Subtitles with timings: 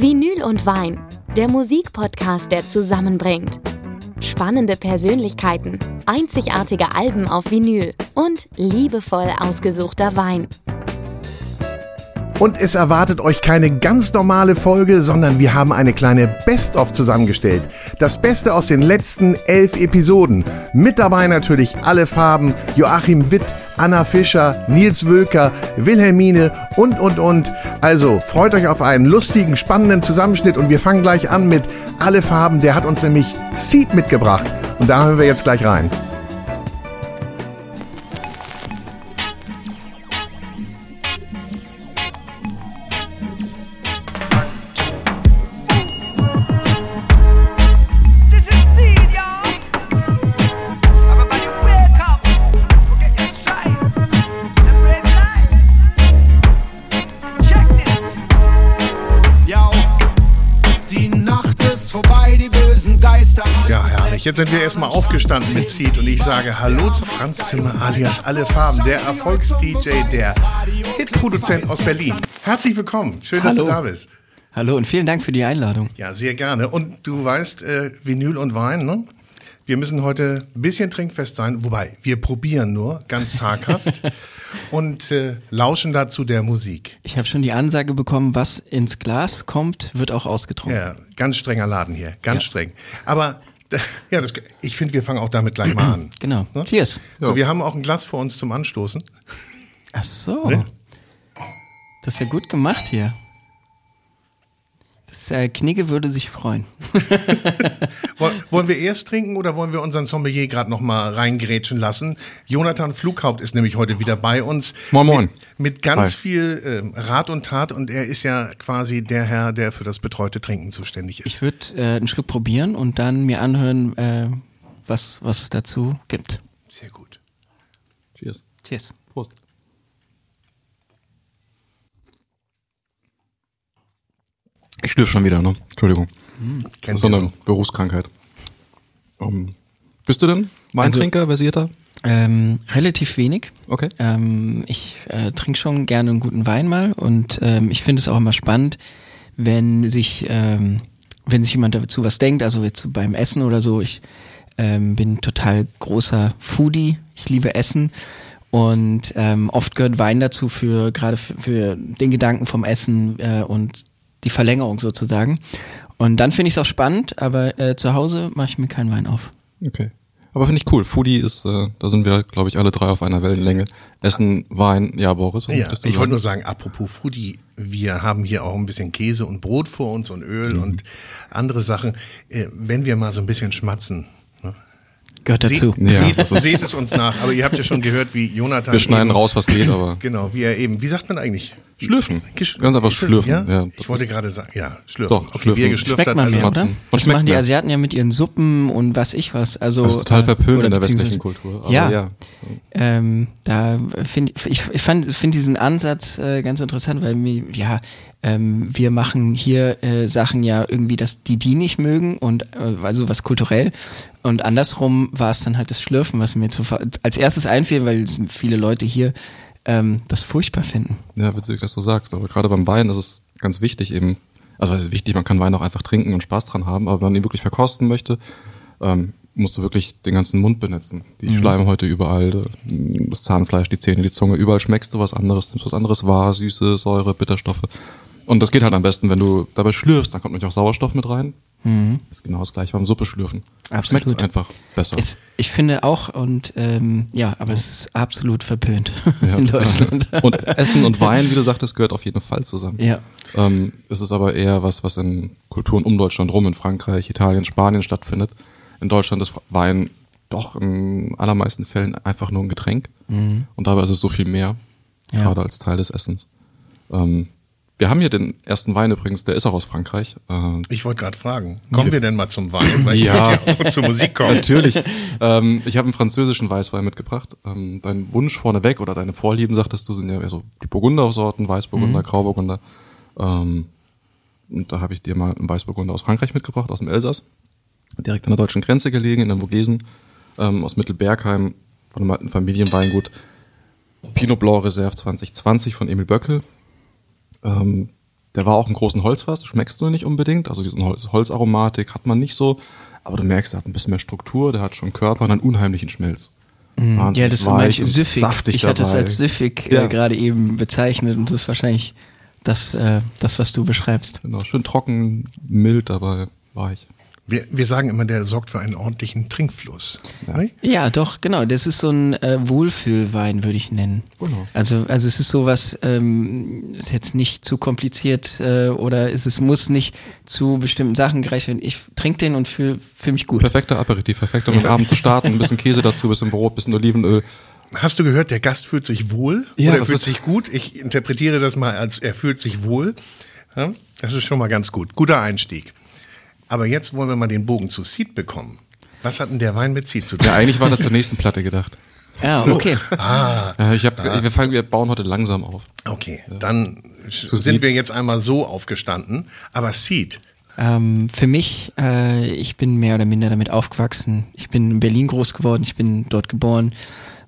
[0.00, 0.96] Vinyl und Wein,
[1.36, 3.58] der Musikpodcast, der zusammenbringt.
[4.20, 10.46] Spannende Persönlichkeiten, einzigartige Alben auf Vinyl und liebevoll ausgesuchter Wein.
[12.38, 17.62] Und es erwartet euch keine ganz normale Folge, sondern wir haben eine kleine Best-of zusammengestellt.
[17.98, 20.44] Das Beste aus den letzten elf Episoden.
[20.72, 23.42] Mit dabei natürlich alle Farben, Joachim Witt,
[23.78, 27.52] Anna Fischer, Nils Wölker, Wilhelmine und, und, und.
[27.80, 31.62] Also freut euch auf einen lustigen, spannenden Zusammenschnitt und wir fangen gleich an mit
[31.98, 32.60] Alle Farben.
[32.60, 34.46] Der hat uns nämlich Seed mitgebracht.
[34.78, 35.90] Und da hören wir jetzt gleich rein.
[64.28, 68.22] Jetzt sind wir erstmal aufgestanden mit Seed und ich sage Hallo zu Franz Zimmer alias
[68.26, 70.34] Alle Farben, der Erfolgs-DJ, der
[70.98, 72.14] Hitproduzent aus Berlin.
[72.42, 73.20] Herzlich willkommen.
[73.22, 73.64] Schön, dass Hallo.
[73.64, 74.10] du da bist.
[74.52, 75.88] Hallo und vielen Dank für die Einladung.
[75.96, 76.68] Ja, sehr gerne.
[76.68, 79.04] Und du weißt, äh, Vinyl und Wein, ne?
[79.64, 84.02] Wir müssen heute ein bisschen trinkfest sein, wobei wir probieren nur ganz zaghaft
[84.70, 86.98] und äh, lauschen dazu der Musik.
[87.02, 90.78] Ich habe schon die Ansage bekommen, was ins Glas kommt, wird auch ausgetrunken.
[90.78, 92.48] Ja, ganz strenger Laden hier, ganz Ja.
[92.50, 92.72] streng.
[93.06, 93.40] Aber
[94.10, 96.10] ja, das, ich finde, wir fangen auch damit gleich mal an.
[96.20, 96.46] Genau.
[96.54, 96.64] Ne?
[96.64, 97.00] Cheers.
[97.20, 99.02] So, wir haben auch ein Glas vor uns zum Anstoßen.
[99.92, 100.48] Ach so.
[100.48, 100.64] Ne?
[102.02, 103.14] Das ist ja gut gemacht hier.
[105.30, 106.64] Äh, Knigge würde sich freuen.
[108.18, 112.16] Woll- Wollen wir erst trinken oder wollen wir unseren Sommelier gerade noch mal reingrätschen lassen?
[112.46, 114.74] Jonathan Flughaupt ist nämlich heute wieder bei uns.
[114.90, 115.20] Moin, moin.
[115.26, 116.18] Mit, mit ganz Hi.
[116.20, 119.98] viel ähm, Rat und Tat und er ist ja quasi der Herr, der für das
[119.98, 121.26] betreute Trinken zuständig ist.
[121.26, 124.28] Ich würde äh, einen Schluck probieren und dann mir anhören, äh,
[124.86, 126.40] was, was es dazu gibt.
[126.68, 127.20] Sehr gut.
[128.14, 128.44] Cheers.
[128.64, 128.92] Cheers.
[129.12, 129.32] Prost.
[134.82, 135.54] Ich schlürfe schon wieder, ne?
[135.70, 136.08] Entschuldigung.
[136.62, 137.32] Das Kennt ist so eine.
[137.44, 138.08] Berufskrankheit.
[139.18, 139.54] Um,
[140.06, 141.68] bist du denn Weintrinker, versierter?
[142.04, 143.50] Ähm, relativ wenig.
[143.66, 143.88] Okay.
[143.98, 148.08] Ähm, ich äh, trinke schon gerne einen guten Wein mal und ähm, ich finde es
[148.08, 148.78] auch immer spannend,
[149.36, 150.78] wenn sich, ähm,
[151.26, 153.80] wenn sich jemand dazu was denkt, also jetzt beim Essen oder so.
[153.80, 154.00] Ich
[154.58, 157.90] ähm, bin total großer Foodie, ich liebe Essen
[158.50, 163.42] und ähm, oft gehört Wein dazu für gerade für, für den Gedanken vom Essen äh,
[163.42, 163.84] und
[164.24, 165.38] die Verlängerung sozusagen.
[165.96, 168.90] Und dann finde ich es auch spannend, aber äh, zu Hause mache ich mir keinen
[168.90, 169.32] Wein auf.
[169.64, 169.90] Okay.
[170.34, 170.84] Aber finde ich cool.
[170.84, 173.64] Foodie ist, äh, da sind wir, glaube ich, alle drei auf einer Wellenlänge.
[174.02, 175.46] Essen, Wein, ja, Boris.
[175.48, 179.40] Ja, ich wollte nur sagen, apropos Foodie, wir haben hier auch ein bisschen Käse und
[179.40, 180.62] Brot vor uns und Öl Mhm.
[180.62, 180.82] und
[181.30, 181.96] andere Sachen.
[182.28, 184.06] Äh, wenn wir mal so ein bisschen schmatzen,
[184.42, 184.54] ne?
[185.24, 185.74] Gehört dazu.
[185.76, 187.20] Seht, Ja, seht, seht es uns nach.
[187.22, 188.72] Aber ihr habt ja schon gehört, wie Jonathan.
[188.72, 191.54] Wir schneiden eben- raus, was geht, aber Genau, wie er eben, wie sagt man eigentlich?
[191.80, 192.20] Schlürfen.
[192.60, 193.30] Ganz einfach Ist schlürfen.
[193.30, 193.44] Ja?
[193.48, 195.16] Ja, das ich wollte gerade sagen, ja, schlürfen.
[195.16, 195.62] Doch, okay, schlürfen.
[195.62, 196.16] wie er geschlürft Schmeckt hat.
[196.16, 196.68] man also mehr, oder?
[196.90, 197.34] Was Das machen die?
[197.34, 199.56] Asiaten ja mit ihren Suppen und was ich was.
[199.56, 201.62] Also, Das ist total verpönt in der westlichen Kultur.
[201.64, 202.10] aber ja, ja.
[202.72, 207.80] Ähm, da finde ich, ich fand, finde diesen Ansatz äh, ganz interessant, weil wir, ja,
[208.24, 212.76] ähm, wir machen hier äh, Sachen ja irgendwie, dass die die nicht mögen und äh,
[212.82, 213.70] also was kulturell
[214.22, 216.64] und andersrum war es dann halt das Schlürfen, was mir zu,
[217.02, 219.12] als erstes einfiel, weil viele Leute hier
[219.68, 220.96] ähm, das furchtbar finden.
[221.14, 222.14] Ja, witzig, dass du sagst.
[222.14, 224.16] Aber gerade beim Wein ist es ganz wichtig eben,
[224.58, 227.00] also es ist wichtig, man kann Wein auch einfach trinken und Spaß dran haben, aber
[227.00, 228.18] wenn man ihn wirklich verkosten möchte,
[228.80, 231.04] ähm, musst du wirklich den ganzen Mund benetzen.
[231.20, 235.66] Die Schleimhäute überall, das Zahnfleisch, die Zähne, die Zunge, überall schmeckst du was anderes, nimmst
[235.66, 237.62] was anderes wahr, Süße, Säure, Bitterstoffe.
[238.26, 240.94] Und das geht halt am besten, wenn du dabei schlürfst, dann kommt natürlich auch Sauerstoff
[240.94, 241.34] mit rein.
[241.64, 243.42] Das ist genau das gleiche beim Suppe schlürfen.
[243.70, 244.04] Absolut.
[244.04, 244.96] Schmeckt einfach besser.
[244.98, 249.46] Es, ich finde auch und ähm, ja, aber es ist absolut verpönt Ja, in.
[249.48, 250.08] Deutschland.
[250.22, 252.78] Und Essen und Wein, wie du sagtest, gehört auf jeden Fall zusammen.
[252.80, 253.00] Ja.
[253.34, 257.44] Ähm, es ist aber eher was, was in Kulturen um Deutschland rum, in Frankreich, Italien,
[257.44, 258.30] Spanien stattfindet.
[258.80, 259.90] In Deutschland ist Wein
[260.30, 262.88] doch in allermeisten Fällen einfach nur ein Getränk.
[263.08, 264.56] Und dabei ist es so viel mehr,
[265.12, 265.24] Ja.
[265.24, 266.28] gerade als Teil des Essens.
[266.90, 267.28] Ähm,
[267.78, 270.16] wir haben hier den ersten Wein übrigens, der ist auch aus Frankreich.
[270.28, 272.84] Äh, Ich wollte gerade fragen, kommen wir denn mal zum Wein?
[272.84, 273.34] Weil Ja.
[273.46, 274.34] ich ja zur Musik kommen.
[274.34, 274.78] Natürlich.
[275.20, 277.36] ähm, ich habe einen französischen Weißwein mitgebracht.
[277.44, 282.02] Ähm, dein Wunsch vorneweg oder deine Vorlieben, sagtest du, sind ja so die Burgundersorten, Weißburgunder,
[282.02, 282.58] Grauburgunder.
[283.18, 283.66] Ähm,
[284.50, 287.24] und da habe ich dir mal einen Weißburgunder aus Frankreich mitgebracht, aus dem Elsass.
[287.98, 289.78] Direkt an der deutschen Grenze gelegen, in den Vogesen,
[290.38, 291.54] ähm, aus Mittelbergheim,
[291.90, 293.10] von einem alten Familienweingut.
[294.14, 296.42] Pinot Blanc Reserve 2020 von Emil Böckel.
[297.44, 297.90] Ähm,
[298.34, 300.48] der war auch ein großen Holzfass, schmeckst du nicht unbedingt.
[300.48, 302.58] Also diesen Holz, Holzaromatik hat man nicht so.
[303.04, 305.40] Aber du merkst, er hat ein bisschen mehr Struktur, der hat schon Körper und einen
[305.40, 306.32] unheimlichen Schmelz.
[306.78, 308.20] Ja, Wahnsinnig das weich und süffig.
[308.20, 309.00] saftig ich hatte es dabei.
[309.02, 309.84] als süffig Ja.
[309.84, 311.94] äh, gerade eben bezeichnet und das ist wahrscheinlich
[312.44, 314.20] das, äh, das was du beschreibst.
[314.22, 316.86] Genau, schön trocken, mild dabei, weich.
[317.30, 320.00] Wir, wir sagen immer, der sorgt für einen ordentlichen Trinkfluss.
[320.26, 320.50] Ne?
[320.62, 321.44] Ja, doch, genau.
[321.44, 324.02] Das ist so ein äh, Wohlfühlwein, würde ich nennen.
[324.18, 324.46] Genau.
[324.54, 329.40] Also, also es ist sowas, ähm, ist jetzt nicht zu kompliziert äh, oder ist, es
[329.40, 329.94] muss nicht
[330.24, 331.60] zu bestimmten Sachen gereicht werden.
[331.62, 333.40] Ich trinke den und fühle fühl mich gut.
[333.40, 335.26] Perfekter Aperitif, perfekt, um den Abend zu starten.
[335.28, 337.22] Ein bisschen Käse dazu, ein bisschen Brot, ein bisschen Olivenöl.
[337.74, 339.46] Hast du gehört, der Gast fühlt sich wohl?
[339.58, 340.48] Ja, oder das fühlt ist- sich gut?
[340.50, 342.94] Ich interpretiere das mal als er fühlt sich wohl.
[343.54, 344.94] Ja, das ist schon mal ganz gut.
[344.94, 345.74] Guter Einstieg.
[346.48, 348.58] Aber jetzt wollen wir mal den Bogen zu Seed bekommen.
[349.02, 350.26] Was hat denn der Wein mit Seed zu tun?
[350.26, 351.76] Ja, eigentlich war der zur nächsten Platte gedacht.
[352.20, 352.76] Ja, okay.
[352.96, 355.62] Ah, ich hab, wir, fangen, wir bauen heute langsam auf.
[355.84, 356.24] okay.
[356.40, 357.62] Dann Zu sind Seed.
[357.62, 359.26] wir jetzt einmal so aufgestanden.
[359.52, 360.20] Aber Seed,
[360.58, 364.24] Ähm, für mich, äh, ich bin mehr oder minder damit aufgewachsen.
[364.34, 366.72] Ich bin in Berlin groß geworden, ich bin dort geboren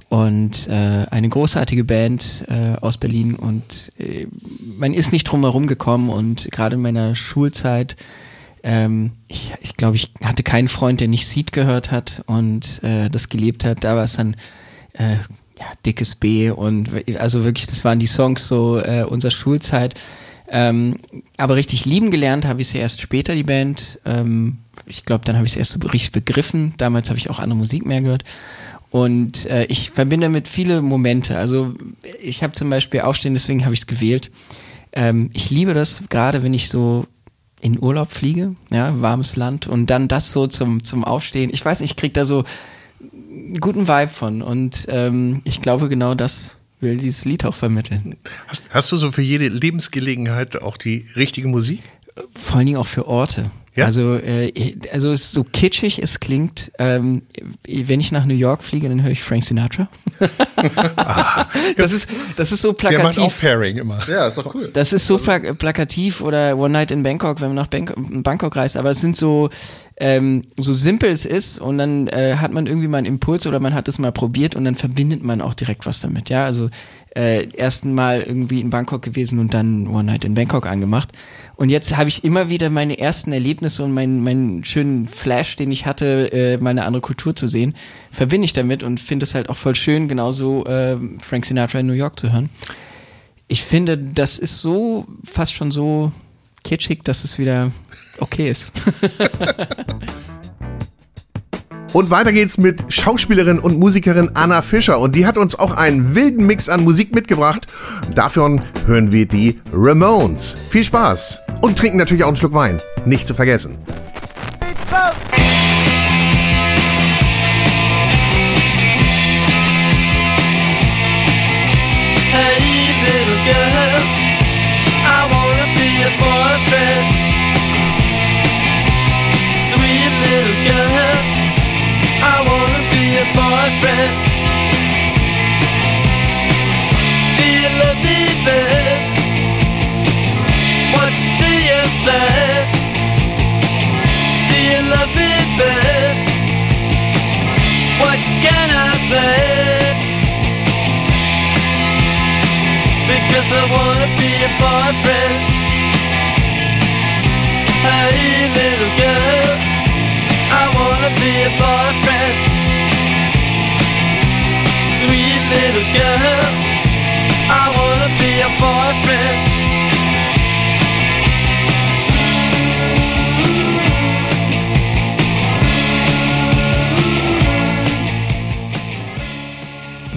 [0.09, 4.27] und äh, eine großartige Band äh, aus Berlin und äh,
[4.77, 7.95] man ist nicht drum herum gekommen und gerade in meiner Schulzeit,
[8.63, 13.09] ähm, ich, ich glaube, ich hatte keinen Freund, der nicht Seed gehört hat und äh,
[13.09, 13.85] das gelebt hat.
[13.85, 14.37] Da war es dann
[14.95, 15.15] äh,
[15.59, 19.95] ja, dickes B und also wirklich, das waren die Songs so äh, unserer Schulzeit.
[20.53, 20.97] Ähm,
[21.37, 24.01] aber richtig lieben gelernt habe ich sie erst später, die Band.
[24.05, 26.75] Ähm, ich glaube, dann habe ich es erst so richtig begriffen.
[26.77, 28.25] Damals habe ich auch andere Musik mehr gehört.
[28.91, 31.39] Und äh, ich verbinde damit viele Momente.
[31.39, 31.73] Also
[32.21, 34.33] ich habe zum Beispiel Aufstehen, deswegen habe ich es gewählt.
[34.93, 37.07] Ähm, ich liebe das, gerade wenn ich so
[37.61, 41.51] in Urlaub fliege, ja, warmes Land und dann das so zum, zum Aufstehen.
[41.53, 42.45] Ich weiß nicht, ich krieg da so
[43.01, 48.17] einen guten Vibe von und ähm, ich glaube genau das will dieses Lied auch vermitteln.
[48.47, 51.83] hast, hast du so für jede Lebensgelegenheit auch die richtige Musik?
[52.35, 53.51] Vor allen Dingen auch für Orte.
[53.81, 53.87] Ja?
[53.87, 57.23] Also, äh, also es ist so kitschig es klingt, ähm,
[57.67, 59.89] wenn ich nach New York fliege, dann höre ich Frank Sinatra.
[61.77, 63.23] das, ist, das ist so Der macht plakativ.
[63.23, 63.99] auch Pairing immer.
[64.09, 64.71] Ja, ist doch cool.
[64.73, 68.57] Das ist so pla plakativ oder One Night in Bangkok, wenn man nach Bangkok, Bangkok
[68.57, 69.51] reist, aber es sind so,
[69.97, 73.61] ähm, so simpel es ist und dann äh, hat man irgendwie mal einen Impuls oder
[73.61, 76.29] man hat es mal probiert und dann verbindet man auch direkt was damit.
[76.29, 76.69] Ja, also
[77.15, 81.11] äh, ersten Mal irgendwie in Bangkok gewesen und dann One Night in Bangkok angemacht.
[81.57, 85.71] Und jetzt habe ich immer wieder meine ersten Erlebnisse und meinen, meinen schönen Flash, den
[85.73, 87.75] ich hatte, äh, meine andere Kultur zu sehen,
[88.11, 91.87] verbinde ich damit und finde es halt auch voll schön, genauso äh, Frank Sinatra in
[91.87, 92.51] New York zu hören
[93.51, 96.13] ich finde, das ist so fast schon so
[96.63, 97.73] kitschig, dass es wieder
[98.21, 98.71] okay ist.
[101.93, 105.01] Und weiter geht's mit Schauspielerin und Musikerin Anna Fischer.
[105.01, 107.67] Und die hat uns auch einen wilden Mix an Musik mitgebracht.
[108.15, 110.57] Davon hören wir die Ramones.
[110.71, 111.41] Viel Spaß.
[111.61, 112.81] Und trinken natürlich auch einen Schluck Wein.
[113.07, 113.79] Nicht zu vergessen.
[154.59, 155.39] Boyfriend.
[157.87, 159.51] Hey, little girl,
[160.61, 162.37] I wanna be a boyfriend.
[165.01, 166.45] Sweet little girl,
[167.49, 169.39] I wanna be a boyfriend.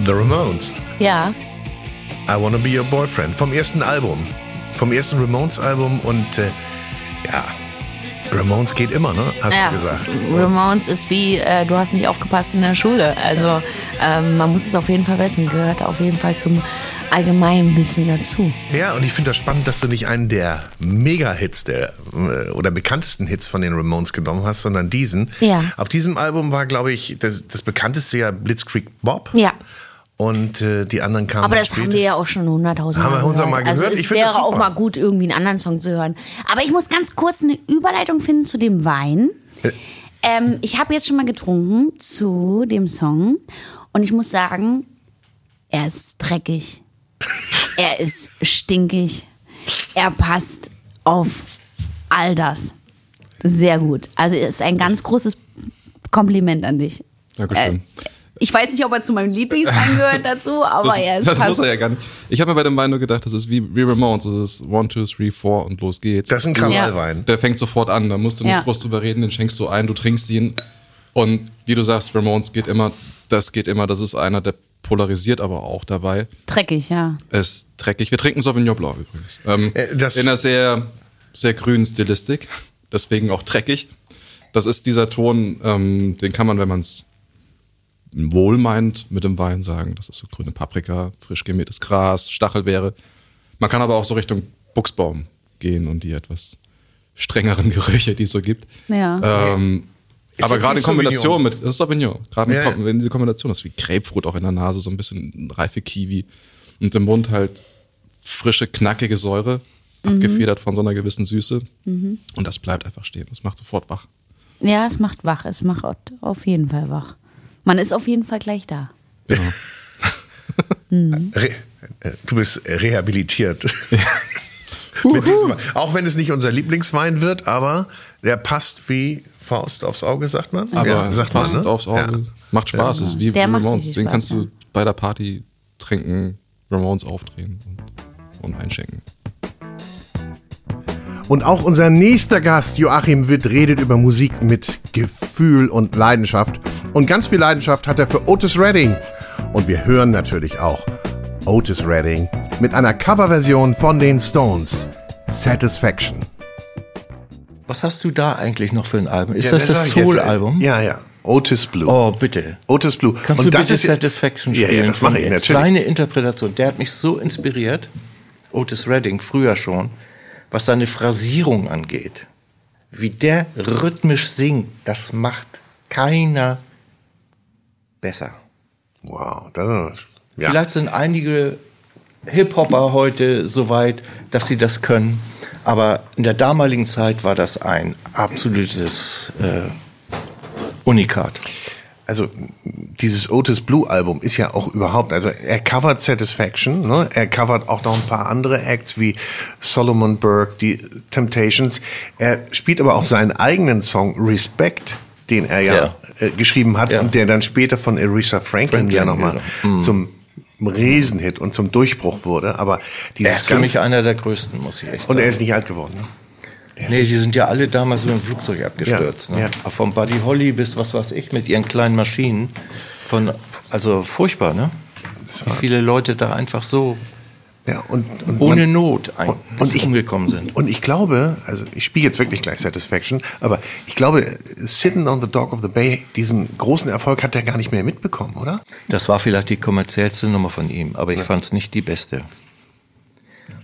[0.04, 0.80] The Ramones.
[0.98, 1.32] Ja,
[2.28, 3.36] I Wanna Be Your Boyfriend.
[3.36, 4.18] Vom ersten Album.
[4.72, 6.00] Vom ersten Ramones-Album.
[6.00, 6.48] Und äh,
[7.26, 7.44] ja,
[8.32, 9.32] Ramones geht immer, ne?
[9.42, 9.68] Hast ja.
[9.68, 10.08] du gesagt.
[10.32, 13.14] Ramones ist wie, äh, du hast nicht aufgepasst in der Schule.
[13.24, 13.62] Also
[14.00, 15.48] ähm, man muss es auf jeden Fall wissen.
[15.48, 16.62] Gehört auf jeden Fall zum
[17.10, 18.50] allgemeinen Wissen dazu.
[18.72, 22.70] Ja, und ich finde das spannend, dass du nicht einen der Mega-Hits der, äh, oder
[22.70, 25.30] bekanntesten Hits von den Ramones genommen hast, sondern diesen.
[25.40, 25.62] Ja.
[25.76, 29.30] Auf diesem Album war, glaube ich, das, das bekannteste ja Blitzkrieg Bob.
[29.34, 29.52] Ja.
[30.16, 31.82] Und äh, die anderen kamen Aber das später.
[31.82, 33.94] haben wir ja auch schon hunderttausend Haben wir hundertmal Also gehört.
[33.98, 36.14] es Ich wäre auch mal gut, irgendwie einen anderen Song zu hören.
[36.50, 39.30] Aber ich muss ganz kurz eine Überleitung finden zu dem Wein.
[39.62, 39.72] Äh.
[40.22, 43.38] Ähm, ich habe jetzt schon mal getrunken zu dem Song
[43.92, 44.86] und ich muss sagen,
[45.68, 46.82] er ist dreckig.
[47.76, 49.26] er ist stinkig.
[49.94, 50.70] Er passt
[51.02, 51.44] auf
[52.08, 52.74] all das.
[53.42, 54.08] Sehr gut.
[54.14, 55.36] Also es ist ein ganz großes
[56.10, 57.04] Kompliment an dich.
[57.36, 57.76] Dankeschön.
[57.76, 57.80] Äh,
[58.44, 61.38] ich weiß nicht, ob er zu meinem Lieblingswein gehört dazu, aber das, er ist das
[61.38, 62.02] muss er ja gar nicht.
[62.28, 64.24] Ich habe mir bei dem Wein nur gedacht, das ist wie, wie Ramones.
[64.24, 66.28] Das ist one, two, three, four und los geht's.
[66.28, 67.24] Das ist ein Krawallwein.
[67.24, 68.60] Der fängt sofort an, da musst du nicht Ja.
[68.60, 70.54] groß drüber reden, den schenkst du ein, du trinkst ihn.
[71.14, 72.92] Und wie du sagst, Ramones geht immer,
[73.30, 76.26] das geht immer, das ist einer, der polarisiert aber auch dabei.
[76.44, 77.16] Dreckig, ja.
[77.30, 78.10] Ist dreckig.
[78.10, 79.40] Wir trinken Sauvignon Blanc übrigens.
[79.46, 80.86] Ähm, Äh, das- in einer sehr,
[81.32, 82.48] sehr grünen Stilistik,
[82.92, 83.88] deswegen auch dreckig.
[84.52, 87.04] Das ist dieser Ton, ähm, den kann man, wenn man es
[88.16, 89.94] wohl meint, mit dem Wein sagen.
[89.96, 92.94] Das ist so grüne Paprika, frisch gemähtes Gras, Stachelbeere.
[93.58, 94.42] Man kann aber auch so Richtung
[94.74, 95.26] Buchsbaum
[95.58, 96.56] gehen und die etwas
[97.14, 98.66] strengeren Gerüche, die es so gibt.
[98.88, 99.54] Ja.
[99.54, 99.84] Ähm,
[100.36, 101.42] Ist aber das gerade in Kombination Sauvignon?
[101.42, 102.84] mit, das ist Sauvignon, gerade Ja, in Kom- ja.
[102.86, 106.24] wenn diese Kombination ist wie Grapefruit auch in der Nase, so ein bisschen reife Kiwi
[106.80, 107.62] und im Mund halt
[108.20, 109.60] frische, knackige Säure,
[110.02, 111.62] abgefedert von so einer gewissen Süße.
[111.84, 113.26] Und das bleibt einfach stehen.
[113.30, 114.06] Das macht sofort wach.
[114.60, 115.44] Ja, es macht wach.
[115.46, 115.84] Es macht
[116.20, 117.16] auf jeden Fall wach.
[117.64, 118.90] Man ist auf jeden Fall gleich da.
[119.26, 121.18] Genau.
[121.34, 121.50] Re
[122.00, 123.64] äh, du bist rehabilitiert.
[125.04, 125.54] Mit diesem.
[125.74, 127.88] Auch wenn es nicht unser Lieblingswein wird, aber
[128.22, 130.72] der passt wie Faust aufs Auge, sagt man.
[130.72, 131.68] Aber ja, sagt passt man, ne?
[131.68, 132.12] aufs Auge.
[132.12, 132.22] Ja.
[132.52, 133.00] Macht Spaß.
[133.00, 133.92] Ist wie, Der Ramones.
[133.92, 135.42] Den kannst du bei der Party
[135.78, 136.38] trinken,
[136.70, 137.82] Ramones aufdrehen und,
[138.42, 139.02] und einschenken.
[141.28, 146.60] Und auch unser nächster Gast, Joachim Witt, redet über Musik mit Gefühl und Leidenschaft.
[146.94, 148.96] Und ganz viel Leidenschaft hat er für Otis Redding.
[149.52, 150.86] Und wir hören natürlich auch
[151.44, 152.28] Otis Redding
[152.60, 154.86] mit einer Coverversion von den Stones.
[155.28, 156.20] Satisfaction.
[157.66, 159.34] Was hast du da eigentlich noch für ein Album?
[159.34, 160.04] Ist Ja, das das jetzt.
[160.04, 160.60] Soul-Album?
[160.60, 161.00] Ja, ja.
[161.24, 161.88] Otis Blue.
[161.88, 162.58] Oh, bitte.
[162.68, 163.14] Otis Blue.
[163.14, 164.80] Kannst Und du das bitte ist Satisfaction Ja, spielen?
[164.82, 165.46] ja, das mache ich natürlich.
[165.48, 167.88] Seine Interpretation, der hat mich so inspiriert,
[168.52, 169.90] Otis Redding, früher schon,
[170.50, 172.26] was seine Phrasierung angeht.
[172.92, 175.46] Wie der rhythmisch singt, das macht
[175.88, 176.58] keiner
[178.04, 178.32] besser.
[179.02, 180.06] Wow, das ist,
[180.36, 180.50] ja.
[180.50, 181.56] Vielleicht sind einige
[182.26, 185.20] Hip-Hopper heute so weit, dass sie das können.
[185.64, 189.70] Aber in der damaligen Zeit war das ein absolutes äh,
[190.84, 191.40] Unikat.
[192.06, 192.28] Also
[192.64, 197.08] dieses Otis Blue Album ist ja auch überhaupt, also er covert Satisfaction, ne?
[197.14, 199.16] er covert auch noch ein paar andere Acts wie
[199.60, 200.76] Solomon Burke, die
[201.10, 201.80] Temptations.
[202.18, 204.98] Er spielt aber auch seinen eigenen Song Respect,
[205.30, 205.94] den er ja, Ja.
[206.20, 207.00] Äh, geschrieben hat Ja.
[207.00, 209.74] und der dann später von Aretha Franklin, Franklin, ja nochmal genau.
[209.76, 209.80] Mhm.
[209.80, 210.08] zum
[210.60, 212.58] Riesenhit und zum Durchbruch wurde.
[212.58, 212.80] Aber Er
[213.18, 215.18] dieses ist für mich einer der größten, muss ich echt und sagen.
[215.20, 215.94] er ist nicht alt geworden.
[215.96, 216.86] Ne?
[216.88, 219.30] Nee, die sind ja alle damals mit dem Flugzeug abgestürzt.
[219.30, 219.40] Ja, ne?
[219.42, 219.70] ja.
[219.70, 222.48] Vom Buddy Holly bis was weiß ich mit ihren kleinen Maschinen.
[223.06, 223.32] Von,
[223.70, 224.70] also furchtbar, ne?
[225.46, 226.96] Wie viele Leute da einfach so
[227.66, 230.54] Ja, und, und ohne man- Not ein, und- und ich- umgekommen sind.
[230.54, 235.22] Und ich glaube, also ich spiele jetzt wirklich gleich Satisfaction, aber ich glaube, Sitting on
[235.22, 238.62] the Dock of the Bay, diesen großen Erfolg hat er gar nicht mehr mitbekommen, oder?
[238.88, 242.18] Das war vielleicht die kommerziellste Nummer von ihm, aber ich fand es nicht die beste.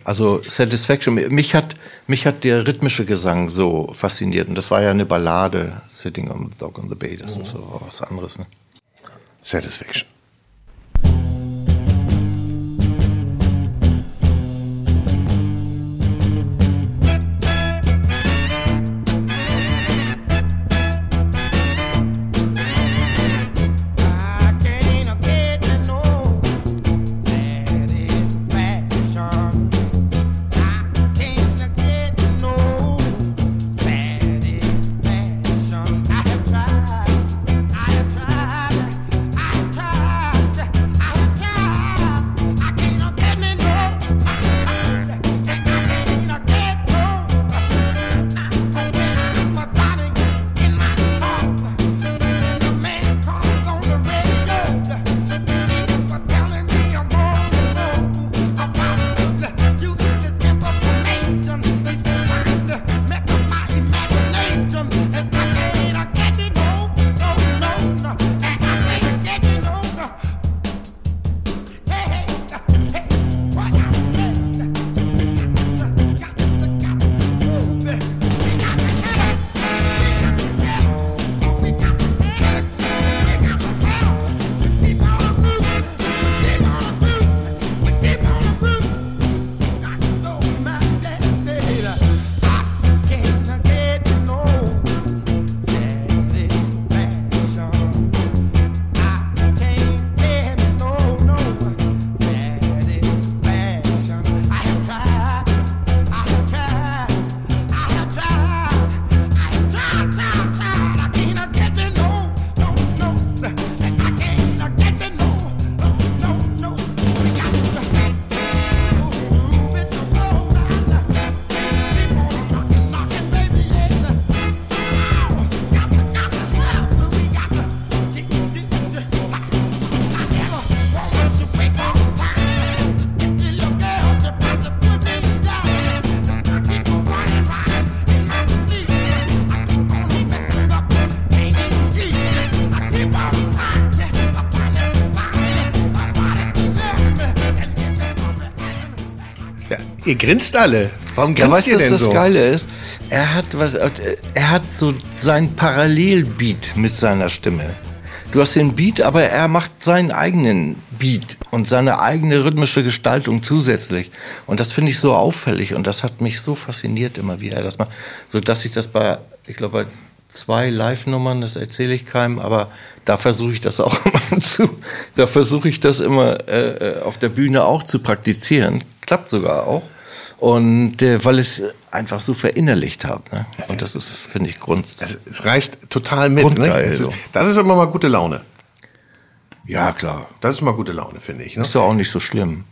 [0.02, 1.76] Also Satisfaction, mich hat,
[2.06, 4.48] mich hat der rhythmische Gesang so fasziniert.
[4.48, 7.48] Und das war ja eine Ballade, Sitting on the Dock on the Bay, das ist
[7.52, 8.38] so was anderes.
[8.38, 8.46] Ne?
[9.42, 10.08] Satisfaction.
[150.10, 150.90] Ihr grinst alle.
[151.14, 152.10] Warum Ja, grinst weißt du, ihr denn das so?
[152.10, 152.66] Geile ist?
[153.10, 157.70] Er hat was, er hat so sein Parallelbeat mit seiner Stimme.
[158.32, 163.44] Du hast den Beat, aber er macht seinen eigenen Beat und seine eigene rhythmische Gestaltung
[163.44, 164.10] zusätzlich.
[164.48, 167.62] Und das finde ich so auffällig und das hat mich so fasziniert immer, wie er
[167.62, 167.90] das macht.
[168.32, 169.90] So dass ich das bei, ich glaube, bei
[170.34, 172.72] zwei Live-Nummern, das erzähle ich keinem, aber
[173.04, 173.96] da versuche ich das auch
[174.30, 174.70] immer zu,
[175.14, 178.82] da versuche ich das immer äh, äh, auf der Bühne auch zu praktizieren.
[179.02, 179.84] Klappt sogar auch.
[180.40, 183.22] Und äh, weil ich es einfach so verinnerlicht habe.
[183.30, 183.46] Ne?
[183.68, 184.86] Und das ist, finde ich, Grund.
[185.00, 186.58] Es, es reißt total mit.
[186.58, 186.66] Ne?
[186.66, 188.40] Das, ist, das ist immer mal gute Laune.
[189.66, 190.28] Ja, klar.
[190.40, 191.56] Das ist mal gute Laune, finde ich.
[191.56, 191.62] Ne?
[191.62, 192.64] Ist ja auch nicht so schlimm,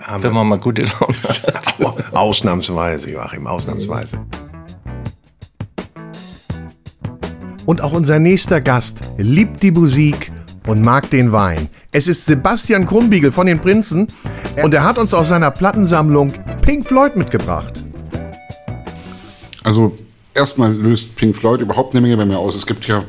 [0.00, 2.12] Haben wenn man mal gute Laune hat.
[2.12, 4.18] Ausnahmsweise, Joachim, ausnahmsweise.
[7.66, 10.32] Und auch unser nächster Gast liebt die Musik
[10.66, 11.68] und mag den Wein.
[11.92, 14.08] Es ist Sebastian Krumbiegel von den Prinzen
[14.62, 17.84] und er hat uns aus seiner Plattensammlung Pink Floyd mitgebracht.
[19.62, 19.96] Also
[20.34, 22.54] erstmal löst Pink Floyd überhaupt eine Menge bei mir aus.
[22.54, 23.02] Es gibt ja,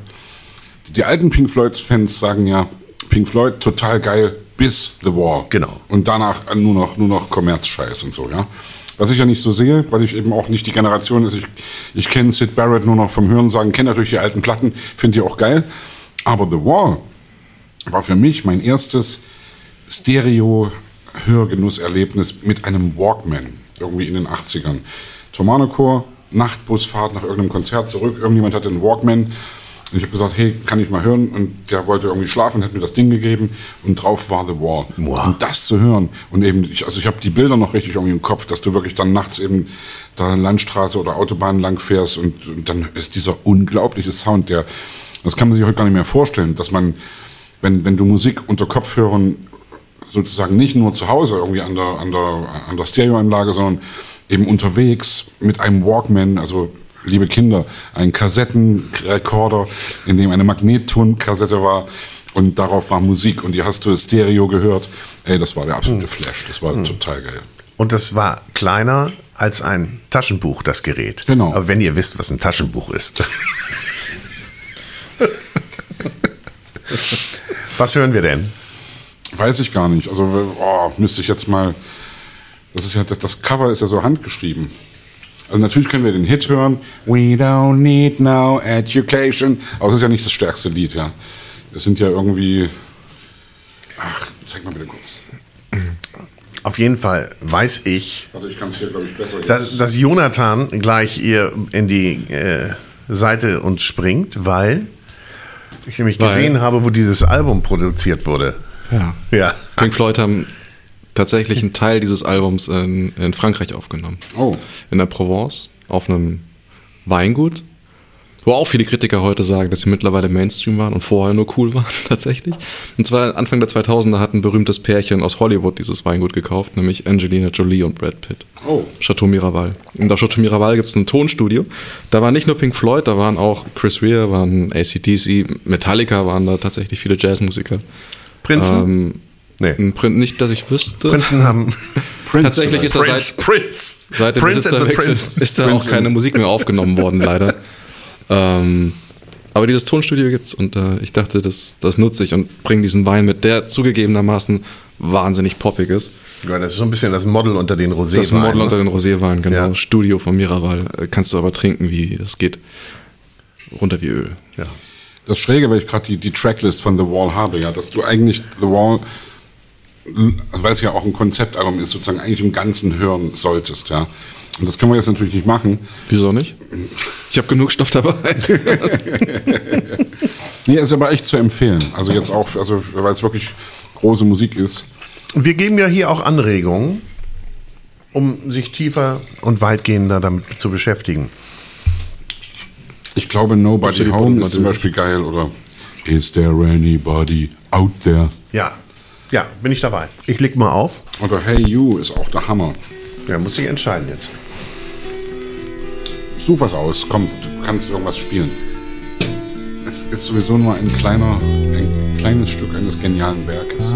[0.95, 2.67] die alten Pink Floyd-Fans sagen ja,
[3.09, 5.45] Pink Floyd total geil bis The Wall.
[5.49, 5.81] Genau.
[5.89, 8.47] Und danach nur noch, nur noch Kommerzscheiß und so, ja.
[8.97, 11.35] Was ich ja nicht so sehe, weil ich eben auch nicht die Generation ist.
[11.35, 11.45] Ich,
[11.93, 15.21] ich kenne Sid Barrett nur noch vom Hörensagen, kenne natürlich die alten Platten, finde die
[15.21, 15.65] auch geil.
[16.23, 16.97] Aber The Wall
[17.91, 19.19] war für mich mein erstes
[19.89, 23.47] Stereo-Hörgenusserlebnis mit einem Walkman,
[23.79, 24.79] irgendwie in den 80ern.
[25.31, 29.31] Tomanochor, Nachtbusfahrt nach irgendeinem Konzert zurück, irgendjemand hatte einen Walkman.
[29.91, 31.29] Und ich habe gesagt, hey, kann ich mal hören?
[31.29, 33.51] Und der wollte irgendwie schlafen, hat mir das Ding gegeben
[33.83, 34.87] und drauf war The Wall.
[34.97, 35.27] Wow.
[35.27, 38.11] Und das zu hören und eben, ich, also ich habe die Bilder noch richtig irgendwie
[38.11, 39.67] im Kopf, dass du wirklich dann nachts eben
[40.15, 44.65] da Landstraße oder Autobahn lang fährst und, und dann ist dieser unglaubliche Sound, der,
[45.23, 46.95] das kann man sich heute gar nicht mehr vorstellen, dass man,
[47.65, 49.35] wenn, wenn du Musik unter Kopfhörern
[50.11, 53.81] sozusagen nicht nur zu Hause irgendwie an der, an der, an der Stereoanlage, sondern
[54.29, 56.71] eben unterwegs mit einem Walkman, also
[57.05, 59.67] liebe Kinder, ein Kassettenrekorder,
[60.05, 61.87] in dem eine Magnettonkassette war
[62.35, 64.87] und darauf war Musik und die hast du Stereo gehört.
[65.23, 67.41] Ey, das war der absolute Flash, das war total geil.
[67.77, 71.25] Und das war kleiner als ein Taschenbuch, das Gerät.
[71.25, 71.51] Genau.
[71.51, 73.23] Aber wenn ihr wisst, was ein Taschenbuch ist.
[77.77, 78.51] was hören wir denn?
[79.35, 80.07] Weiß ich gar nicht.
[80.07, 81.75] Also oh, müsste ich jetzt mal.
[82.73, 84.69] Das ist ja das, Cover ist ja so handgeschrieben.
[85.47, 86.79] Also natürlich können wir den Hit hören.
[87.05, 89.59] We don't need no education.
[89.79, 91.11] Aber es ist ja nicht das stärkste Lied, ja.
[91.73, 92.69] Es sind ja irgendwie.
[93.97, 95.13] Ach, zeig mal bitte kurz.
[96.63, 99.79] Auf jeden Fall weiß ich, Also ich kann es hier, glaube ich, besser dass, jetzt.
[99.79, 102.73] dass Jonathan gleich ihr in die äh,
[103.07, 104.87] Seite uns springt, weil
[105.87, 108.55] ich nämlich Weil- gesehen habe, wo dieses Album produziert wurde.
[108.91, 109.13] Ja.
[109.31, 109.55] Ja.
[109.77, 110.45] Pink Floyd haben
[111.15, 114.17] tatsächlich einen Teil dieses Albums in, in Frankreich aufgenommen.
[114.37, 114.55] Oh.
[114.91, 116.41] In der Provence, auf einem
[117.05, 117.63] Weingut.
[118.45, 121.73] Wo auch viele Kritiker heute sagen, dass sie mittlerweile Mainstream waren und vorher nur cool
[121.73, 122.55] waren, tatsächlich.
[122.97, 127.07] Und zwar Anfang der 2000er hat ein berühmtes Pärchen aus Hollywood dieses Weingut gekauft, nämlich
[127.07, 128.45] Angelina Jolie und Brad Pitt.
[128.67, 128.83] Oh.
[128.99, 129.75] Chateau Miraval.
[129.97, 131.65] Und auf Chateau Miraval gibt es ein Tonstudio.
[132.11, 136.45] Da war nicht nur Pink Floyd, da waren auch Chris Rea, waren ACDC, Metallica waren
[136.45, 137.79] da tatsächlich viele Jazzmusiker.
[138.43, 138.83] Prinzen?
[138.83, 139.13] Ähm,
[139.57, 139.91] Nee.
[139.91, 141.09] Prin nicht, dass ich wüsste.
[141.09, 141.73] Prinzen haben.
[142.31, 143.95] Tatsächlich ist er Prince, seit, Prince.
[144.11, 145.31] seit dem Prince Besitzerwechsel Prince.
[145.39, 147.55] ist da auch keine Musik mehr aufgenommen worden, leider.
[148.29, 148.93] Ähm,
[149.53, 153.05] aber dieses Tonstudio gibt's und äh, ich dachte, das, das nutze ich und bringe diesen
[153.05, 154.63] Wein mit, der zugegebenermaßen
[154.99, 156.11] wahnsinnig poppig ist.
[156.47, 158.17] Ja, das ist so ein bisschen das Model unter den Rosé.
[158.17, 159.55] Das Model unter den Roséwein, genau.
[159.55, 159.75] Ja.
[159.75, 160.85] Studio von Miraval.
[160.97, 162.59] Äh, Kannst du aber trinken, wie das geht.
[163.79, 164.31] Runter wie Öl.
[164.57, 164.65] Ja.
[165.25, 168.03] Das Schräge, weil ich gerade die, die Tracklist von The Wall habe, ja, dass du
[168.03, 168.99] eigentlich The Wall,
[170.05, 174.07] also weil es ja auch ein Konzeptalbum ist, sozusagen eigentlich im Ganzen hören solltest, ja.
[174.59, 175.79] Und das können wir jetzt natürlich nicht machen.
[176.07, 176.55] Wieso nicht?
[177.31, 178.13] Ich habe genug Stoff dabei.
[180.67, 181.83] Nee, ist aber echt zu empfehlen.
[181.93, 183.53] Also jetzt auch, also weil es wirklich
[183.95, 184.85] große Musik ist.
[185.35, 187.01] Wir geben ja hier auch Anregungen,
[188.13, 191.29] um sich tiefer und weitgehender damit zu beschäftigen.
[193.13, 194.63] Ich glaube, Nobody Home ist zum.
[194.63, 195.51] Beispiel geil oder
[196.05, 198.29] Is there anybody out there?
[198.51, 198.71] Ja,
[199.31, 200.07] ja, bin ich dabei.
[200.25, 201.03] Ich leg mal auf.
[201.19, 202.73] Oder Hey You ist auch der Hammer.
[203.27, 204.29] Ja, muss ich entscheiden jetzt.
[206.45, 208.51] Such was aus, komm, du kannst irgendwas spielen.
[209.87, 213.95] Es ist sowieso nur ein kleiner, ein kleines Stück eines genialen Werkes.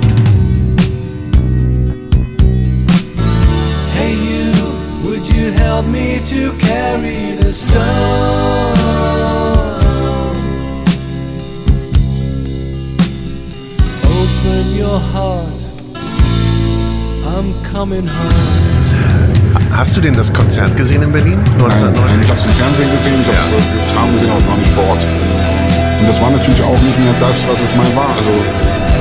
[5.41, 8.77] You help me to carry the stone?
[14.05, 15.61] Open your heart,
[17.33, 18.71] I'm coming home.
[19.71, 21.39] Hast du denn das Konzert gesehen in Berlin?
[21.57, 22.23] Nein, nein, 1990?
[22.23, 23.95] ich habe es im Fernsehen gesehen, ich habe es ja.
[23.95, 25.03] Traum gesehen, aber noch nicht vor Ort.
[26.01, 28.13] Und das war natürlich auch nicht mehr das, was es mal war.
[28.15, 28.29] Also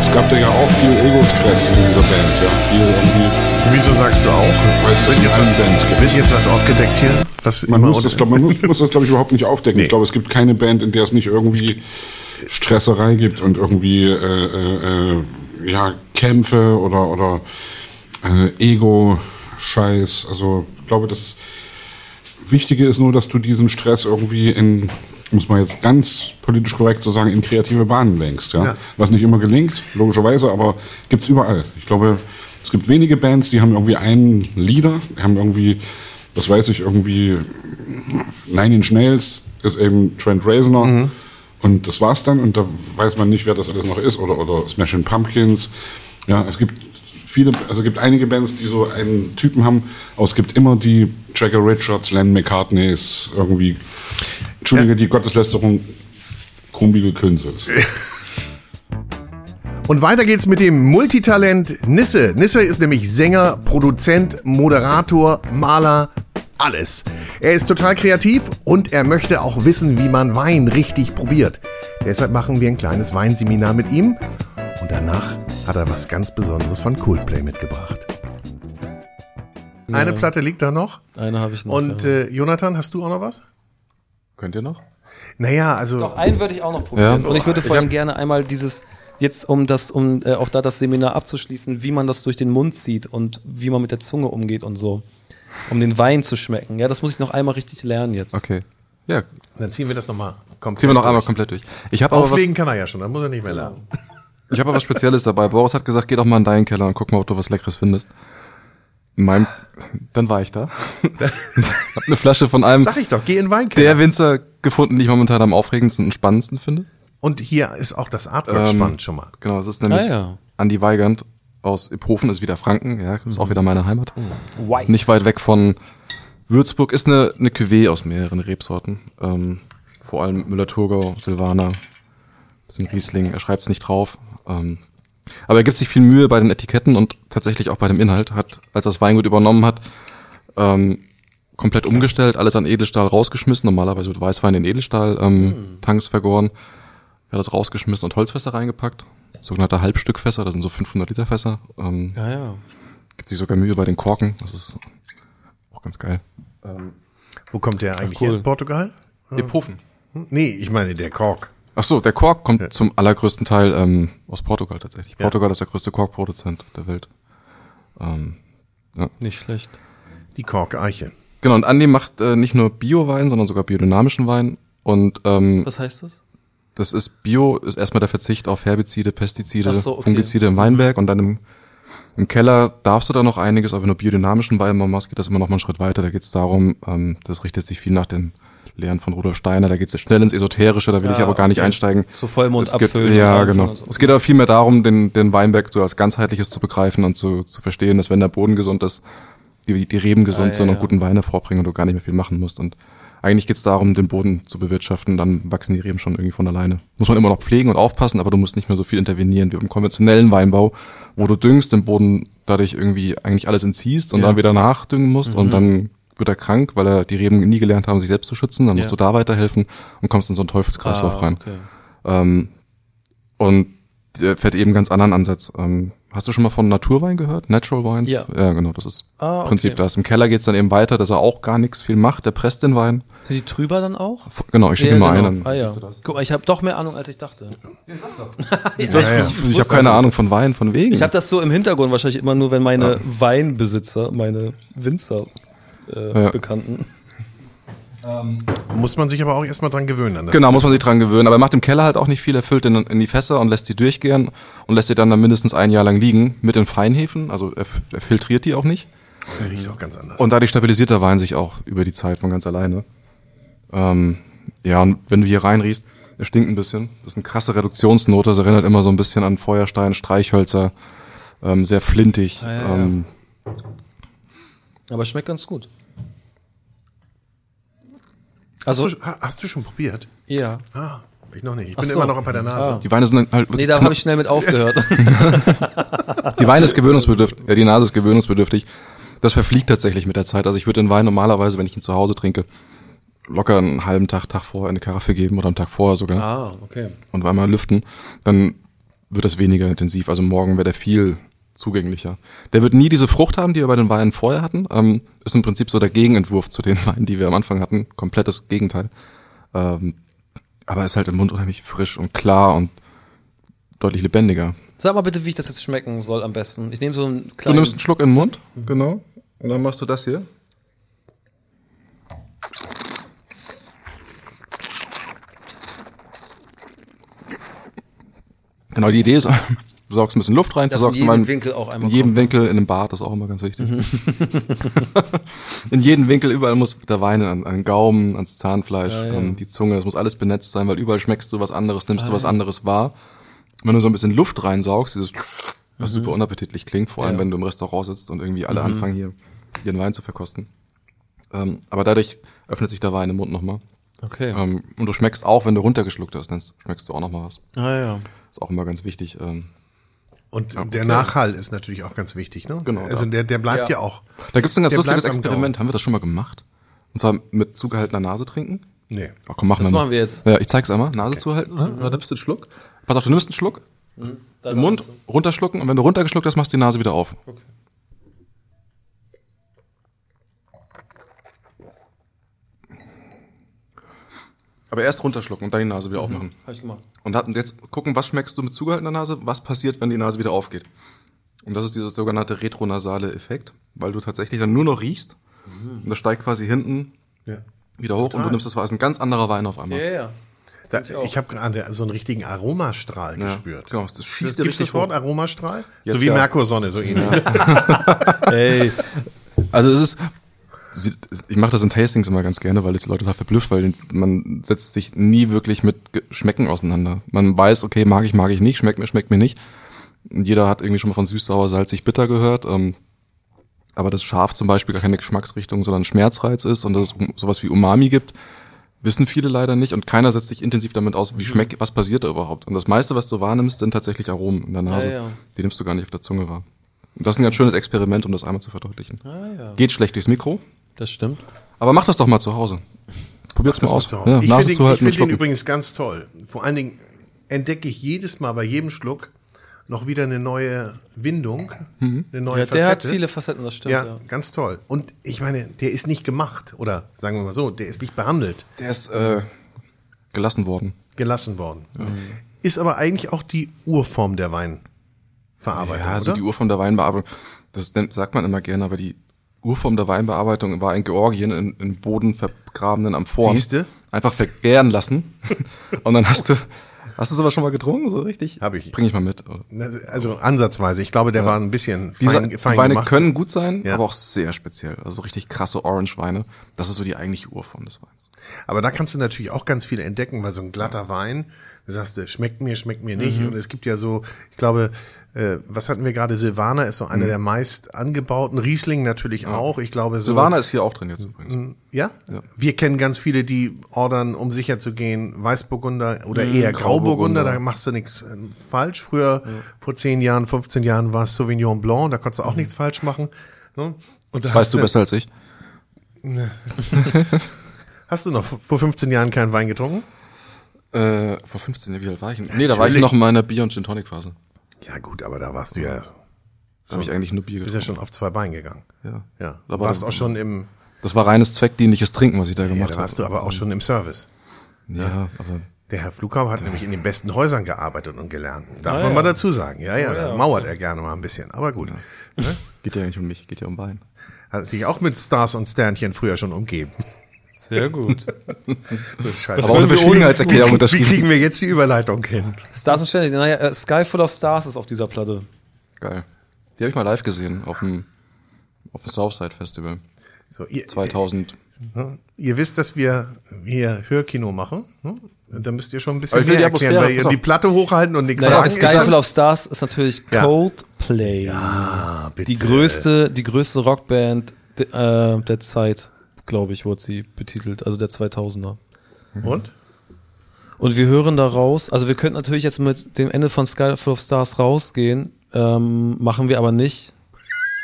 [0.00, 2.50] es gab da ja auch viel Ego-Stress in dieser Band, ja.
[2.70, 3.72] Viel irgendwie.
[3.72, 4.54] Wieso sagst du auch?
[4.82, 6.00] Weil es das in jetzt, allen Bands gibt.
[6.00, 7.22] wird jetzt was aufgedeckt hier?
[7.42, 9.76] Was Man muss das, glaub, man muss, muss das, glaube ich, überhaupt nicht aufdecken.
[9.76, 9.84] Nee.
[9.84, 11.76] Ich glaube, es gibt keine Band, in der es nicht irgendwie
[12.48, 17.40] Stresserei gibt und irgendwie äh, äh, äh, ja, Kämpfe oder, oder
[18.24, 20.26] äh, Ego-Scheiß.
[20.30, 21.36] Also ich glaube, das
[22.48, 24.88] Wichtige ist nur, dass du diesen Stress irgendwie in,
[25.32, 28.52] muss man jetzt ganz politisch korrekt so sagen, in kreative Bahnen lenkst.
[28.52, 28.64] Ja?
[28.64, 28.76] Ja.
[28.96, 30.76] Was nicht immer gelingt, logischerweise, aber
[31.08, 31.64] gibt's überall.
[31.78, 32.18] Ich glaube,
[32.62, 35.80] es gibt wenige Bands, die haben irgendwie einen Leader, die haben irgendwie,
[36.34, 37.38] das weiß ich, irgendwie
[38.46, 41.10] Nine Inch Nails ist eben Trent Reznor
[41.62, 42.66] und das war's dann und da
[42.96, 45.70] weiß man nicht, wer das alles noch ist oder, oder Smashing Pumpkins.
[46.26, 46.74] Ja, es gibt
[47.26, 49.84] viele, also es gibt einige Bands, die so einen Typen haben,
[50.16, 53.76] aber es gibt immer die Jagger Richards, Len McCartneys, irgendwie,
[54.60, 55.80] Entschuldige, die Gotteslästerung,
[56.72, 57.68] Krummbiegel Künzels.
[59.88, 62.32] Und weiter geht's mit dem Multitalent Nisse.
[62.36, 66.10] Nisse ist nämlich Sänger, Produzent, Moderator, Maler,
[66.58, 67.02] alles.
[67.40, 71.58] Er ist total kreativ und er möchte auch wissen, wie man Wein richtig probiert.
[72.04, 74.16] Deshalb machen wir ein kleines Weinseminar mit ihm
[74.80, 75.34] und danach
[75.66, 77.98] hat er was ganz Besonderes von Coldplay mitgebracht.
[79.90, 81.00] Eine Platte liegt da noch.
[81.16, 81.74] Eine habe ich noch.
[81.74, 82.10] Und ja.
[82.10, 83.42] äh, Jonathan, hast du auch noch was?
[84.40, 84.80] Könnt ihr noch?
[85.36, 87.22] Naja, also Doch, einen würde ich auch noch probieren.
[87.22, 87.28] Ja.
[87.28, 88.86] Und ich würde vor allem hab- gerne einmal dieses,
[89.18, 92.48] jetzt um das, um äh, auch da das Seminar abzuschließen, wie man das durch den
[92.48, 95.02] Mund zieht und wie man mit der Zunge umgeht und so.
[95.70, 96.78] Um den Wein zu schmecken.
[96.78, 98.32] Ja, das muss ich noch einmal richtig lernen jetzt.
[98.32, 98.62] Okay.
[99.08, 99.24] Ja,
[99.58, 101.26] dann ziehen wir das nochmal komplett ziehen wir noch einmal durch.
[101.26, 101.62] komplett durch.
[101.90, 103.86] Ich habe aber was, Auflegen kann er ja schon, dann muss er nicht mehr lernen.
[104.50, 105.48] ich habe aber was Spezielles dabei.
[105.48, 107.50] Boris hat gesagt, geh doch mal in deinen Keller und guck mal, ob du was
[107.50, 108.08] Leckeres findest.
[109.20, 109.46] In meinem,
[110.14, 110.70] dann war ich da.
[111.02, 113.84] hab eine Flasche von einem Sag ich doch, geh in den Weinkeller.
[113.88, 116.86] der Winzer gefunden, die ich momentan am aufregendsten und spannendsten finde.
[117.20, 119.26] Und hier ist auch das Artwork Ähm, spannend schon mal.
[119.40, 120.38] Genau, das ist nämlich Ah, ja.
[120.56, 121.26] Andi Weigand
[121.60, 124.14] aus Iphofen, ist wieder Franken, ja, ist auch wieder meine Heimat.
[124.56, 124.90] White.
[124.90, 125.74] Nicht weit weg von
[126.48, 129.00] Würzburg, ist eine, eine Cuvée aus mehreren Rebsorten.
[129.20, 129.60] Ähm,
[130.02, 131.72] vor allem Müller-Thurgau, Silvaner,
[132.66, 134.16] bisschen Riesling, er schreibt es nicht drauf.
[134.48, 134.78] Ähm,
[135.46, 138.32] aber er gibt sich viel Mühe bei den Etiketten und tatsächlich auch bei dem Inhalt.
[138.32, 139.80] Hat, als er das Weingut übernommen hat,
[140.56, 141.04] ähm,
[141.56, 143.66] komplett umgestellt, alles an Edelstahl rausgeschmissen.
[143.66, 146.50] Normalerweise wird Weißwein in Edelstahl ähm, Tanks vergoren.
[147.28, 149.04] Er hat das rausgeschmissen und Holzfässer reingepackt.
[149.40, 151.60] Sogenannte Halbstückfässer, das sind so 500 Liter Fässer.
[151.78, 152.54] Ähm, Ja, ja.
[153.16, 154.34] Gibt sich sogar Mühe bei den Korken.
[154.40, 154.78] Das ist
[155.72, 156.20] auch ganz geil.
[157.52, 158.36] Wo kommt der eigentlich cool.
[158.36, 158.42] her?
[158.42, 158.92] Portugal?
[159.30, 159.78] Iphofen.
[160.12, 160.26] Hm?
[160.30, 161.50] Nee, ich meine der Kork.
[161.74, 165.16] Ach so, der Kork kommt zum allergrößten Teil ähm, aus Portugal tatsächlich.
[165.16, 167.08] Portugal ist der größte Korkproduzent der Welt.
[168.00, 168.36] Ähm,
[169.18, 169.70] Nicht schlecht.
[170.36, 171.12] Die Kork-Eiche.
[171.40, 174.58] genau, und Andi macht äh, nicht nur Bio-Wein, sondern sogar biodynamischen Wein.
[174.82, 176.22] Und ähm, Was heißt das?
[176.74, 180.04] das ist Bio, ist erstmal der Verzicht auf Herbizide, Pestizide, so, okay.
[180.04, 181.38] Fungizide im Weinberg und dann im,
[182.16, 185.18] im Keller darfst du da noch einiges, aber wenn du biodynamischen Wein mal machst, geht
[185.18, 186.02] das immer noch mal einen Schritt weiter.
[186.02, 188.32] Da geht es darum, ähm, das richtet sich viel nach den
[188.76, 191.34] Lehren von Rudolf Steiner, da geht es schnell ins Esoterische, da will Ja, ich aber
[191.34, 191.66] gar nicht okay.
[191.66, 192.04] einsteigen.
[192.08, 193.68] Zu Vollmond es geht, abfüllen Ja, und genau.
[193.70, 193.84] und so.
[193.88, 197.42] Es geht aber vielmehr darum, den, den Weinberg so als ganzheitliches zu begreifen und zu,
[197.44, 199.02] zu verstehen, dass wenn der Boden gesund ist,
[199.68, 200.80] die, die Reben gesund Ah, ja, sind und ja.
[200.80, 202.58] guten Wein hervorbringen und du gar nicht mehr viel machen musst.
[202.58, 202.76] Und
[203.22, 206.80] eigentlich geht's darum, den Boden zu bewirtschaften, dann wachsen die Reben schon irgendwie von alleine.
[206.96, 209.52] Muss man immer noch pflegen und aufpassen, aber du musst nicht mehr so viel intervenieren
[209.52, 210.72] wie im konventionellen Weinbau,
[211.16, 214.28] wo du düngst, den Boden dadurch irgendwie eigentlich alles entziehst und Ja.
[214.28, 215.50] dann wieder nachdüngen musst und Mhm.
[215.50, 218.66] dann wird er krank, weil er die Reben nie gelernt haben, sich selbst zu schützen.
[218.68, 218.96] Dann musst Ja.
[218.96, 219.66] du da weiterhelfen
[220.00, 221.38] und kommst in so einen Teufelskreislauf Ah, rein.
[221.40, 221.56] okay.
[222.04, 222.48] Ähm,
[223.38, 223.66] und
[224.20, 225.52] der fährt eben einen ganz anderen Ansatz.
[225.56, 227.48] Ähm, hast du schon mal von Naturwein gehört?
[227.48, 228.10] Natural Wines?
[228.10, 228.24] Ja.
[228.36, 229.82] Ja, genau, das ist Ah, im Prinzip okay.
[229.82, 229.96] das.
[229.96, 232.26] Im Keller geht's dann eben weiter, dass er auch gar nichts viel macht.
[232.26, 233.04] Der presst den Wein.
[233.22, 234.26] Sind die trüber dann auch?
[234.50, 235.28] Genau, ich schicke Ja, mal genau.
[235.28, 235.46] einen.
[235.46, 235.72] Ah, ja.
[236.02, 237.50] Guck mal, ich habe doch mehr Ahnung, als ich dachte.
[238.78, 240.92] Ich, ich habe keine Ahnung von Wein, von wegen.
[240.92, 245.26] Ich habe das so im Hintergrund wahrscheinlich immer nur, wenn meine Weinbesitzer, meine Winzer
[245.96, 246.30] äh, Ja.
[246.30, 246.86] Bekannten.
[248.74, 250.30] Muss man sich aber auch erstmal dran gewöhnen.
[250.32, 251.26] Genau, muss man sich dran gewöhnen.
[251.26, 252.34] Aber er macht im Keller halt auch nicht viel.
[252.34, 254.30] Er füllt den in die Fässer und lässt die durchgehen
[254.66, 257.30] und lässt die dann, dann mindestens ein Jahr lang liegen mit den Feinhefen.
[257.30, 258.88] Also er, er filtriert die auch nicht.
[259.38, 260.18] Der riecht auch ganz anders.
[260.18, 262.84] Und dadurch stabilisiert der Wein sich auch über die Zeit von ganz alleine.
[263.70, 264.16] Ähm,
[264.64, 265.84] ja, und wenn du hier reinriechst,
[266.16, 266.88] er stinkt ein bisschen.
[267.00, 268.30] Das ist eine krasse Reduktionsnote.
[268.30, 270.72] Das erinnert immer so ein bisschen an Feuerstein, Streichhölzer.
[271.42, 272.40] Ähm, sehr flintig.
[272.42, 272.74] Ah, ja, ja.
[272.76, 273.04] ähm,
[274.90, 275.68] Aber schmeckt ganz gut.
[278.66, 280.06] Also, hast, du, ha- hast du schon probiert?
[280.26, 280.58] ja.
[280.74, 281.00] Ah,
[281.32, 281.68] ich noch nicht.
[281.70, 281.96] Ich Ach bin so.
[282.02, 282.72] immer noch bei der Nase.
[282.74, 282.80] Ah.
[282.82, 284.74] die Weine sind halt Nee, da habe ich schnell mit aufgehört.
[286.40, 287.46] Die Weine ist gewöhnungsbedürftig.
[287.48, 288.66] Ja, die Nase ist gewöhnungsbedürftig.
[289.20, 290.46] Das verfliegt tatsächlich mit der Zeit.
[290.48, 292.46] Also ich würde den Wein normalerweise, wenn ich ihn zu Hause trinke,
[293.28, 296.20] locker einen halben Tag, Tag vorher in eine Karaffe geben oder am Tag vorher sogar.
[296.20, 296.88] ah, okay.
[297.12, 297.84] Und einmal lüften.
[298.24, 298.56] Dann
[299.08, 300.08] wird das weniger intensiv.
[300.08, 301.16] Also morgen wäre der viel
[301.54, 302.18] zugänglicher.
[302.52, 304.66] Der wird nie diese Frucht haben, die wir bei den Weinen vorher hatten.
[304.70, 307.86] Ähm, ist im Prinzip so der Gegenentwurf zu den Weinen, die wir am Anfang hatten.
[307.96, 308.88] Komplettes Gegenteil.
[309.54, 309.94] Ähm,
[310.66, 312.70] aber ist halt im Mund unheimlich frisch und klar und
[313.80, 314.54] deutlich lebendiger.
[314.78, 316.72] Sag mal bitte, wie ich das jetzt schmecken soll am besten.
[316.72, 317.56] Ich nehme so einen Du kleinen.
[317.56, 319.02] nimmst einen Schluck in den Mund, genau.
[319.40, 320.22] Und dann machst du das hier.
[328.74, 329.30] Genau, die Idee ist, du
[329.90, 332.16] saugst ein bisschen Luft rein, Dass versorgst in jedem Winkel auch einmal in jedem kommt.
[332.18, 333.68] Winkel, in einem Bad, das ist auch immer ganz wichtig.
[335.70, 339.12] in jedem Winkel, überall muss der Wein an, an den Gaumen, ans Zahnfleisch, Ja, ja.
[339.14, 342.06] Ähm, die Zunge, das muss alles benetzt sein, weil überall schmeckst du was anderes, nimmst
[342.08, 342.28] du Ah, was ja.
[342.28, 342.92] anderes wahr.
[343.62, 345.12] Wenn du so ein bisschen Luft reinsaugst, dieses
[345.78, 345.94] was Mhm.
[345.96, 347.20] super unappetitlich klingt, vor allem Ja.
[347.20, 348.66] wenn du im Restaurant sitzt und irgendwie alle Mhm.
[348.66, 349.12] anfangen hier
[349.64, 350.46] ihren Wein zu verkosten.
[351.32, 353.60] Ähm, aber dadurch öffnet sich der Wein im Mund nochmal.
[354.02, 354.30] Okay.
[354.36, 357.40] Ähm, und du schmeckst auch, wenn du runtergeschluckt hast, dann schmeckst du auch nochmal was.
[357.56, 357.98] Ah, ja.
[358.30, 359.18] Ist auch immer ganz wichtig.
[359.20, 359.44] Ähm,
[360.30, 360.88] Und Ja, der okay.
[360.88, 362.60] Nachhall ist natürlich auch ganz wichtig, ne?
[362.64, 363.78] Genau, Also der, der bleibt ja, Ja.
[363.78, 364.02] auch.
[364.32, 365.58] Da gibt's ein ganz lustiges Experiment.
[365.58, 366.44] Haben wir das schon mal gemacht?
[366.94, 368.60] Und zwar mit zugehaltener Nase trinken?
[368.88, 369.10] Nee.
[369.28, 370.26] Ach komm, machen Das wir machen wir jetzt.
[370.26, 370.90] Ja, ich zeig's einmal.
[370.90, 371.54] Nase zuhalten.
[371.54, 371.76] Ne?
[371.80, 372.48] Dann nimmst du einen Schluck.
[372.86, 373.62] Pass auf, du nimmst einen Schluck.
[373.96, 374.16] Dann
[374.54, 377.14] Im Mund runterschlucken und wenn du runtergeschluckt hast, machst du die Nase wieder auf.
[377.26, 377.40] Okay.
[384.70, 386.32] Aber erst runterschlucken und dann die Nase wieder aufmachen.
[386.46, 386.80] Hab ich gemacht.
[387.02, 389.96] Und hat- und jetzt gucken, was schmeckst du mit zugehaltener Nase, was passiert, wenn die
[389.98, 390.62] Nase wieder aufgeht.
[391.44, 395.16] Und das ist dieser sogenannte retronasale Effekt, weil du tatsächlich dann nur noch riechst
[395.64, 396.92] und das steigt quasi hinten
[397.26, 397.38] Ja.
[397.78, 398.26] wieder hoch und Total.
[398.26, 399.78] du nimmst das war ist ein ganz anderer Wein auf einmal.
[399.80, 400.10] Ja, ja.
[400.70, 403.68] Da, ich habe gerade so einen richtigen Aromastrahl Ja, gespürt.
[403.70, 404.94] genau, das schießt dir Gibt's das richtig Wort hoch.
[404.94, 405.64] Aromastrahl?
[405.82, 406.14] Jetzt so wie ja.
[406.14, 407.22] Merkursonne, so ähnlich.
[408.30, 408.70] Ey.
[409.50, 409.98] Also es ist,
[411.28, 413.72] ich mache das in Tastings immer ganz gerne, weil es die Leute total verblüfft, weil
[413.92, 415.76] man setzt sich nie wirklich mit
[416.10, 417.02] Schmecken auseinander.
[417.10, 419.38] Man weiß, okay, mag ich, mag ich nicht, schmeckt mir, schmeckt mir nicht.
[420.08, 422.44] Und jeder hat irgendwie schon mal von süß, sauer, salzig, bitter gehört.
[422.44, 422.74] Ähm,
[423.74, 427.42] aber das Scharf zum Beispiel gar keine Geschmacksrichtung, sondern Schmerzreiz ist und dass es sowas
[427.42, 428.12] wie Umami gibt,
[428.82, 432.04] wissen viele leider nicht und keiner setzt sich intensiv damit aus, wie schmeckt, was passiert
[432.04, 432.46] da überhaupt.
[432.46, 434.88] Und das meiste, was du wahrnimmst, sind tatsächlich Aromen in der Nase.
[434.88, 435.10] Ja, ja.
[435.36, 436.44] Die nimmst du gar nicht auf der Zunge wahr.
[436.96, 439.00] Das ist ein ganz schönes Experiment, um das einmal zu verdeutlichen.
[439.04, 439.54] Ah, ja.
[439.54, 440.40] Geht schlecht durchs Mikro,
[440.76, 441.18] Das stimmt.
[441.58, 442.58] aber mach das doch mal zu Hause.
[443.34, 443.86] Probiert's mal mal aus.
[443.86, 444.10] zu Hause.
[444.10, 446.06] Ja, ich Nase finde den, ich find den übrigens ganz toll.
[446.26, 446.78] Vor allen Dingen
[447.28, 449.10] entdecke ich jedes Mal bei jedem Schluck
[449.68, 452.04] noch wieder eine neue Windung, Mhm.
[452.12, 452.88] eine neue Ja, der hat Facette.
[452.88, 453.72] viele Facetten, das stimmt.
[453.72, 454.00] ja, Ja.
[454.08, 454.58] ganz toll.
[454.66, 457.94] Und ich meine, der ist nicht gemacht oder sagen wir mal so, der ist nicht
[457.94, 459.22] behandelt, Der ist äh,
[460.12, 460.72] gelassen worden.
[460.96, 461.66] gelassen worden.
[462.42, 466.14] Ist aber eigentlich auch die Urform der Weinverarbeitung, Ja, also oder?
[466.18, 467.08] die Urform der Weinbearbeitung,
[467.52, 468.96] das sagt man immer gerne, aber die
[469.42, 473.34] Urform der Weinbearbeitung war in Georgien in, in Boden vergrabenen Amphoren.
[473.34, 473.66] Siehste?
[473.90, 475.14] Einfach vergären lassen.
[475.84, 476.34] und dann hast du,
[476.96, 478.38] hast du sowas schon mal getrunken, so richtig?
[478.40, 478.70] Hab ich.
[478.70, 479.24] Bring ich mal mit.
[479.88, 480.82] Also ansatzweise.
[480.82, 482.88] Ich glaube, der war ein bisschen fein, die fein Weine gemacht.
[482.88, 483.74] können gut sein, Ja.
[483.74, 484.76] aber auch sehr speziell.
[484.84, 486.24] Also so richtig krasse Orange-Weine.
[486.56, 488.10] Das ist so die eigentliche Urform des Weins.
[488.46, 491.24] Aber da kannst du natürlich auch ganz viel entdecken, weil so ein glatter Wein,
[491.66, 493.20] sagst du, schmeckt mir, schmeckt mir nicht.
[493.20, 493.28] Mhm.
[493.28, 494.70] Und es gibt ja so, ich glaube,
[495.14, 496.16] äh, was hatten wir gerade?
[496.16, 497.08] Silvaner ist so einer Mhm.
[497.08, 498.38] der meist angebauten.
[498.38, 499.58] Riesling natürlich auch.
[499.58, 501.56] Ich glaube, so, Silvaner ist hier auch drin jetzt übrigens.
[501.72, 501.90] Ja?
[502.08, 502.20] Ja.
[502.36, 507.22] Wir kennen ganz viele, die ordern, um sicher zu gehen, Weißburgunder oder Mhm, eher Grauburgunder.
[507.22, 507.24] Grauburgunder.
[507.24, 508.16] Da machst du nichts äh,
[508.48, 508.80] falsch.
[508.82, 509.22] Früher,
[509.60, 511.90] vor 10 Jahren, 15 Jahren war es Sauvignon Blanc.
[511.90, 513.08] Da konntest du auch nichts falsch machen.
[513.56, 513.74] Ne?
[514.12, 515.06] Und da Das weißt du besser als ich.
[517.88, 519.82] Hast du noch vor 15 Jahren keinen Wein getrunken?
[520.72, 522.18] Äh, vor 15 Jahren, wie alt war ich?
[522.18, 522.28] denn?
[522.36, 522.80] Nee, da war ich Natürlich.
[522.82, 524.12] noch in meiner Bier- und Gin-Tonic-Phase.
[524.66, 525.82] Ja gut, aber da warst du ja...
[526.68, 528.62] Da habe ich eigentlich nur Bier Du bist ja schon auf zwei Beinen gegangen.
[528.84, 529.02] Ja.
[529.18, 529.40] Ja.
[529.48, 530.46] Du Aber warst das- auch schon im...
[530.82, 532.82] Das war reines zweckdienliches Trinken, was ich da Ja, gemacht da habe.
[532.82, 534.08] warst du aber auch schon im Service.
[534.68, 538.46] Ja, aber Der Herr Flugau hat nämlich in den besten Häusern gearbeitet und gelernt.
[538.62, 538.94] Darf Ah, man ja.
[538.94, 539.60] mal dazu sagen.
[539.60, 541.30] Ja, ja, Ah, da ja, mauert er gerne mal ein bisschen.
[541.32, 541.70] Aber gut.
[542.16, 542.36] Ne?
[542.62, 543.80] geht ja nicht um mich, geht ja um Wein.
[544.30, 546.70] Hat sich auch mit Stars und Sternchen früher schon umgeben.
[547.50, 548.06] Sehr gut.
[548.46, 549.44] Das ist scheiße.
[549.48, 550.86] Aber ohne Verschwiegenheitserklärung Wie unterschrieben.
[550.86, 552.34] kriegen wir jetzt die Überleitung hin?
[552.52, 555.22] Stars und naja, äh, Sky Full of Stars ist auf dieser Platte.
[555.78, 556.04] Geil.
[556.58, 557.84] Die habe ich mal live gesehen auf dem,
[558.72, 559.76] auf dem Southside Festival.
[560.28, 561.34] So, ihr, 2000.
[561.74, 561.98] Ne?
[562.16, 563.08] Ihr wisst, dass wir
[563.44, 564.64] hier Hörkino machen.
[564.82, 564.96] Ne?
[565.28, 567.50] Da müsst ihr schon ein bisschen Aber ich will mehr erklären, weil ihr die Platte
[567.50, 568.50] hochhalten und nichts Naja, sagen.
[568.50, 570.22] Sky Full of Stars ist natürlich Ja.
[570.24, 571.26] Coldplay.
[571.26, 572.32] Ja, bitte.
[572.32, 575.90] Die größte, die größte Rockband de, äh, der Zeit,
[576.30, 578.56] glaube ich, wurde sie betitelt, also der 2000er.
[579.24, 579.50] Und?
[580.58, 583.76] Und wir hören da raus, also wir könnten natürlich jetzt mit dem Ende von Sky
[583.76, 586.92] Full of Stars rausgehen, ähm, machen wir aber nicht.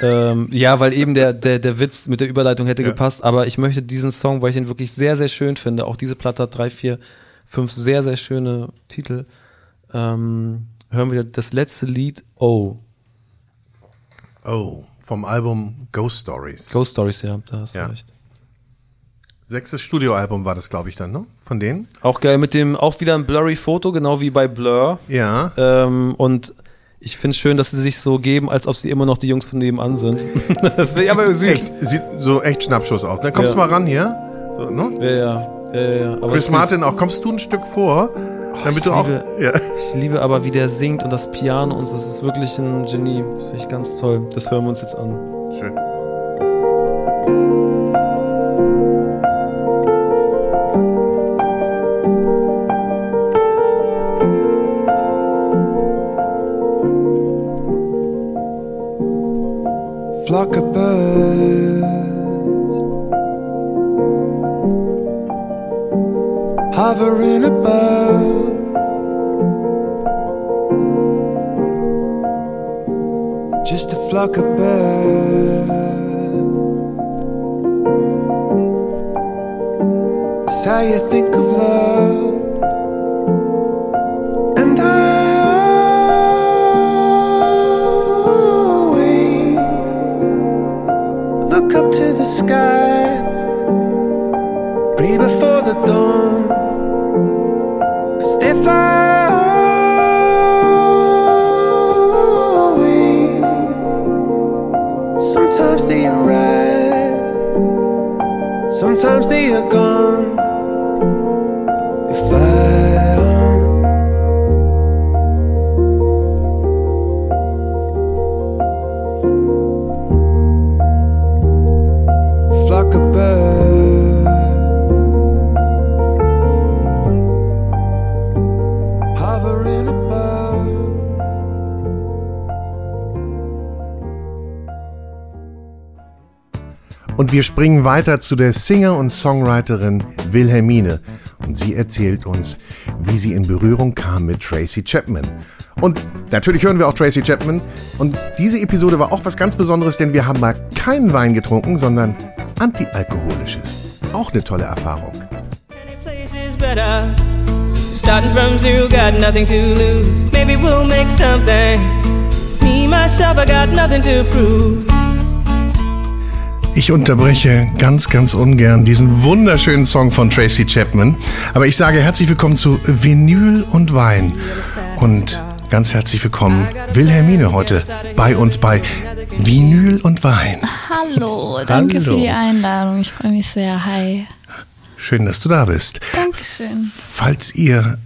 [0.03, 2.89] Ähm, ja, weil eben der, der, der Witz mit der Überleitung hätte Ja.
[2.89, 5.97] gepasst, aber ich möchte diesen Song, weil ich ihn wirklich sehr, sehr schön finde, auch
[5.97, 6.99] diese Platte hat drei, vier,
[7.47, 9.25] fünf sehr, sehr schöne Titel,
[9.95, 12.77] ähm, hören wir das letzte Lied, Oh,
[14.45, 16.71] Oh, vom Album Ghost Stories.
[16.73, 17.87] Ghost Stories, ja, da hast Ja.
[17.87, 18.13] du recht.
[19.49, 21.25] Sechstes Studioalbum war das, glaube ich, dann, ne?
[21.39, 21.87] Von denen?
[22.03, 24.99] Auch geil, mit dem, auch wieder ein blurry Foto, genau wie bei Blur.
[25.07, 25.53] Ja.
[25.57, 26.53] Ähm, und
[26.99, 29.29] ich finde es schön, dass sie sich so geben, als ob sie immer noch die
[29.29, 30.21] Jungs von nebenan sind.
[30.77, 31.49] das wäre aber süß.
[31.49, 33.21] Echt, sieht so echt Schnappschuss aus.
[33.21, 33.61] Dann kommst Ja.
[33.65, 34.17] du mal ran hier.
[34.53, 34.99] So, ne?
[35.01, 35.71] Ja, ja.
[35.75, 36.29] ja, ja, ja.
[36.29, 38.11] Chris Martin, auch kommst du ein Stück vor,
[38.65, 39.07] damit ich du auch.
[39.07, 39.53] liebe, Ja.
[39.55, 42.85] Ich liebe aber, wie der singt und das Piano und so, das ist wirklich ein
[42.85, 43.23] Genie.
[43.39, 44.27] Das finde ich ganz toll.
[44.35, 45.17] Das hören wir uns jetzt an.
[45.57, 45.73] Schön.
[60.37, 61.83] Flock of birds
[66.77, 68.21] hovering above.
[73.65, 75.71] Just a flock of birds.
[80.51, 81.96] It's how you think of love.
[92.47, 93.19] Sky,
[94.97, 96.16] breathe before the dawn.
[137.17, 141.01] Und wir springen weiter zu der Singer und Songwriterin Wilhelmine.
[141.47, 142.59] Und sie erzählt uns,
[143.01, 145.25] wie sie in Berührung kam mit Tracy Chapman.
[145.81, 146.01] Und
[146.31, 147.61] natürlich hören wir auch Tracy Chapman.
[147.99, 151.79] Und diese Episode war auch was ganz Besonderes, denn wir haben mal keinen Wein getrunken,
[151.79, 152.15] sondern
[152.59, 153.79] antialkoholisches.
[154.13, 155.13] Auch eine tolle Erfahrung.
[157.95, 160.25] Starting from zero, got nothing to lose.
[160.31, 161.81] Maybe we'll make something.
[162.63, 164.96] Me, myself, I got nothing to prove.
[166.77, 171.17] Ich unterbreche ganz, ganz ungern diesen wunderschönen Song von Tracy Chapman.
[171.55, 174.35] Aber ich sage herzlich willkommen zu Vinyl und Wein.
[174.97, 177.83] Und ganz herzlich willkommen Wilhelmine heute
[178.15, 178.83] bei uns bei
[179.39, 180.59] Vinyl und Wein.
[180.91, 182.13] Hallo, danke Hallo.
[182.13, 183.01] für die Einladung.
[183.01, 183.87] Ich freue mich sehr.
[183.87, 184.27] Hi.
[184.99, 186.01] Schön, dass du da bist.
[186.13, 186.93] Dankeschön.
[186.95, 187.97] Falls ihr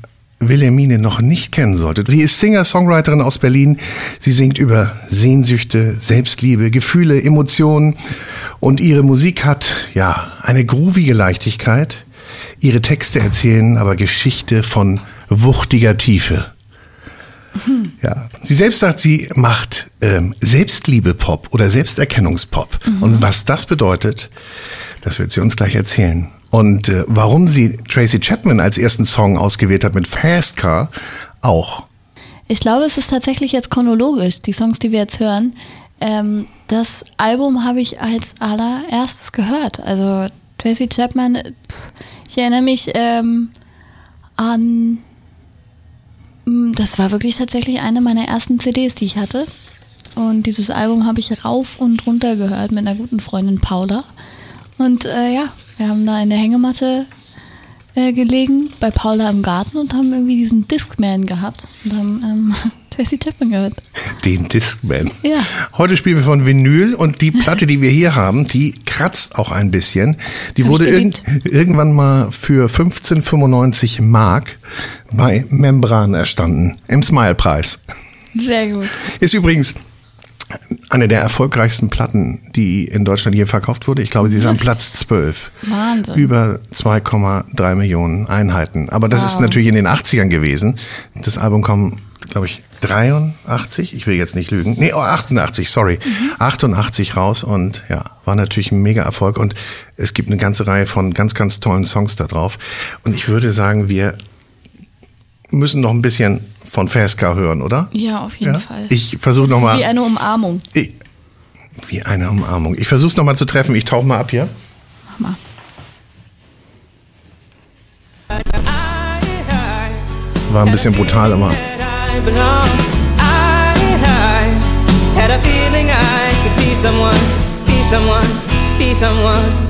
[0.41, 3.76] Wilhelmine noch nicht kennen solltet, sie ist Singer-Songwriterin aus Berlin.
[4.18, 7.97] Sie singt über Sehnsüchte, Selbstliebe, Gefühle, Emotionen
[8.59, 12.05] und ihre Musik hat, ja, eine groovige Leichtigkeit.
[12.59, 16.47] Ihre Texte erzählen aber Geschichte von wuchtiger Tiefe.
[18.01, 22.78] Ja, sie selbst sagt, sie macht ähm, Selbstliebe-Pop oder Selbsterkennungspop.
[23.01, 24.30] Und was das bedeutet,
[25.03, 26.28] das wird sie uns gleich erzählen.
[26.51, 30.90] Und äh, warum sie Tracy Chapman als ersten Song ausgewählt hat mit Fast Car,
[31.40, 31.84] auch.
[32.48, 35.55] Ich glaube, es ist tatsächlich jetzt chronologisch, die Songs, die wir jetzt hören.
[36.01, 39.80] Ähm, das Album habe ich als allererstes gehört.
[39.80, 40.28] Also
[40.59, 41.92] Tracy Chapman, pff,
[42.26, 43.51] ich erinnere mich ähm,
[44.36, 44.98] an,
[46.46, 49.46] mm, das war wirklich tatsächlich eine meiner ersten CDs, die ich hatte.
[50.16, 54.05] Und dieses Album habe ich rauf und runter gehört mit einer guten Freundin Paula.
[54.76, 55.44] Und äh, ja,
[55.80, 57.06] wir haben da in der Hängematte
[57.94, 62.54] äh, gelegen bei Paula im Garten und haben irgendwie diesen Discman gehabt und haben ähm,
[62.90, 63.74] Tracy Chapman gehört.
[64.26, 65.10] Den Discman.
[65.22, 65.42] Ja.
[65.78, 69.50] Heute spielen wir von Vinyl und die Platte, die wir hier haben, die kratzt auch
[69.50, 70.18] ein bisschen.
[70.58, 74.58] Die Hab wurde irgend, irgendwann mal für 15,95 Mark
[75.10, 76.76] bei Membran erstanden.
[76.88, 77.80] Im Smile-Preis.
[78.34, 78.88] Sehr gut.
[79.18, 79.74] Ist übrigens
[80.88, 84.03] eine der erfolgreichsten Platten, die in Deutschland je verkauft wurde.
[84.03, 85.51] Ich glaube, sie ist am Platz 12.
[85.62, 86.14] Wahnsinn.
[86.14, 88.88] Über 2,3 Millionen Einheiten.
[88.88, 89.42] Aber das ist Wow.
[89.42, 90.78] natürlich in den 80ern gewesen.
[91.14, 91.98] Das Album kam,
[92.30, 93.94] glaube ich, 83.
[93.94, 94.74] Ich will jetzt nicht lügen.
[94.78, 95.98] Nee, oh, 88, sorry.
[96.38, 99.38] 88 raus und ja, war natürlich ein mega Erfolg.
[99.38, 99.55] Und
[99.96, 102.59] es gibt eine ganze Reihe von ganz, ganz tollen Songs da drauf.
[103.05, 104.16] Und ich würde sagen, wir
[105.51, 106.40] müssen noch ein bisschen
[106.70, 107.88] von Fast-Car hören, oder?
[107.92, 108.60] Ja, auf jeden Ja?
[108.60, 108.86] Fall.
[108.90, 109.78] Ich versuche nochmal.
[109.78, 110.60] Wie eine Umarmung.
[110.72, 112.76] Wie eine Umarmung.
[112.78, 113.74] Ich versuche es nochmal zu treffen.
[113.74, 114.48] Ich tauche mal ab hier.
[115.08, 115.36] Mach mal.
[120.52, 121.36] War ein bisschen brutal I
[125.16, 127.18] had a feeling I could be someone,
[127.66, 128.26] be someone,
[128.78, 129.69] be someone.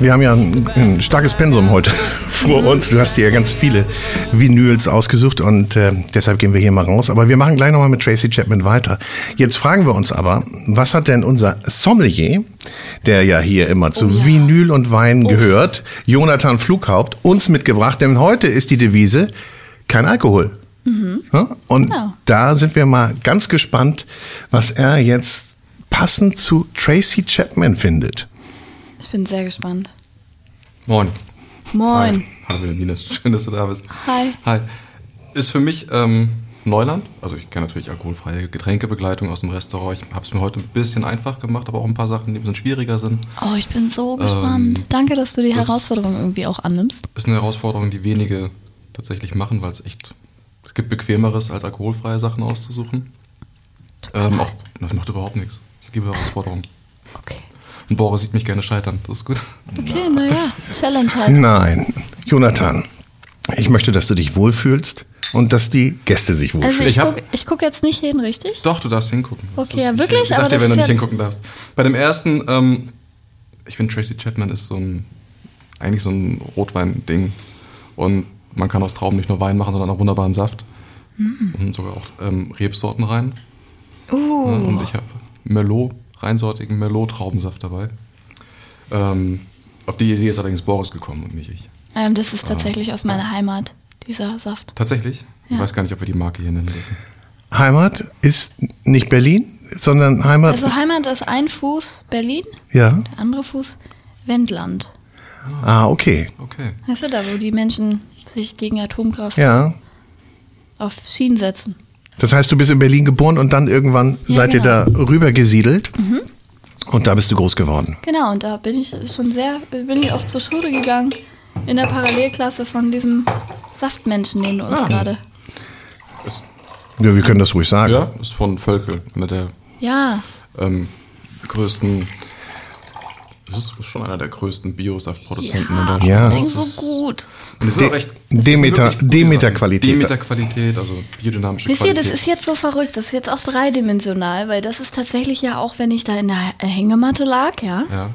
[0.00, 1.90] Wir haben ja ein, ein starkes Pensum heute
[2.28, 2.90] vor uns.
[2.90, 3.84] Du hast dir ja ganz viele
[4.30, 7.10] Vinyls ausgesucht und äh, deshalb gehen wir hier mal raus.
[7.10, 9.00] Aber wir machen gleich nochmal mit Tracy Chapman weiter.
[9.36, 12.44] Jetzt fragen wir uns aber, was hat denn unser Sommelier,
[13.06, 18.00] der ja hier immer zu Vinyl und Wein gehört, Jonathan Flughaupt, uns mitgebracht?
[18.00, 19.28] Denn heute ist die Devise
[19.88, 20.52] kein Alkohol.
[20.84, 21.22] Mhm.
[21.32, 21.48] Ja?
[21.66, 22.12] Und Genau.
[22.24, 24.06] da sind wir mal ganz gespannt,
[24.52, 25.56] was er jetzt
[25.90, 28.28] passend zu Tracy Chapman findet.
[29.00, 29.90] Ich bin sehr gespannt.
[30.86, 31.08] Moin.
[31.72, 32.16] Moin.
[32.20, 32.24] Hi.
[32.48, 33.84] Hallo Wilhelmine, schön, dass du da bist.
[34.06, 34.32] Hi.
[34.44, 34.60] Hi.
[35.34, 36.30] Ist für mich ähm,
[36.64, 37.04] Neuland.
[37.20, 39.98] Also ich kenne natürlich alkoholfreie Getränkebegleitung aus dem Restaurant.
[40.02, 42.40] Ich habe es mir heute ein bisschen einfach gemacht, aber auch ein paar Sachen, die
[42.40, 43.20] ein bisschen schwieriger sind.
[43.42, 44.84] Oh, ich bin so Ähm, gespannt.
[44.88, 47.08] Danke, dass du die das- Herausforderung irgendwie auch annimmst.
[47.14, 48.50] Ist eine Herausforderung, die wenige
[48.94, 50.14] tatsächlich machen, weil es echt,
[50.64, 53.12] es gibt bequemeres, als alkoholfreie Sachen auszusuchen.
[54.14, 55.60] Ähm, auch, das macht überhaupt nichts.
[55.86, 56.62] Ich liebe Herausforderungen.
[57.14, 57.36] Okay.
[57.90, 59.40] Und Boris sieht mich gerne scheitern, das ist gut.
[59.78, 60.52] Okay, naja.
[60.74, 61.36] Challenge halt.
[61.38, 61.86] Nein,
[62.26, 62.84] Jonathan,
[63.56, 66.88] ich möchte, dass du dich wohlfühlst und dass die Gäste sich Also wohlfühlen.
[66.90, 68.60] ich gucke ich guck jetzt nicht hin, richtig?
[68.62, 69.48] Doch, du darfst hingucken.
[69.56, 70.22] Okay, ja, wirklich?
[70.22, 71.40] Ich sag Aber dir, das wenn du ist nicht ja- hingucken darfst.
[71.76, 72.88] Bei dem ersten, ähm,
[73.66, 75.04] ich finde Tracy Chapman ist so ein,
[75.80, 77.32] eigentlich so ein Rotwein-Ding.
[77.96, 80.64] Und man kann aus Trauben nicht nur Wein machen, sondern auch wunderbaren Saft.
[81.16, 81.54] Mhm.
[81.58, 83.32] Und sogar auch ähm, Rebsorten rein.
[84.12, 84.16] Uh.
[84.16, 85.04] Und ich habe
[85.44, 87.88] Merlot, reinsortigen Merlot-Traubensaft dabei.
[88.90, 89.40] Ähm,
[89.86, 91.68] auf die Idee ist allerdings Boris gekommen und nicht ich.
[91.94, 92.48] Ähm, das ist Ah.
[92.48, 93.74] tatsächlich aus meiner Heimat,
[94.06, 94.72] dieser Saft.
[94.74, 95.24] Tatsächlich?
[95.46, 95.58] Ich Ja.
[95.58, 96.96] weiß gar nicht, ob wir die Marke hier nennen dürfen.
[97.52, 98.54] Heimat ist
[98.84, 100.52] nicht Berlin, sondern Heimat.
[100.52, 102.90] Also Heimat ist ein Fuß Berlin, ja.
[102.90, 103.78] der andere Fuß
[104.26, 104.92] Wendland.
[105.62, 106.30] Ah, okay.
[106.38, 106.72] Okay.
[106.86, 109.72] Weißt du, da wo die Menschen sich gegen Atomkraft Ja.
[110.76, 111.76] auf Schienen setzen.
[112.18, 115.04] Das heißt, du bist in Berlin geboren und dann irgendwann Ja, seid ihr da genau.
[115.04, 116.20] rüber gesiedelt Mhm.
[116.90, 117.96] und da bist du groß geworden.
[118.02, 121.10] Genau, und da bin ich schon sehr, bin ich auch zur Schule gegangen,
[121.66, 123.24] in der Parallelklasse von diesem
[123.74, 124.86] Saftmenschen, den du uns Ah.
[124.88, 125.18] gerade.
[127.00, 127.92] Ja, wir können das ruhig sagen.
[127.92, 129.46] Ja, ist von Völkel, einer der
[129.80, 130.20] Ja,
[130.58, 130.88] ähm,
[131.46, 132.08] größten
[133.50, 136.34] Das ist schon einer der größten Biosaftproduzenten Ja, in Deutschland.
[136.34, 136.40] Ja.
[136.40, 137.26] Das so ist- gut.
[137.60, 139.88] Und sind De- auch echt, Demeter- das gute Demeter-Qualität.
[139.90, 140.00] Sachen.
[140.00, 142.12] Demeter-Qualität, also biodynamische Wisst ihr, Qualität.
[142.12, 145.58] das ist jetzt so verrückt, das ist jetzt auch dreidimensional, weil das ist tatsächlich ja
[145.58, 148.10] auch, wenn ich da in der Hängematte lag, ja, ja.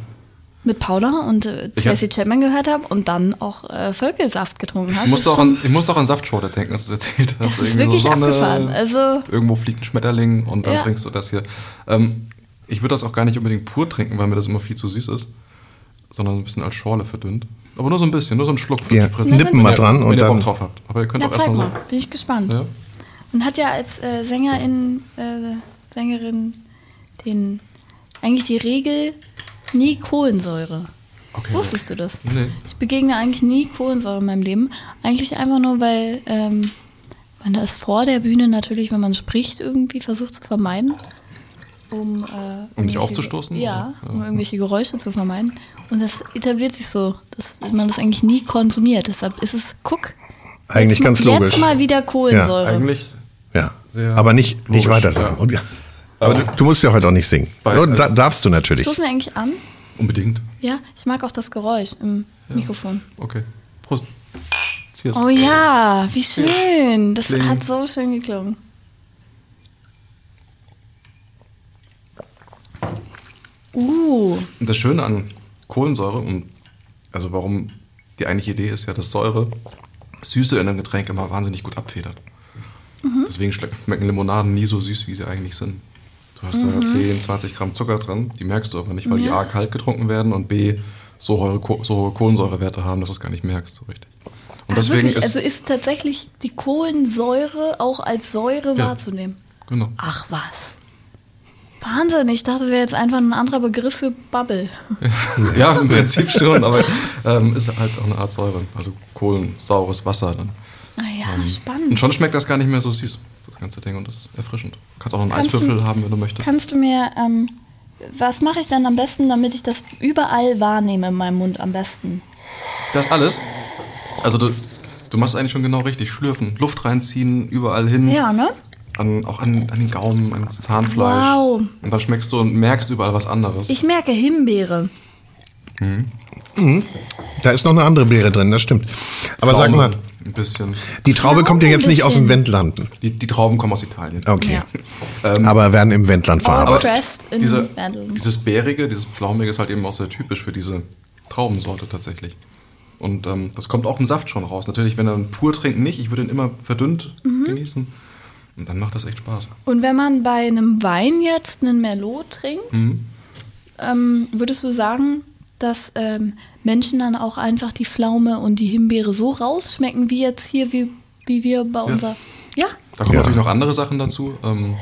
[0.66, 5.06] mit Paula und äh, Tracy Chapman gehört habe und dann auch äh, Völkelsaft getrunken habe.
[5.06, 7.36] Ich musste, Das auch an, ich musste auch an Saftschorle denken, als du es erzählt
[7.40, 7.60] hast.
[7.60, 10.82] Es ist wirklich abgefahren, also- Irgendwo fliegt ein Schmetterling und dann Ja.
[10.84, 11.44] trinkst du das hier.
[11.88, 12.28] Ähm,
[12.74, 14.88] ich würde das auch gar nicht unbedingt pur trinken, weil mir das immer viel zu
[14.90, 15.32] süß ist,
[16.12, 17.48] sondern so ein bisschen als Schorle verdünnt.
[17.76, 19.38] Aber nur so ein bisschen, nur so einen Schluck für Wir Spritzen.
[19.38, 20.82] nippen mal dran wenn und ihr dann- Bock drauf habt.
[20.88, 21.90] Aber ihr könnt ja, auch zeig erstmal mal, so.
[21.90, 22.52] bin ich gespannt.
[22.52, 22.66] Ja.
[23.32, 25.56] Und hat ja als äh, Sängerin, äh,
[25.94, 26.52] Sängerin
[27.26, 27.60] den,
[28.22, 29.14] eigentlich die Regel
[29.74, 30.86] nie Kohlensäure.
[31.34, 31.54] Okay.
[31.54, 32.20] Wusstest du das?
[32.24, 32.46] Nee.
[32.68, 34.70] Ich begegne eigentlich nie Kohlensäure in meinem Leben.
[35.02, 36.62] Eigentlich einfach nur, weil ähm,
[37.44, 40.94] man das vor der Bühne natürlich, wenn man spricht, irgendwie versucht zu vermeiden.
[41.94, 44.14] Um, äh, Um nicht irgendwelche- aufzustoßen, Ja, oder?
[44.14, 45.54] um irgendwelche Geräusche zu vermeiden.
[45.92, 49.08] Und das etabliert sich so, dass man das eigentlich nie konsumiert.
[49.08, 50.14] Deshalb ist es, guck,
[50.68, 51.52] Eigentlich jetzt, ganz mal- logisch.
[51.52, 52.68] Jetzt mal wieder Kohlensäure.
[52.68, 53.10] Eigentlich
[53.54, 53.72] Ja.
[53.88, 55.38] Sehr Aber nicht, nicht logisch, weiter sagen.
[55.52, 55.60] ja.
[55.60, 55.62] Ja.
[56.20, 57.48] Aber du, du musst ja heute auch nicht singen.
[57.64, 58.84] Bei- Oder da, also- darfst du natürlich.
[58.86, 59.52] Stoßen wir eigentlich an?
[60.00, 60.42] unbedingt.
[60.62, 62.26] Ja, ich mag auch das Geräusch im
[62.56, 63.02] Mikrofon.
[63.18, 63.44] Okay.
[63.84, 64.08] Prost.
[65.00, 65.18] Cheers.
[65.18, 67.14] Oh ja, wie schön.
[67.14, 67.48] Das Kling.
[67.48, 68.56] hat so schön geklungen.
[73.74, 75.32] Uh, Und das Schöne an
[75.68, 76.46] Kohlensäure, und
[77.12, 77.70] also warum
[78.20, 79.50] die eigentliche Idee ist ja, dass Säure
[80.22, 82.16] Süße in einem Getränk immer wahnsinnig gut abfedert.
[83.02, 83.26] Mhm.
[83.28, 85.82] Deswegen schmecken Limonaden nie so süß, wie sie eigentlich sind.
[86.40, 89.24] Du hast da 10, 20 Gramm Zucker dran, die merkst du aber nicht, weil die
[89.24, 89.30] Mhm.
[89.30, 89.40] Ja.
[89.40, 90.80] A kalt getrunken werden und B
[91.18, 94.08] so hohe, so hohe Kohlensäurewerte haben, dass du es gar nicht merkst so richtig.
[94.68, 95.16] Und Ach, deswegen wirklich?
[95.18, 98.88] ist also ist tatsächlich die Kohlensäure auch als Säure Ja.
[98.88, 99.38] wahrzunehmen.
[99.68, 99.90] genau.
[99.98, 100.78] Ach was.
[101.84, 104.70] Wahnsinn, ich dachte, das wäre jetzt einfach ein anderer Begriff für Bubble.
[105.58, 106.84] Ja, im Prinzip schon, aber
[107.26, 108.62] ähm, ist halt auch eine Art Säure.
[108.76, 110.50] Also kohlensaures Wasser dann.
[110.98, 112.00] Ah ja, Und spannend.
[112.00, 113.18] schon schmeckt das gar nicht mehr so süß,
[113.48, 113.96] das ganze Ding.
[113.96, 114.76] Und das ist erfrischend.
[114.76, 116.46] Du kannst auch noch einen Kannst du- Eiswürfel haben, wenn du möchtest.
[116.46, 117.48] Kannst du mir, ähm,
[118.18, 121.72] was mache ich dann am besten, damit ich das überall wahrnehme in meinem Mund am
[121.72, 122.22] besten?
[122.94, 123.42] Das alles?
[124.24, 124.52] Also du,
[125.10, 126.12] du machst eigentlich schon genau richtig.
[126.12, 128.08] Schlürfen, Luft reinziehen, überall hin.
[128.10, 128.50] Ja, ne?
[128.98, 131.26] An, auch an, an den Gaumen, ans Zahnfleisch.
[131.26, 131.62] Wow.
[131.82, 133.70] Und dann schmeckst du und merkst überall was anderes.
[133.70, 134.90] Ich merke Himbeere.
[136.56, 136.84] Mhm.
[137.42, 138.88] Da ist noch eine andere Beere drin, das stimmt.
[139.42, 139.92] Aber sag Pflaume, mal,
[140.26, 140.76] Ein bisschen.
[141.06, 142.30] die Traube Pflaume kommt ja jetzt nicht aus dem.
[142.30, 142.88] Wendlanden.
[143.02, 144.22] Die, die Trauben kommen aus Italien.
[144.28, 144.62] Okay.
[145.24, 145.36] Ja.
[145.36, 147.18] Ähm, Aber werden im Wendland verarbeitet.
[147.42, 148.08] Diese, Wendel.
[148.16, 150.84] dieses Bärige, dieses Pflaumige ist halt eben auch sehr typisch für diese
[151.30, 152.38] Traubensorte tatsächlich.
[153.00, 154.68] Und ähm, das kommt auch im Saft schon raus.
[154.68, 156.00] Natürlich, wenn er ihn pur trinkt, nicht.
[156.00, 157.46] Ich würde ihn immer verdünnt Mhm.
[157.46, 157.88] genießen.
[158.56, 159.48] Und dann macht das echt Spaß.
[159.66, 163.06] Und wenn man bei einem Wein jetzt einen Merlot trinkt, Mhm.
[163.80, 165.22] ähm, würdest du sagen,
[165.60, 166.34] dass ähm,
[166.64, 170.90] Menschen dann auch einfach die Pflaume und die Himbeere so rausschmecken, wie jetzt hier, wie,
[171.26, 172.16] wie wir bei unser.
[172.56, 172.68] Ja.
[172.98, 173.20] Da kommen Ja.
[173.22, 174.38] natürlich noch andere Sachen dazu.
[174.44, 174.76] Ähm,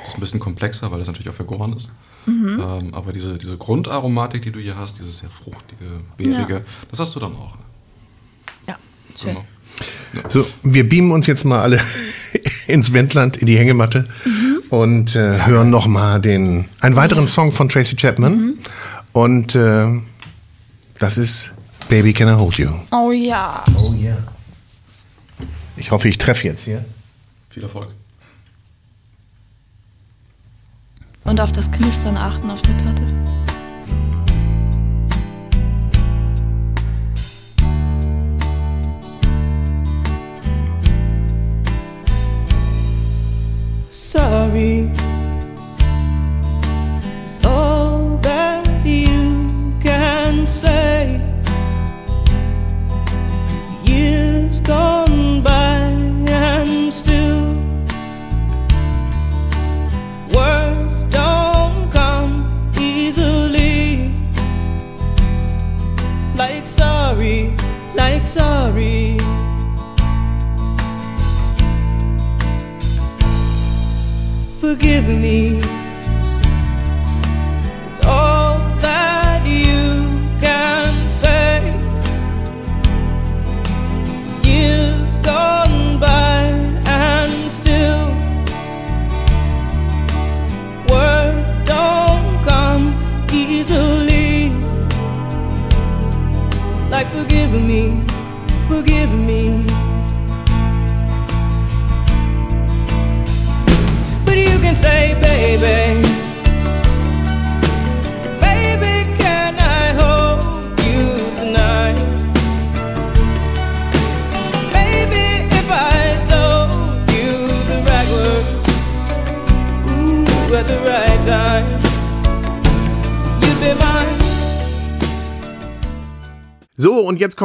[0.00, 1.90] das ist ein bisschen komplexer, weil das natürlich auch vergoren ist.
[2.26, 2.60] Mhm.
[2.64, 5.84] Ähm, aber diese, diese Grundaromatik, die du hier hast, dieses sehr fruchtige,
[6.16, 6.60] beerige, Ja.
[6.90, 7.56] das hast du dann auch.
[8.68, 8.78] Ja,
[9.16, 9.34] schön.
[9.34, 9.44] Genau.
[10.28, 11.80] So, wir beamen uns jetzt mal alle
[12.66, 14.06] ins Wendland, in die Hängematte
[14.68, 18.58] und äh, hören noch mal den einen weiteren Song von Tracy Chapman.
[19.12, 19.86] Und äh,
[20.98, 21.52] das ist
[21.88, 22.70] Baby Can I Hold You.
[22.90, 23.62] Oh ja.
[23.78, 24.16] Oh ja.
[25.76, 26.84] Ich hoffe, ich treffe jetzt hier.
[27.50, 27.92] Viel Erfolg.
[31.24, 33.06] Und auf das Knistern achten auf der Platte.
[44.62, 45.11] Sorry
[75.02, 75.71] forgive me.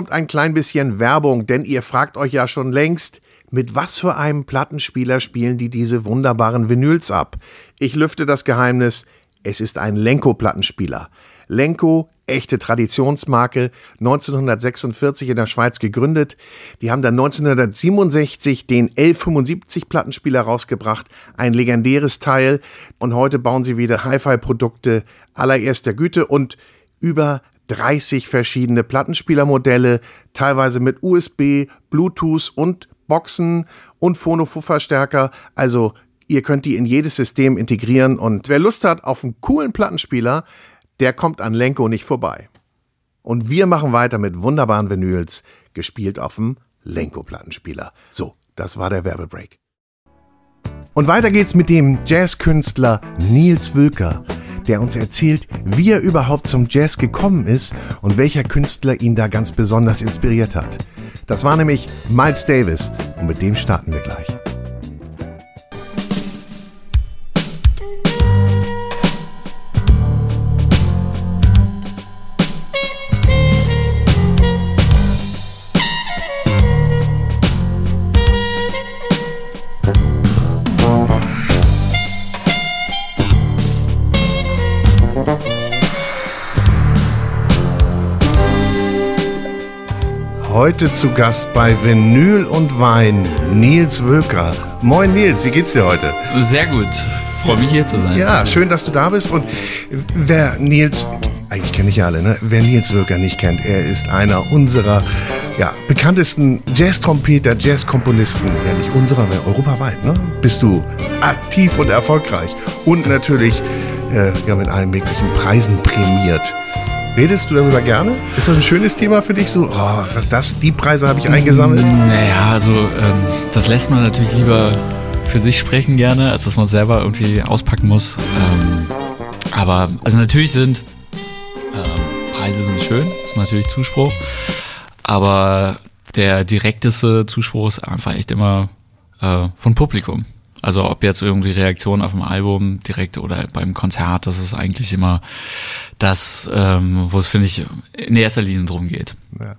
[0.07, 3.19] Kommt ein klein bisschen Werbung, denn ihr fragt euch ja schon längst,
[3.51, 7.35] mit was für einem Plattenspieler spielen die diese wunderbaren Vinyls ab?
[7.77, 9.05] Ich lüfte das Geheimnis,
[9.43, 11.09] es ist ein Lenko-Plattenspieler.
[11.49, 16.37] Lenko, echte Traditionsmarke, 1946 in der Schweiz gegründet.
[16.81, 22.61] Die haben dann 1967 den L75 Plattenspieler rausgebracht, ein legendäres Teil.
[22.97, 25.03] Und heute bauen sie wieder Hi-Fi-Produkte
[25.33, 26.57] allererster Güte und
[27.01, 30.01] über 30 verschiedene Plattenspielermodelle,
[30.33, 33.65] teilweise mit USB, Bluetooth und Boxen
[33.99, 35.31] und Phono-Verstärker.
[35.55, 35.93] Also
[36.27, 40.43] ihr könnt die in jedes System integrieren und wer Lust hat auf einen coolen Plattenspieler,
[40.99, 42.49] der kommt an Lenko nicht vorbei.
[43.21, 45.43] Und wir machen weiter mit wunderbaren Vinyls,
[45.73, 47.91] gespielt auf dem Lenko-Plattenspieler.
[48.09, 49.59] So, das war der Werbebreak.
[50.93, 54.23] Und weiter geht's mit dem Jazzkünstler Nils Wülker,
[54.67, 59.27] der uns erzählt, wie er überhaupt zum Jazz gekommen ist und welcher Künstler ihn da
[59.27, 60.77] ganz besonders inspiriert hat.
[61.25, 64.27] Das war nämlich Miles Davis und mit dem starten wir gleich.
[90.67, 94.53] Heute zu Gast bei Vinyl und Wein Nils Wölker.
[94.81, 96.13] Moin Nils, wie geht's dir heute?
[96.39, 96.89] Sehr gut.
[97.41, 98.17] Freue mich hier zu sein.
[98.17, 99.31] Ja, schön, dass du da bist.
[99.31, 99.45] Und
[100.13, 101.07] wer Nils,
[101.47, 102.35] eigentlich kenne ich ja alle, ne?
[102.41, 105.03] Wer Nils Wölker nicht kennt, er ist einer unserer
[105.57, 110.15] ja, bekanntesten Jazz-Trompeter, Jazz-Komponisten, ja nicht unserer, aber europaweit, ne?
[110.41, 110.83] Bist du
[111.21, 112.53] aktiv und erfolgreich
[112.83, 113.63] und natürlich
[114.13, 116.53] äh, ja, mit allen möglichen Preisen prämiert.
[117.17, 118.15] Redest du darüber gerne?
[118.37, 119.49] Ist das ein schönes Thema für dich?
[119.49, 121.83] So, oh, das, die Preise habe ich eingesammelt?
[121.83, 124.71] Naja, also ähm, das lässt man natürlich lieber
[125.25, 128.17] für sich sprechen gerne, als dass man es selber irgendwie auspacken muss.
[128.19, 128.85] Ähm,
[129.49, 130.83] aber also natürlich sind
[131.73, 131.83] ähm,
[132.37, 134.13] Preise sind schön, ist natürlich Zuspruch,
[135.01, 135.79] aber
[136.15, 138.69] der direkteste Zuspruch ist einfach echt immer
[139.21, 140.23] äh, von Publikum.
[140.61, 144.93] Also ob jetzt irgendwie Reaktion auf dem Album direkt oder beim Konzert, das ist eigentlich
[144.93, 145.21] immer
[145.99, 149.15] das, ähm, wo es, finde ich, in erster Linie drum geht.
[149.39, 149.55] Ja.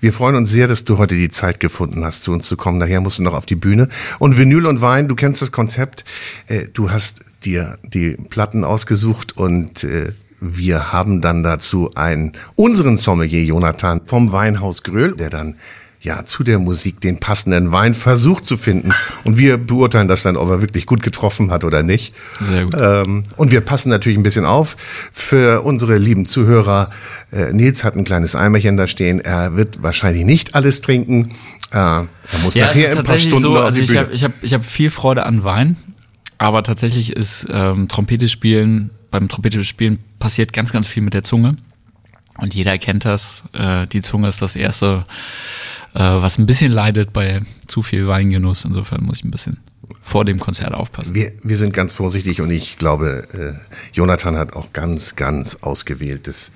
[0.00, 2.80] Wir freuen uns sehr, dass du heute die Zeit gefunden hast, zu uns zu kommen.
[2.80, 3.88] Daher musst du noch auf die Bühne.
[4.18, 6.04] Und Vinyl und Wein, du kennst das Konzept.
[6.46, 12.96] Äh, du hast dir die Platten ausgesucht und äh, wir haben dann dazu einen, unseren
[12.96, 15.56] Sommelier Jonathan vom Weinhaus Gröhl, der dann
[16.00, 18.90] ja, zu der Musik den passenden Wein versucht zu finden.
[19.24, 22.14] Und wir beurteilen das dann, ob er wirklich gut getroffen hat oder nicht.
[22.40, 22.76] Sehr gut.
[22.78, 24.76] Ähm, und wir passen natürlich ein bisschen auf
[25.12, 26.90] für unsere lieben Zuhörer.
[27.32, 29.20] Äh, Nils hat ein kleines Eimerchen da stehen.
[29.20, 31.32] Er wird wahrscheinlich nicht alles trinken.
[31.72, 32.06] Äh, er
[32.42, 34.32] muss ja, nachher es ist ein paar tatsächlich Stunden so, also ich habe ich hab,
[34.40, 35.76] ich hab viel Freude an Wein,
[36.38, 41.24] aber tatsächlich ist ähm, Trompete spielen, beim Trompete spielen passiert ganz, ganz viel mit der
[41.24, 41.56] Zunge.
[42.38, 43.42] Und jeder kennt das.
[43.52, 45.04] Äh, die Zunge ist das Erste,
[46.02, 48.64] was ein bisschen leidet bei zu viel Weingenuss.
[48.64, 49.58] Insofern muss ich ein bisschen
[50.00, 51.14] vor dem Konzert aufpassen.
[51.14, 56.50] Wir, wir sind ganz vorsichtig und ich glaube, äh, Jonathan hat auch ganz, ganz ausgewähltes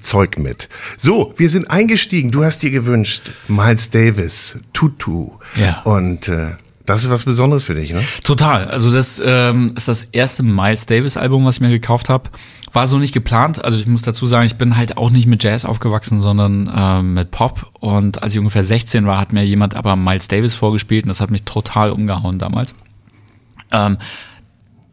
[0.00, 0.68] Zeug mit.
[0.96, 2.30] So, wir sind eingestiegen.
[2.30, 5.32] Du hast dir gewünscht, Miles Davis, Tutu.
[5.56, 5.80] Ja.
[5.82, 6.52] Und äh,
[6.88, 8.02] das ist was Besonderes für dich, ne?
[8.24, 8.64] Total.
[8.68, 12.30] Also das ähm, ist das erste Miles Davis Album, was ich mir gekauft habe.
[12.72, 13.62] War so nicht geplant.
[13.62, 17.12] Also ich muss dazu sagen, ich bin halt auch nicht mit Jazz aufgewachsen, sondern ähm,
[17.12, 17.70] mit Pop.
[17.78, 21.20] Und als ich ungefähr 16 war, hat mir jemand aber Miles Davis vorgespielt und das
[21.20, 22.74] hat mich total umgehauen damals.
[23.70, 23.98] Ähm,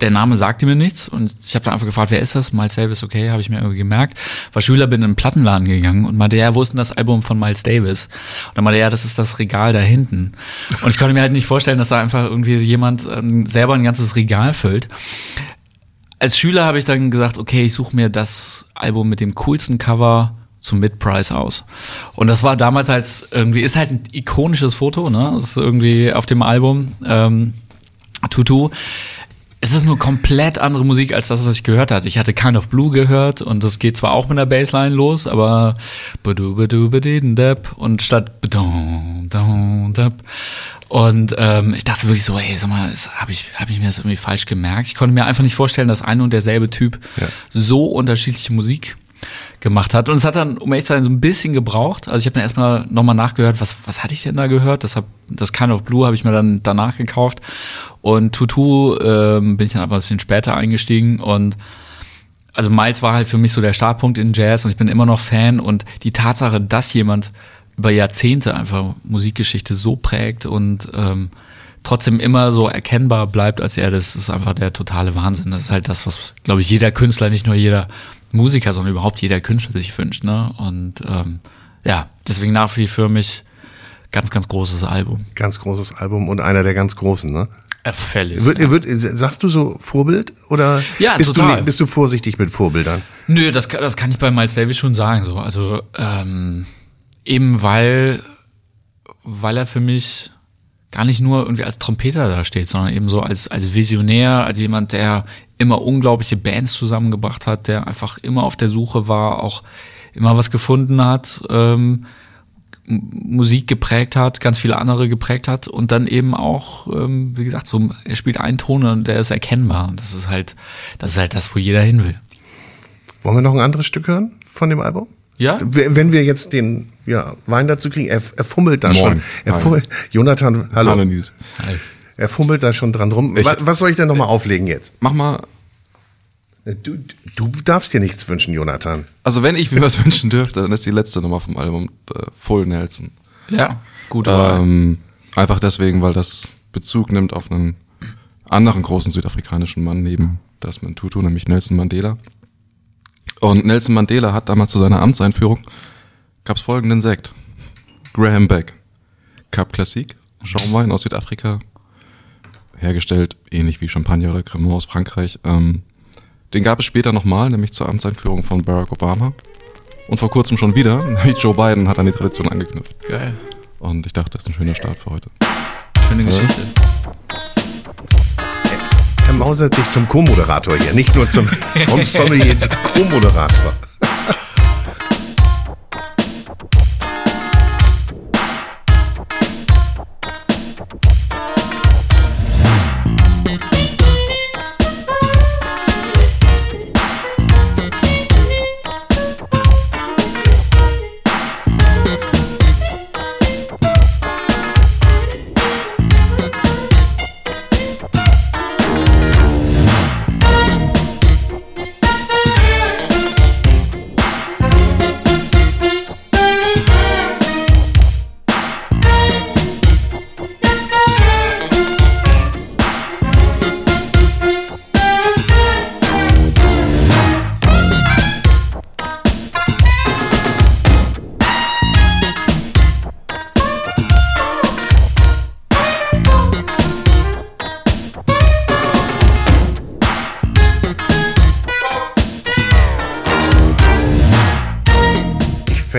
[0.02, 2.52] der Name sagte mir nichts und ich habe dann einfach gefragt, wer ist das?
[2.52, 4.18] Miles Davis, okay, habe ich mir irgendwie gemerkt.
[4.52, 7.22] War Schüler, bin in einen Plattenladen gegangen und meinte, ja, wo ist denn das Album
[7.22, 8.10] von Miles Davis?
[8.50, 10.34] Und dann meinte ja, das ist das Regal da hinten.
[10.82, 13.84] Und ich konnte mir halt nicht vorstellen, dass da einfach irgendwie jemand ähm, selber ein
[13.84, 14.90] ganzes Regal füllt.
[16.20, 19.78] Als Schüler habe ich dann gesagt, okay, ich suche mir das Album mit dem coolsten
[19.78, 21.64] Cover zum Mid-Price aus.
[22.16, 25.32] Und das war damals als irgendwie, ist halt ein ikonisches Foto, ne?
[25.36, 27.54] Das ist irgendwie auf dem Album ähm,
[28.30, 28.70] Tutu.
[29.66, 32.08] Es ist nur komplett andere Musik als das, was ich gehört hatte.
[32.08, 35.26] Ich hatte Kind of Blue gehört und das geht zwar auch mit der Bassline los,
[35.26, 35.76] aber
[37.76, 38.42] und statt
[40.88, 43.98] und ähm, ich dachte wirklich so, ey, sag mal, habe ich, hab ich mir das
[43.98, 44.86] irgendwie falsch gemerkt?
[44.86, 47.00] Ich konnte mir einfach nicht vorstellen, dass ein und derselbe Typ
[47.52, 48.96] so unterschiedliche Musik
[49.66, 50.10] gemacht hat.
[50.10, 52.08] Und es hat dann, um ehrlich zu sein, so ein bisschen gebraucht.
[52.08, 54.84] Also ich habe dann erstmal nochmal nachgehört, was, was hatte ich denn da gehört?
[54.84, 57.42] Das, hab, das Kind of Blue habe ich mir dann danach gekauft.
[58.04, 61.58] Und Tutu ähm, bin ich dann aber ein bisschen später eingestiegen und
[62.54, 65.08] also Miles war halt für mich so der Startpunkt in Jazz und ich bin immer
[65.08, 67.32] noch Fan und die Tatsache, dass jemand
[67.76, 71.32] über Jahrzehnte einfach Musikgeschichte so prägt und ähm,
[71.82, 75.50] trotzdem immer so erkennbar bleibt als er, das ist einfach der totale Wahnsinn.
[75.50, 77.90] Das ist halt das, was, glaube ich, jeder Künstler, nicht nur jeder
[78.36, 80.24] Musiker, sondern überhaupt jeder Künstler sich wünscht.
[80.24, 80.54] Ne?
[80.58, 81.40] Und ähm,
[81.84, 83.44] ja, deswegen nach wie für mich
[84.12, 85.26] ganz, ganz großes Album.
[85.36, 87.48] Ganz großes Album und einer der ganz großen, ne?
[87.92, 88.44] Völlig.
[88.44, 88.72] Wird, ja.
[88.72, 91.58] wird, sagst du so Vorbild oder Ja, bist, total.
[91.60, 93.04] Du, bist du vorsichtig mit Vorbildern?
[93.28, 95.24] Nö, das, kann- das kann ich bei Miles Davis schon sagen.
[95.24, 95.38] So.
[95.38, 96.66] Also ähm,
[97.26, 98.24] eben weil,
[99.24, 100.32] weil er für mich
[100.92, 104.60] gar nicht nur irgendwie als Trompeter da steht, sondern eben so als, als Visionär, als
[104.60, 105.26] jemand, der
[105.58, 109.64] immer unglaubliche Bands zusammengebracht hat, der einfach immer auf der Suche war, auch
[110.14, 112.06] immer was gefunden hat, ähm,
[112.88, 117.66] Musik geprägt hat, ganz viele andere geprägt hat und dann eben auch, ähm, wie gesagt,
[117.68, 119.88] so, er spielt einen Ton und der ist erkennbar.
[119.88, 120.56] Und das ist halt,
[121.00, 122.20] das ist halt das, wo jeder hin will.
[123.24, 125.08] Wollen wir noch ein anderes Stück hören von dem Album?
[125.38, 125.58] Ja.
[125.62, 128.98] Wenn wir jetzt den ja, Wein dazu kriegen, er, er fummelt da Moin.
[128.98, 129.22] schon.
[129.44, 129.62] Er Hi.
[129.62, 130.92] fummelt, Jonathan, hallo.
[130.92, 131.34] Hallo, Nies.
[132.18, 133.36] Er fummelt da schon dran rum.
[133.38, 134.94] Ich- was, was soll ich denn nochmal auflegen jetzt?
[135.02, 135.42] Mach mal.
[136.84, 136.98] Du,
[137.36, 139.06] du darfst dir nichts wünschen, Jonathan.
[139.24, 142.24] Also wenn ich mir was wünschen dürfte, dann ist die letzte Nummer vom Album äh,
[142.42, 143.12] Full Nelson.
[143.50, 144.28] Ja, gut.
[144.28, 144.98] Ähm,
[145.36, 147.76] einfach deswegen, weil das Bezug nimmt auf einen
[148.50, 152.18] anderen großen südafrikanischen Mann neben Desmond Tutu, nämlich Nelson Mandela.
[153.42, 155.60] Und Nelson Mandela hat damals zu seiner Amtseinführung
[156.46, 157.34] gab's folgenden Sekt.
[158.14, 158.74] Graham Beck.
[159.52, 161.60] Cup Classique, Schaumwein aus Südafrika,
[162.78, 165.40] hergestellt ähnlich wie Champagner oder Cremant aus Frankreich.
[165.44, 165.82] Ähm,
[166.54, 169.34] den gab es später nochmal, nämlich zur Amtseinführung von Barack Obama.
[170.08, 172.96] Und vor kurzem schon wieder, nämlich Joe Biden hat an die Tradition angeknüpft.
[173.08, 173.34] Geil.
[173.80, 175.30] Und ich dachte, das ist ein schöner Start für heute.
[176.08, 176.26] Schöne.
[176.26, 176.62] Geschichte.
[177.04, 177.25] Er
[179.38, 181.48] mausert sich zum Co-Moderator hier, nicht nur zum
[181.88, 183.74] vom Sommelier zum Co-Moderator.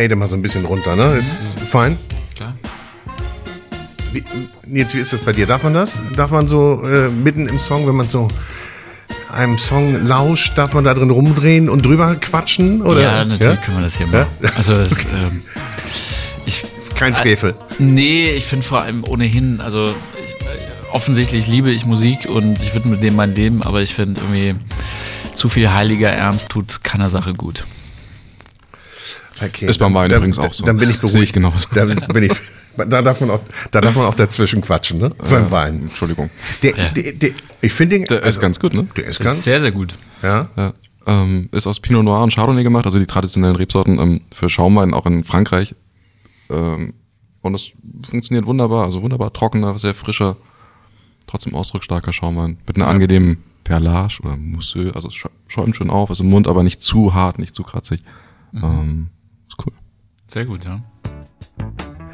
[0.07, 1.17] Fade mal so ein bisschen runter, ne?
[1.17, 1.99] Ist fein?
[2.37, 2.55] Klar.
[4.13, 4.23] Wie,
[4.65, 5.47] Nils, wie ist das bei dir?
[5.47, 5.99] Darf man das?
[6.15, 8.29] Darf man so äh, mitten im Song, wenn man so
[9.33, 12.83] einem Song lauscht, darf man da drin rumdrehen und drüber quatschen?
[12.83, 13.01] Oder?
[13.01, 14.29] ja, natürlich können wir das hier machen.
[14.41, 14.51] Ja?
[14.57, 15.43] Also das, ähm,
[16.47, 16.63] ich,
[16.95, 17.57] Kein Frevel.
[17.81, 22.77] Nee, ich finde vor allem ohnehin, also ich, äh, offensichtlich liebe ich Musik und ich
[22.77, 24.55] widme dem mein Leben, aber ich finde irgendwie
[25.35, 27.65] zu viel heiliger Ernst tut keiner Sache gut.
[29.43, 30.65] Okay, Ist beim Wein dann, übrigens auch so.
[30.65, 31.13] Dann bin ich beruhigt.
[31.13, 31.69] Sehe ich genauso.
[31.75, 32.33] Dann bin ich,
[32.89, 35.11] da darf man auch, da darf man auch dazwischen quatschen, ne?
[35.31, 35.83] Beim Wein.
[35.83, 36.31] Entschuldigung.
[36.63, 37.31] Der, der, der,
[37.61, 38.89] ich finde den, Der ist ganz gut, ne?
[38.97, 39.95] der ist Das ganz, ist sehr, sehr gut.
[40.23, 40.49] ja.
[40.57, 40.73] Ja.
[41.09, 44.93] Ähm, ist aus Pinot Noir und Chardonnay gemacht, also die traditionellen Rebsorten ähm, für Schaumwein
[44.93, 45.77] auch in Frankreich.
[46.51, 46.95] Ähm,
[47.43, 47.71] und es
[48.11, 50.37] funktioniert wunderbar, also wunderbar trockener, sehr frischer,
[51.29, 52.59] trotzdem ausdrucksstarker Schaumwein.
[52.67, 55.11] Mit einer angenehmen Perlage oder Mousseux, also
[55.47, 58.01] schäumt schön auf, ist im Mund, aber nicht zu hart, nicht zu kratzig.
[58.53, 59.07] Ähm, ist cool.
[60.37, 60.83] Sehr gut, ja.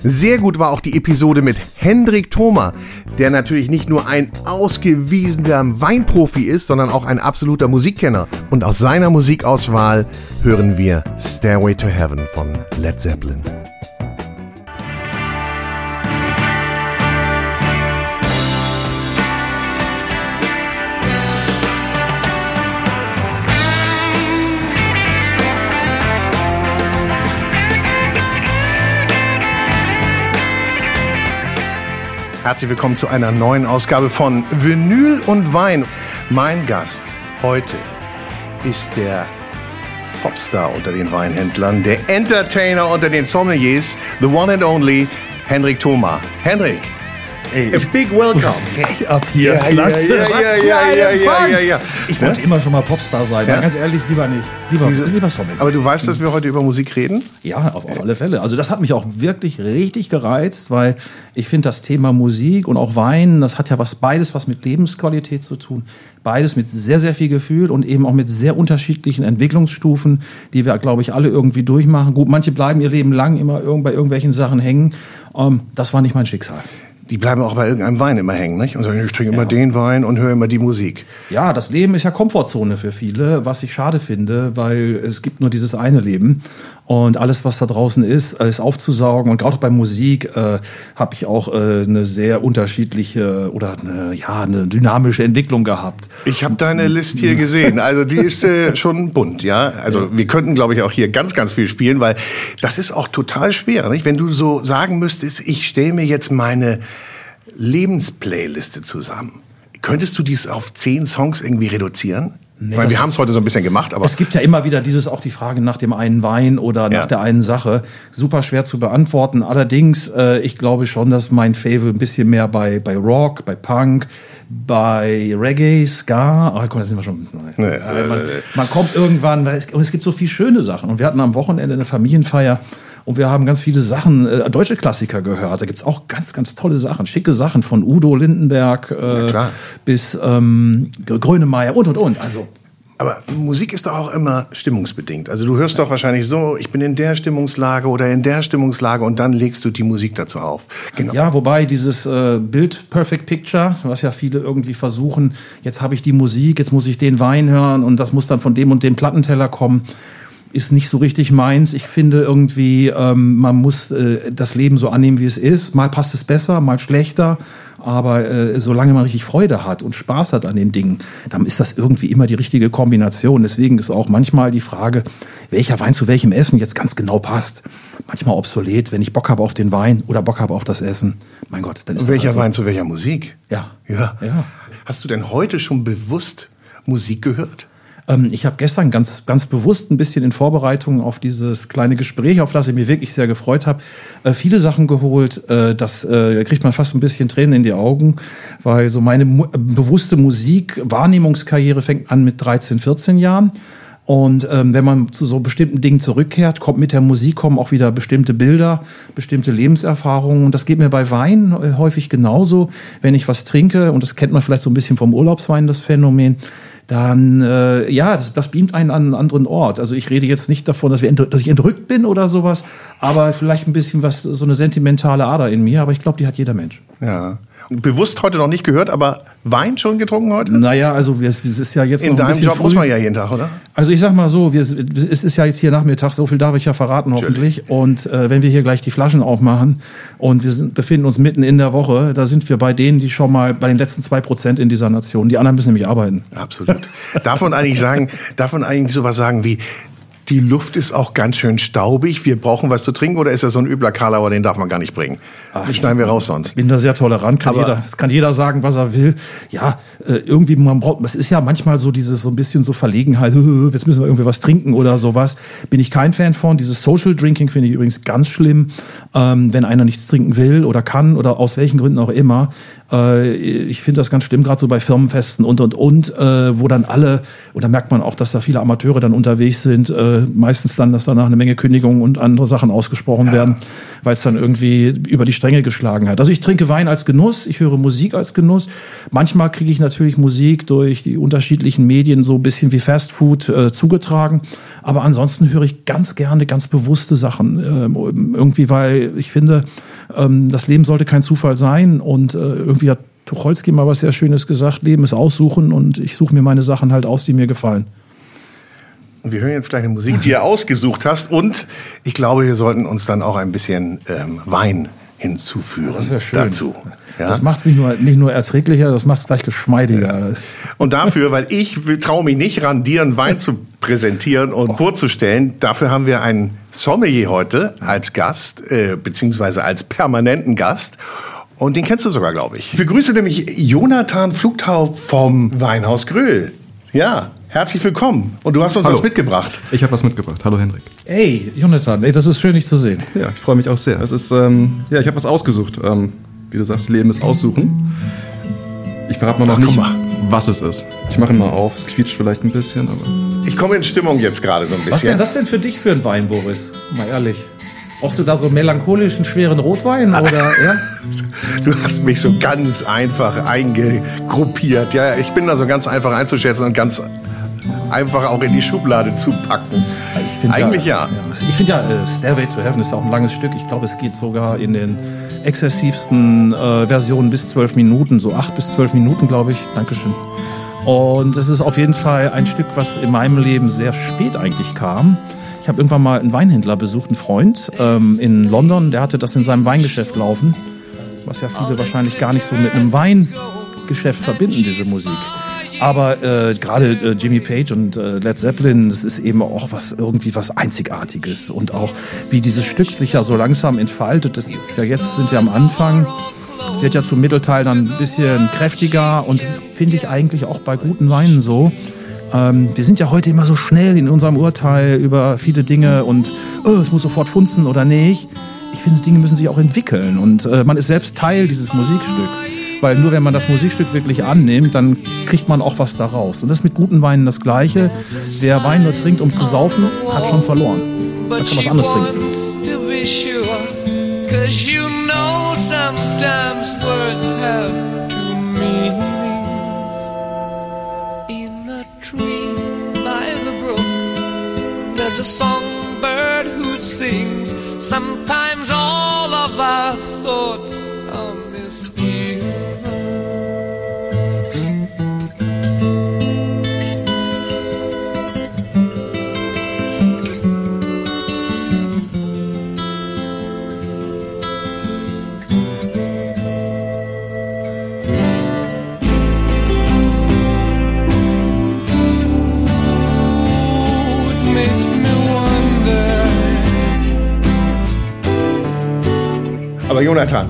[0.04, 2.72] Sehr gut war auch die Episode mit Hendrik Thoma,
[3.18, 8.28] der natürlich nicht nur ein ausgewiesener Weinprofi ist, sondern auch ein absoluter Musikkenner.
[8.50, 10.06] Und aus seiner Musikauswahl
[10.44, 13.42] hören wir Stairway to Heaven von Led Zeppelin.
[32.42, 35.84] Herzlich willkommen zu einer neuen Ausgabe von Vinyl und Wein.
[36.28, 37.04] Mein Gast
[37.40, 37.76] heute
[38.64, 39.26] ist der
[40.24, 45.06] Popstar unter den Weinhändlern, der Entertainer unter den Sommeliers, the one and only
[45.46, 46.20] Henrik Thoma.
[46.42, 46.80] Henrik,
[47.54, 48.54] Ey, A big welcome.
[49.08, 49.52] ab hier.
[49.52, 50.08] Ja, Klasse.
[50.08, 50.78] ja, ja, Was für ja,
[51.38, 51.80] ein ja, ja.
[52.08, 53.46] Ich wollte immer schon mal Popstar sein.
[53.46, 54.44] Ganz ehrlich, lieber nicht.
[54.70, 55.50] Lieber, lieber Sommer.
[55.58, 57.22] Aber du weißt, dass wir heute über Musik reden?
[57.42, 58.40] Ja, auf, auf alle Fälle.
[58.40, 60.96] Also das hat mich auch wirklich richtig gereizt, weil
[61.34, 64.64] ich finde das Thema Musik und auch Wein, das hat ja was beides was mit
[64.64, 65.82] Lebensqualität zu tun.
[66.22, 70.22] Beides mit sehr, sehr viel Gefühl und eben auch mit sehr unterschiedlichen Entwicklungsstufen,
[70.54, 72.14] die wir, glaube ich, alle irgendwie durchmachen.
[72.14, 74.94] Gut, manche bleiben ihr Leben lang immer irgend, bei irgendwelchen Sachen hängen.
[75.36, 76.62] Ähm, das war nicht mein Schicksal.
[77.10, 78.76] Die bleiben auch bei irgendeinem Wein immer hängen, nicht?
[78.76, 81.04] Und sagen, ich trinke immer den Wein und höre immer die Musik.
[81.30, 85.40] Ja, das Leben ist ja Komfortzone für viele, was ich schade finde, weil es gibt
[85.40, 86.42] nur dieses eine Leben
[86.92, 89.32] und alles, was da draußen ist, ist aufzusaugen.
[89.32, 90.58] Und gerade bei Musik äh,
[90.94, 96.10] habe ich auch äh, eine sehr unterschiedliche oder eine, ja, eine dynamische Entwicklung gehabt.
[96.26, 97.78] Ich habe deine List hier gesehen.
[97.78, 99.70] Also die ist äh, schon bunt, ja.
[99.82, 102.14] Also wir könnten, glaube ich, auch hier ganz, ganz viel spielen, weil
[102.60, 104.04] das ist auch total schwer, nicht?
[104.04, 106.80] Wenn du so sagen müsstest, ich stelle mir jetzt meine
[107.56, 109.40] Lebensplayliste zusammen.
[109.80, 112.34] Könntest du dies auf zehn Songs irgendwie reduzieren?
[112.64, 114.62] Nee, weil wir haben es heute so ein bisschen gemacht, aber es gibt ja immer
[114.64, 117.06] wieder dieses auch die Frage nach dem einen Wein oder nach Ja.
[117.06, 117.82] der einen Sache.
[118.10, 119.42] Super schwer zu beantworten.
[119.42, 123.54] Allerdings, äh, ich glaube schon, dass mein Fable ein bisschen mehr bei, bei Rock, bei
[123.56, 124.06] Punk,
[124.48, 127.26] bei Reggae, Ska, ah, komm, da sind wir schon.
[127.56, 130.90] Nee, Äh, man, äh, man kommt irgendwann, und es gibt so viele schöne Sachen.
[130.90, 132.60] Und wir hatten am Wochenende eine Familienfeier
[133.04, 135.60] und wir haben ganz viele Sachen, äh, deutsche Klassiker gehört.
[135.60, 139.50] Da gibt's auch ganz, ganz tolle Sachen, schicke Sachen von Udo Lindenberg äh, klar.
[139.84, 142.20] bis ähm, Grönemeyer und und und.
[142.20, 142.46] Also
[142.98, 145.28] Aber Musik ist doch auch immer stimmungsbedingt.
[145.28, 149.04] Also du hörst doch wahrscheinlich so, ich bin in der Stimmungslage oder in der Stimmungslage
[149.04, 150.62] und dann legst du die Musik dazu auf.
[150.94, 151.12] Genau.
[151.12, 156.02] Ja, wobei dieses äh, Bild Perfect Picture, was ja viele irgendwie versuchen, jetzt habe ich
[156.02, 158.84] die Musik, jetzt muss ich den Wein hören und das muss dann von dem und
[158.84, 159.82] dem Plattenteller kommen,
[160.52, 161.72] ist nicht so richtig meins.
[161.74, 165.74] Ich finde irgendwie, ähm, man muss äh, das Leben so annehmen, wie es ist.
[165.74, 167.38] Mal passt es besser, mal schlechter.
[167.78, 170.98] Aber äh, solange man richtig Freude hat und Spaß hat an den Dingen,
[171.30, 173.42] dann ist das irgendwie immer die richtige Kombination.
[173.42, 175.02] Deswegen ist auch manchmal die Frage,
[175.50, 177.62] welcher Wein zu welchem Essen jetzt ganz genau passt.
[178.06, 181.16] Manchmal obsolet, wenn ich Bock habe auf den Wein oder Bock habe auf das Essen.
[181.48, 182.38] Mein Gott, dann ist Und das welcher halt so.
[182.38, 183.36] Wein zu welcher Musik?
[183.50, 183.70] Ja.
[183.88, 184.16] ja.
[184.20, 184.44] Ja.
[184.84, 186.48] Hast du denn heute schon bewusst
[186.86, 187.66] Musik gehört?
[188.08, 192.40] Ähm, ich habe gestern ganz, ganz bewusst ein bisschen in Vorbereitung auf dieses kleine Gespräch,
[192.40, 193.82] auf das ich mich wirklich sehr gefreut habe,
[194.24, 195.48] äh, viele Sachen geholt.
[195.48, 198.16] Äh, das äh, kriegt man fast ein bisschen Tränen in die Augen,
[198.62, 203.52] weil so meine mu bewusste Musik-Wahrnehmungskarriere fängt an mit 13, 14 Jahren.
[204.04, 207.70] Und ähm, wenn man zu so bestimmten Dingen zurückkehrt, kommt mit der Musik kommen auch
[207.70, 208.80] wieder bestimmte Bilder,
[209.14, 210.44] bestimmte Lebenserfahrungen.
[210.44, 212.68] Und das geht mir bei Wein äh, häufig genauso.
[213.00, 215.82] Wenn ich was trinke, und das kennt man vielleicht so ein bisschen vom Urlaubswein, das
[215.82, 216.36] Phänomen,
[216.86, 219.80] dann äh, ja, das, das beamt einen an einen anderen Ort.
[219.80, 222.64] Also ich rede jetzt nicht davon, dass, wir dass ich entrückt bin oder sowas,
[223.00, 226.26] aber vielleicht ein bisschen was, so eine sentimentale Ader in mir, aber ich glaube, die
[226.26, 226.82] hat jeder Mensch.
[227.00, 227.38] Ja.
[227.80, 230.52] Bewusst heute noch nicht gehört, aber Wein schon getrunken heute?
[230.52, 232.62] Naja, also es ist ja jetzt In noch ein deinem bisschen Job früh.
[232.64, 233.48] muss man ja jeden Tag, oder?
[233.74, 234.72] Also ich sag mal so, wir, es
[235.24, 237.68] ist ja jetzt hier Nachmittag, so viel darf ich ja verraten hoffentlich.
[237.68, 239.80] Und äh, wenn wir hier gleich die Flaschen aufmachen
[240.18, 243.10] und wir sind, befinden uns mitten in der Woche, da sind wir bei denen, die
[243.10, 245.28] schon mal bei den letzten zwei Prozent in dieser Nation.
[245.28, 246.22] Die anderen müssen nämlich arbeiten.
[246.34, 246.78] Absolut.
[247.24, 249.58] Darf man eigentlich sagen, darf man eigentlich sowas sagen wie,
[250.28, 253.54] die Luft ist auch ganz schön staubig, wir brauchen was zu trinken oder ist das
[253.54, 255.18] so ein übler Karlauer, den darf man gar nicht bringen?
[255.66, 256.50] Den schneiden wir raus sonst.
[256.50, 259.14] Ich bin da sehr tolerant, kann Aber- jeder, es kann jeder sagen, was er will.
[259.50, 262.72] Ja, äh, irgendwie, man braucht, es ist ja manchmal so dieses, so ein bisschen so
[262.72, 263.34] Verlegenheit,
[263.72, 265.36] jetzt müssen wir irgendwie was trinken oder sowas.
[265.68, 266.56] Bin ich kein Fan von.
[266.56, 268.68] Dieses Social Drinking finde ich übrigens ganz schlimm,
[269.14, 272.50] ähm, wenn einer nichts trinken will oder kann oder aus welchen Gründen auch immer.
[272.92, 276.68] Äh, ich finde das ganz schlimm, gerade so bei Firmenfesten und, und, und, äh, wo
[276.68, 277.22] dann alle,
[277.54, 280.92] und da merkt man auch, dass da viele Amateure dann unterwegs sind, äh, meistens dann,
[280.92, 283.56] dass danach eine Menge Kündigungen und andere Sachen ausgesprochen werden,
[284.02, 286.20] weil es dann irgendwie über die Stränge geschlagen hat.
[286.20, 288.68] Also ich trinke Wein als Genuss, ich höre Musik als Genuss.
[289.10, 293.48] Manchmal kriege ich natürlich Musik durch die unterschiedlichen Medien so ein bisschen wie Fast Food
[293.48, 294.42] äh, zugetragen.
[294.82, 297.58] Aber ansonsten höre ich ganz gerne ganz bewusste Sachen.
[297.58, 299.64] Ähm, irgendwie, weil ich finde,
[300.16, 304.12] ähm, das Leben sollte kein Zufall sein und äh, irgendwie hat Tucholsky mal was sehr
[304.12, 307.46] Schönes gesagt, Leben ist aussuchen und ich suche mir meine Sachen halt aus, die mir
[307.46, 307.86] gefallen.
[309.22, 311.66] Und wir hören jetzt gleich eine Musik, die du ausgesucht hast und
[312.02, 314.88] ich glaube, wir sollten uns dann auch ein bisschen ähm, Wein
[315.22, 316.38] hinzuführen Das wäre schön.
[316.40, 316.74] dazu.
[317.18, 317.28] Ja?
[317.28, 320.32] Das macht es nicht nur, nicht nur erträglicher, das macht es gleich geschmeidiger.
[320.78, 325.54] Und dafür, weil ich traue mich nicht ran, dir einen Wein zu präsentieren und vorzustellen,
[325.60, 330.96] dafür haben wir einen Sommelier heute als Gast, äh, beziehungsweise als permanenten Gast.
[331.62, 332.72] Und den kennst du sogar, glaube ich.
[332.72, 336.50] Ich begrüße nämlich Jonathan Flugtau vom Weinhaus Gröhl.
[336.92, 338.36] Ja, herzlich willkommen.
[338.42, 338.96] Und du hast uns Hallo.
[338.96, 339.60] was mitgebracht.
[339.70, 340.44] Ich habe was mitgebracht.
[340.44, 340.82] Hallo Henrik.
[341.04, 343.00] Ey, Jonathan, ey, das ist schön, dich zu sehen.
[343.14, 344.00] Ja, ich freue mich auch sehr.
[344.00, 345.78] Es ist, ähm, ja, ich habe was ausgesucht.
[345.84, 346.14] Ähm,
[346.50, 347.94] wie du sagst, Leben ist aussuchen.
[349.08, 350.84] Ich verrate mal noch Ach, nicht, komm was es ist.
[351.10, 353.46] Ich mache ihn mal auf, es quietscht vielleicht ein bisschen, aber.
[353.46, 354.92] Ich komme in Stimmung jetzt gerade so ein bisschen.
[354.92, 356.72] Was wäre das denn für dich für ein Wein, Boris?
[356.96, 357.44] Mal ehrlich.
[358.02, 360.12] Brauchst du da so melancholischen, schweren Rotwein?
[360.20, 360.74] Oder, ja?
[361.64, 364.92] Du hast mich so ganz einfach eingegruppiert.
[364.92, 367.00] Ja, ja, ich bin da so ganz einfach einzuschätzen und ganz
[367.92, 369.84] einfach auch in die Schublade zu packen.
[370.50, 371.08] Eigentlich ja.
[371.30, 373.52] Also ich finde ja, äh, Stairway to Heaven ist ja auch ein langes Stück.
[373.54, 374.98] Ich glaube, es geht sogar in den
[375.44, 379.58] exzessivsten äh, Versionen bis zwölf Minuten, so acht bis zwölf Minuten, glaube ich.
[379.76, 380.12] Dankeschön.
[380.86, 384.74] Und es ist auf jeden Fall ein Stück, was in meinem Leben sehr spät eigentlich
[384.74, 385.16] kam.
[385.62, 389.36] Ich habe irgendwann mal einen Weinhändler besucht, einen Freund ähm, in London, der hatte das
[389.36, 390.56] in seinem Weingeschäft laufen,
[391.24, 395.12] was ja viele wahrscheinlich gar nicht so mit einem Weingeschäft verbinden, diese Musik.
[395.78, 399.92] Aber äh, gerade äh, Jimmy Page und äh, Led Zeppelin, das ist eben auch was
[399.92, 401.92] irgendwie was Einzigartiges und auch
[402.30, 404.36] wie dieses Stück sich ja so langsam entfaltet.
[404.36, 406.08] Das ist ja jetzt sind wir am Anfang.
[406.72, 410.58] Es wird ja zum Mittelteil dann ein bisschen kräftiger und das finde ich eigentlich auch
[410.58, 411.70] bei guten Weinen so.
[412.32, 416.32] Ähm, wir sind ja heute immer so schnell in unserem Urteil über viele Dinge und
[416.64, 418.28] oh, es muss sofort funzen oder nicht.
[418.72, 422.44] Ich finde, Dinge müssen sich auch entwickeln und äh, man ist selbst Teil dieses Musikstücks.
[422.80, 426.42] Weil nur wenn man das Musikstück wirklich annimmt, dann kriegt man auch was daraus.
[426.42, 427.92] Und das ist mit guten Weinen das Gleiche.
[428.40, 430.80] Wer Wein nur trinkt, um zu saufen, hat schon verloren.
[431.30, 432.18] Hat schon was anderes trinken.
[445.14, 447.50] There's a songbird who sings.
[447.86, 449.94] Sometimes all of our
[450.24, 450.71] thoughts
[480.02, 480.48] Aber Jonathan,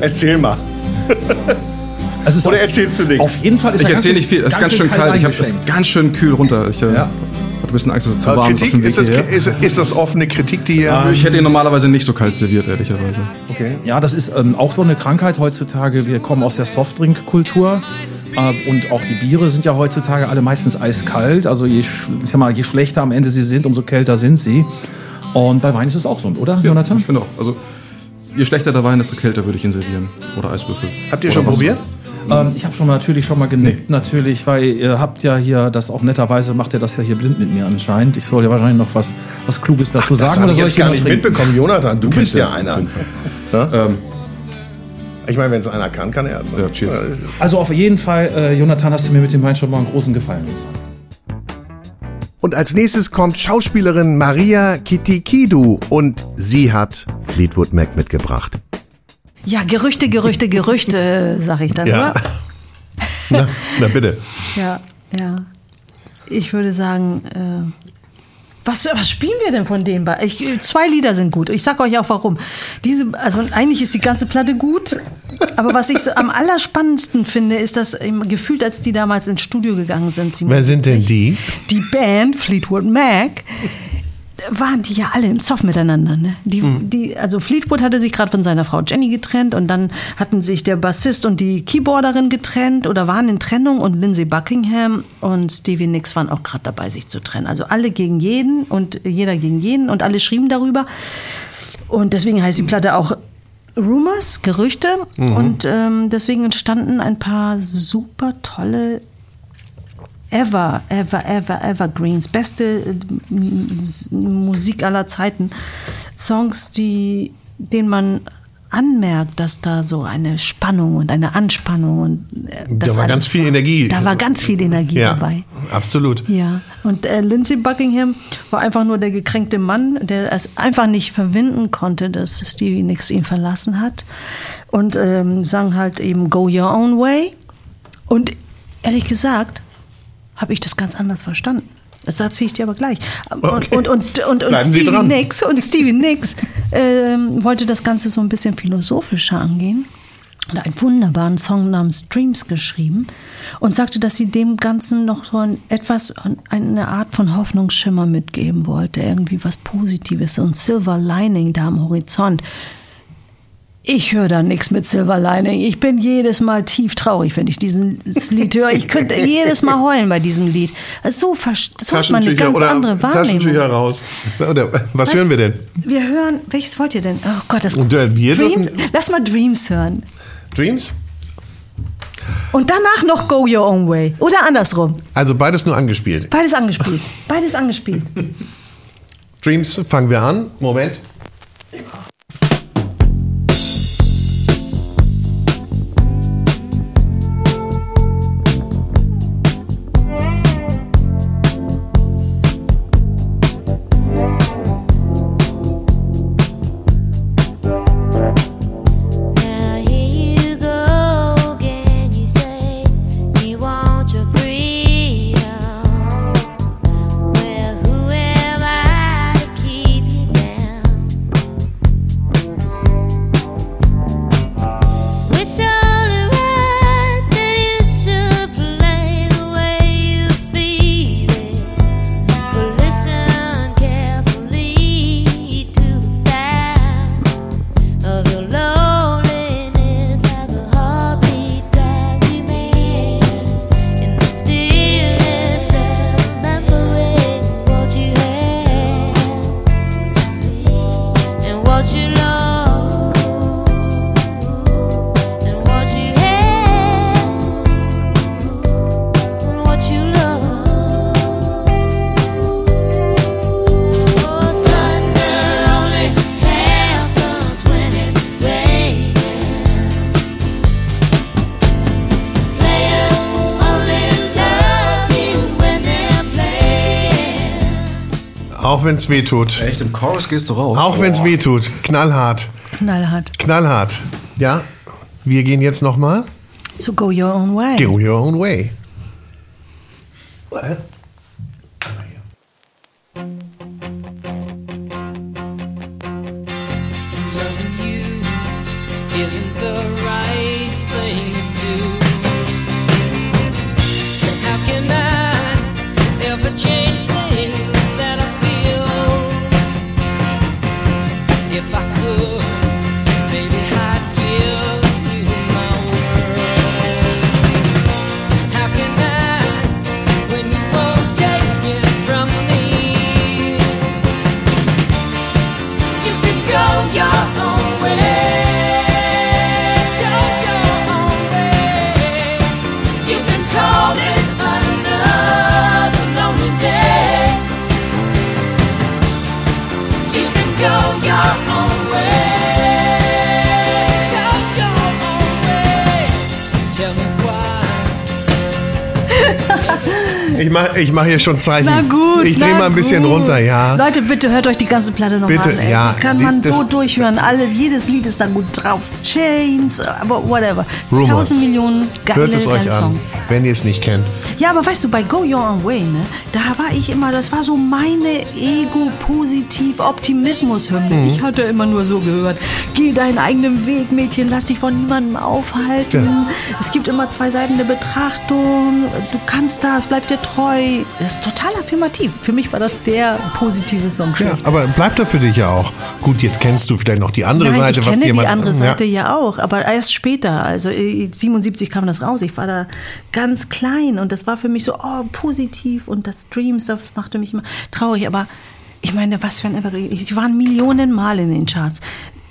[0.00, 0.56] erzähl mal.
[2.26, 3.20] Ist Oder auf- erzählst du nichts?
[3.20, 5.14] Auf jeden Fall ist Ich er erzähle nicht viel, es ist ganz schön kalt.
[5.16, 6.70] Ich habe es ganz schön kühl runter.
[6.70, 7.10] Ich äh, hatte
[7.64, 9.62] ein bisschen Angst, dass es zu warm ist auf Kritik, dem Weg ist das, ist,
[9.62, 11.06] ist das offene Kritik, die ihr.
[11.12, 13.20] Ich hätte ihn normalerweise nicht so kalt serviert, ehrlicherweise.
[13.50, 13.76] Okay.
[13.84, 16.06] Ja, das ist ähm, auch so eine Krankheit heutzutage.
[16.06, 17.82] Wir kommen aus der Softdrink-Kultur
[18.36, 21.46] äh, und auch die Biere sind ja heutzutage alle meistens eiskalt.
[21.46, 21.88] Also je, ich
[22.24, 24.64] sag mal, je schlechter am Ende sie sind, umso kälter sind sie.
[25.34, 27.00] Und bei Wein ist es auch so, oder, Jonathan?
[27.00, 27.26] Ich finde auch.
[27.36, 27.54] Also,
[28.36, 30.08] je schlechter der Wein, desto kälter würde ich ihn servieren.
[30.36, 30.88] Oder Eiswürfel.
[31.10, 31.54] Habt ihr Oder schon was.
[31.56, 31.78] probiert?
[32.30, 35.68] Ähm, ich habe schon mal natürlich schon mal genickt, natürlich, weil ihr habt ja hier
[35.68, 38.16] das auch netterweise macht ihr das ja hier blind mit mir anscheinend.
[38.16, 39.12] Ich soll ja wahrscheinlich noch was,
[39.44, 41.22] was Kluges dazu Das sagen habe oder ich soll ich gar nicht trinken?
[41.28, 41.54] mitbekommen.
[41.54, 42.80] Jonathan, du bist ja einer.
[43.52, 43.68] Ja?
[43.72, 43.98] Ähm,
[45.26, 46.48] Ich meine, wenn es einer kann, kann er es.
[46.52, 46.98] Ja, cheers.
[47.38, 49.86] Also auf jeden Fall, äh, Jonathan, hast du mir mit dem Wein schon mal einen
[49.90, 50.83] großen Gefallen getan.
[52.44, 58.58] Und als nächstes kommt Schauspielerin Maria Kitikidu und sie hat Fleetwood Mac mitgebracht.
[59.46, 62.10] Ja, Gerüchte, Gerüchte, Gerüchte, sag ich dann, Ja.
[62.10, 62.20] oder?
[63.30, 63.48] Na,
[63.80, 64.18] na bitte.
[64.56, 64.78] Ja,
[65.18, 65.36] ja.
[66.28, 67.83] Ich würde sagen, äh,
[68.64, 70.08] was, was spielen wir denn von dem?
[70.22, 71.50] Ich, zwei Lieder sind gut.
[71.50, 72.38] Ich sag euch auch warum.
[72.84, 74.96] Diese, also eigentlich ist die ganze Platte gut,
[75.56, 79.74] aber was ich so am allerspannendsten finde, ist, ähm, gefühlt, als die damals ins Studio
[79.74, 81.36] gegangen sind, Wer sind denn die?
[81.70, 83.42] die Band Fleetwood Mac
[84.50, 86.16] waren die ja alle im Zoff miteinander.
[86.16, 86.36] Ne?
[86.44, 90.40] Die, die, also Fleetwood hatte sich gerade von seiner Frau Jenny getrennt und dann hatten
[90.40, 95.50] sich der Bassist und die Keyboarderin getrennt oder waren in Trennung und Lindsey Buckingham und
[95.52, 97.46] Stevie Nicks waren auch gerade dabei, sich zu trennen.
[97.46, 100.86] Also alle gegen jeden und jeder gegen jeden und alle schrieben darüber.
[101.88, 103.16] Und deswegen heißt die Platte auch
[103.76, 104.88] Rumors, Gerüchte.
[105.16, 105.36] Mhm.
[105.36, 109.00] Und ähm, deswegen entstanden ein paar super tolle
[110.34, 112.26] Ever, ever, ever, evergreens.
[112.26, 112.96] Beste
[113.30, 115.50] äh, Musik aller Zeiten.
[116.16, 118.20] Songs, die, denen man
[118.74, 123.46] anmerkt, dass da so eine Spannung und eine Anspannung und äh, Da war ganz viel
[123.46, 123.86] Energie.
[123.86, 125.44] Da war ganz viel Energie ja, dabei.
[125.70, 126.28] Absolut.
[126.28, 128.16] Ja, und äh, Lindsey Buckingham
[128.50, 133.12] war einfach nur der gekränkte Mann, der es einfach nicht verwinden konnte, dass Stevie Nicks
[133.12, 134.04] ihn verlassen hat.
[134.72, 137.34] Und ähm, sang halt eben Go Your Own Way.
[138.06, 138.32] Und
[138.82, 139.62] ehrlich gesagt,
[140.36, 141.68] habe ich das ganz anders verstanden.
[142.04, 142.98] Das erzähle ich dir aber gleich.
[143.30, 143.76] Und, Okay.
[143.76, 145.02] und, und, und, und Sie Stevie.
[145.02, 146.36] Nicks, und Stevie Nicks
[146.72, 149.86] ähm, wollte das Ganze so ein bisschen philosophischer angehen
[150.50, 153.06] und einen wunderbaren Song namens Dreams geschrieben
[153.60, 156.12] und sagte, dass sie dem Ganzen noch so ein, etwas,
[156.50, 161.80] eine Art von Hoffnungsschimmer mitgeben wollte, irgendwie was Positives, so ein Silver Lining da am
[161.80, 162.42] Horizont.
[163.86, 165.60] Ich höre da nichts mit Silver Lining.
[165.60, 168.72] Ich bin jedes Mal tief traurig, wenn ich dieses Lied höre.
[168.72, 170.72] Ich könnte jedes Mal heulen bei diesem Lied.
[171.02, 173.24] Also so, so hat man eine ganz oder andere Wahrnehmung.
[173.40, 174.02] Taschentücher raus.
[174.38, 175.54] Oder was hören wir denn?
[175.74, 177.18] Wir hören, welches wollt ihr denn?
[177.26, 178.68] Oh Gott, das Und, äh, wir Dreams.
[178.68, 180.02] dürfen- Lass mal Dreams hören.
[180.56, 180.94] Dreams?
[182.52, 184.14] Und danach noch Go Your Own Way.
[184.18, 184.96] Oder andersrum.
[185.12, 186.30] Also beides nur angespielt.
[186.30, 187.00] Beides angespielt.
[187.28, 188.02] Beides angespielt.
[189.42, 190.50] Dreams, fangen wir an.
[190.58, 190.98] Moment.
[278.94, 279.60] Wenn es weh tut.
[279.60, 280.78] Echt, im Chorus gehst du raus.
[280.78, 281.68] Auch wenn es weh tut.
[281.82, 282.48] Knallhart.
[282.70, 283.36] Knallhart.
[283.40, 284.00] Knallhart.
[284.36, 284.60] Ja,
[285.24, 286.24] wir gehen jetzt nochmal.
[286.78, 287.84] To Go Your Own Way.
[287.84, 288.70] Go your own way.
[346.76, 347.14] 我想。
[350.38, 351.66] Ich mache ich mach hier schon Zeichen.
[351.66, 352.24] Na gut.
[352.24, 353.12] ich drehe mal ein bisschen gut.
[353.12, 353.74] runter, ja.
[353.76, 355.58] Leute, bitte hört euch die ganze Platte nochmal an.
[355.58, 355.70] Ey.
[355.70, 357.18] ja, Die kann die- man das- so durchhören.
[357.18, 358.80] Alle, jedes Lied ist da gut drauf.
[359.02, 360.66] Chains, aber whatever.
[360.90, 361.08] Rumors.
[361.08, 363.00] Tausend Millionen geile, Hört es euch an, Songs.
[363.28, 364.04] wenn ihr es nicht kennt.
[364.38, 366.00] Ja, aber weißt du, bei Go Your Own Way, ne,
[366.32, 370.94] da war ich immer, das war so meine Ego-Positiv-Optimismus-Hymne.
[370.94, 371.06] Mhm.
[371.08, 372.38] Ich hatte immer nur so gehört,
[372.74, 376.04] geh deinen eigenen Weg, Mädchen, lass dich von niemandem aufhalten.
[376.04, 376.26] Ja.
[376.60, 378.84] Es gibt immer zwei Seiten der Betrachtung.
[379.12, 380.84] Du kannst das, bleib dir treu.
[380.98, 382.10] Das ist total affirmativ.
[382.20, 384.14] Für mich war das der positive Song.
[384.18, 385.72] Ja, aber bleibt da für dich ja auch.
[386.00, 388.32] Gut, jetzt kennst du vielleicht noch die andere Nein, Seite, ich was kenne jemand die
[388.32, 388.56] andere ja.
[388.56, 389.16] Seite ja.
[389.16, 390.42] auch, aber erst später.
[390.42, 392.22] Also äh, 77 kam das raus.
[392.22, 392.66] Ich war da
[393.12, 397.18] ganz klein und das war für mich so oh, positiv und das Dreams, das machte
[397.18, 398.06] mich immer traurig.
[398.06, 398.26] Aber
[398.84, 399.88] ich meine, was für ein Evergreen.
[399.88, 401.80] Die waren Millionen Mal in den Charts.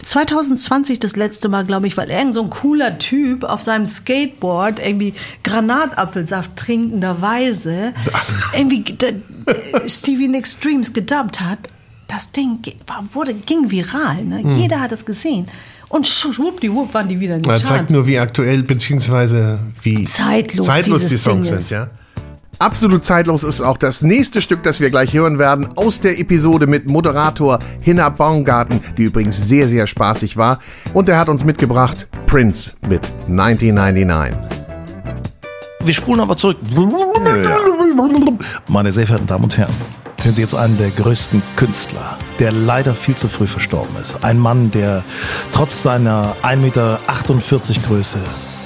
[0.03, 4.80] 2020 das letzte Mal, glaube ich, weil irgend so ein cooler Typ auf seinem Skateboard
[4.80, 5.13] irgendwie
[5.43, 7.93] Granatapfelsaft trinkenderweise
[8.57, 8.84] irgendwie
[9.88, 11.59] Stevie Nicks Dreams gedubbt hat.
[12.07, 12.59] Das Ding
[13.11, 14.23] wurde, ging viral.
[14.23, 14.43] Ne?
[14.43, 14.57] Hm.
[14.57, 15.47] Jeder hat es gesehen.
[15.89, 20.65] Und schwuppdiwupp waren die wieder in den Das zeigt nur, wie aktuell beziehungsweise wie Zeitlos
[20.65, 21.71] zeitlos die Songs Ding sind, ist.
[21.71, 21.89] ja.
[22.59, 26.67] Absolut zeitlos ist auch das nächste Stück, das wir gleich hören werden, aus der Episode
[26.67, 30.59] mit Moderator Hinna Baumgarten, die übrigens sehr, sehr spaßig war.
[30.93, 34.38] Und er hat uns mitgebracht Prince mit 1999.
[35.84, 36.57] Wir spulen aber zurück.
[38.69, 39.73] Meine sehr verehrten Damen und Herren,
[40.21, 44.23] hören Sie jetzt einen der größten Künstler, der leider viel zu früh verstorben ist.
[44.23, 45.03] Ein Mann, der
[45.51, 46.99] trotz seiner 1,48 Meter
[47.88, 48.19] Größe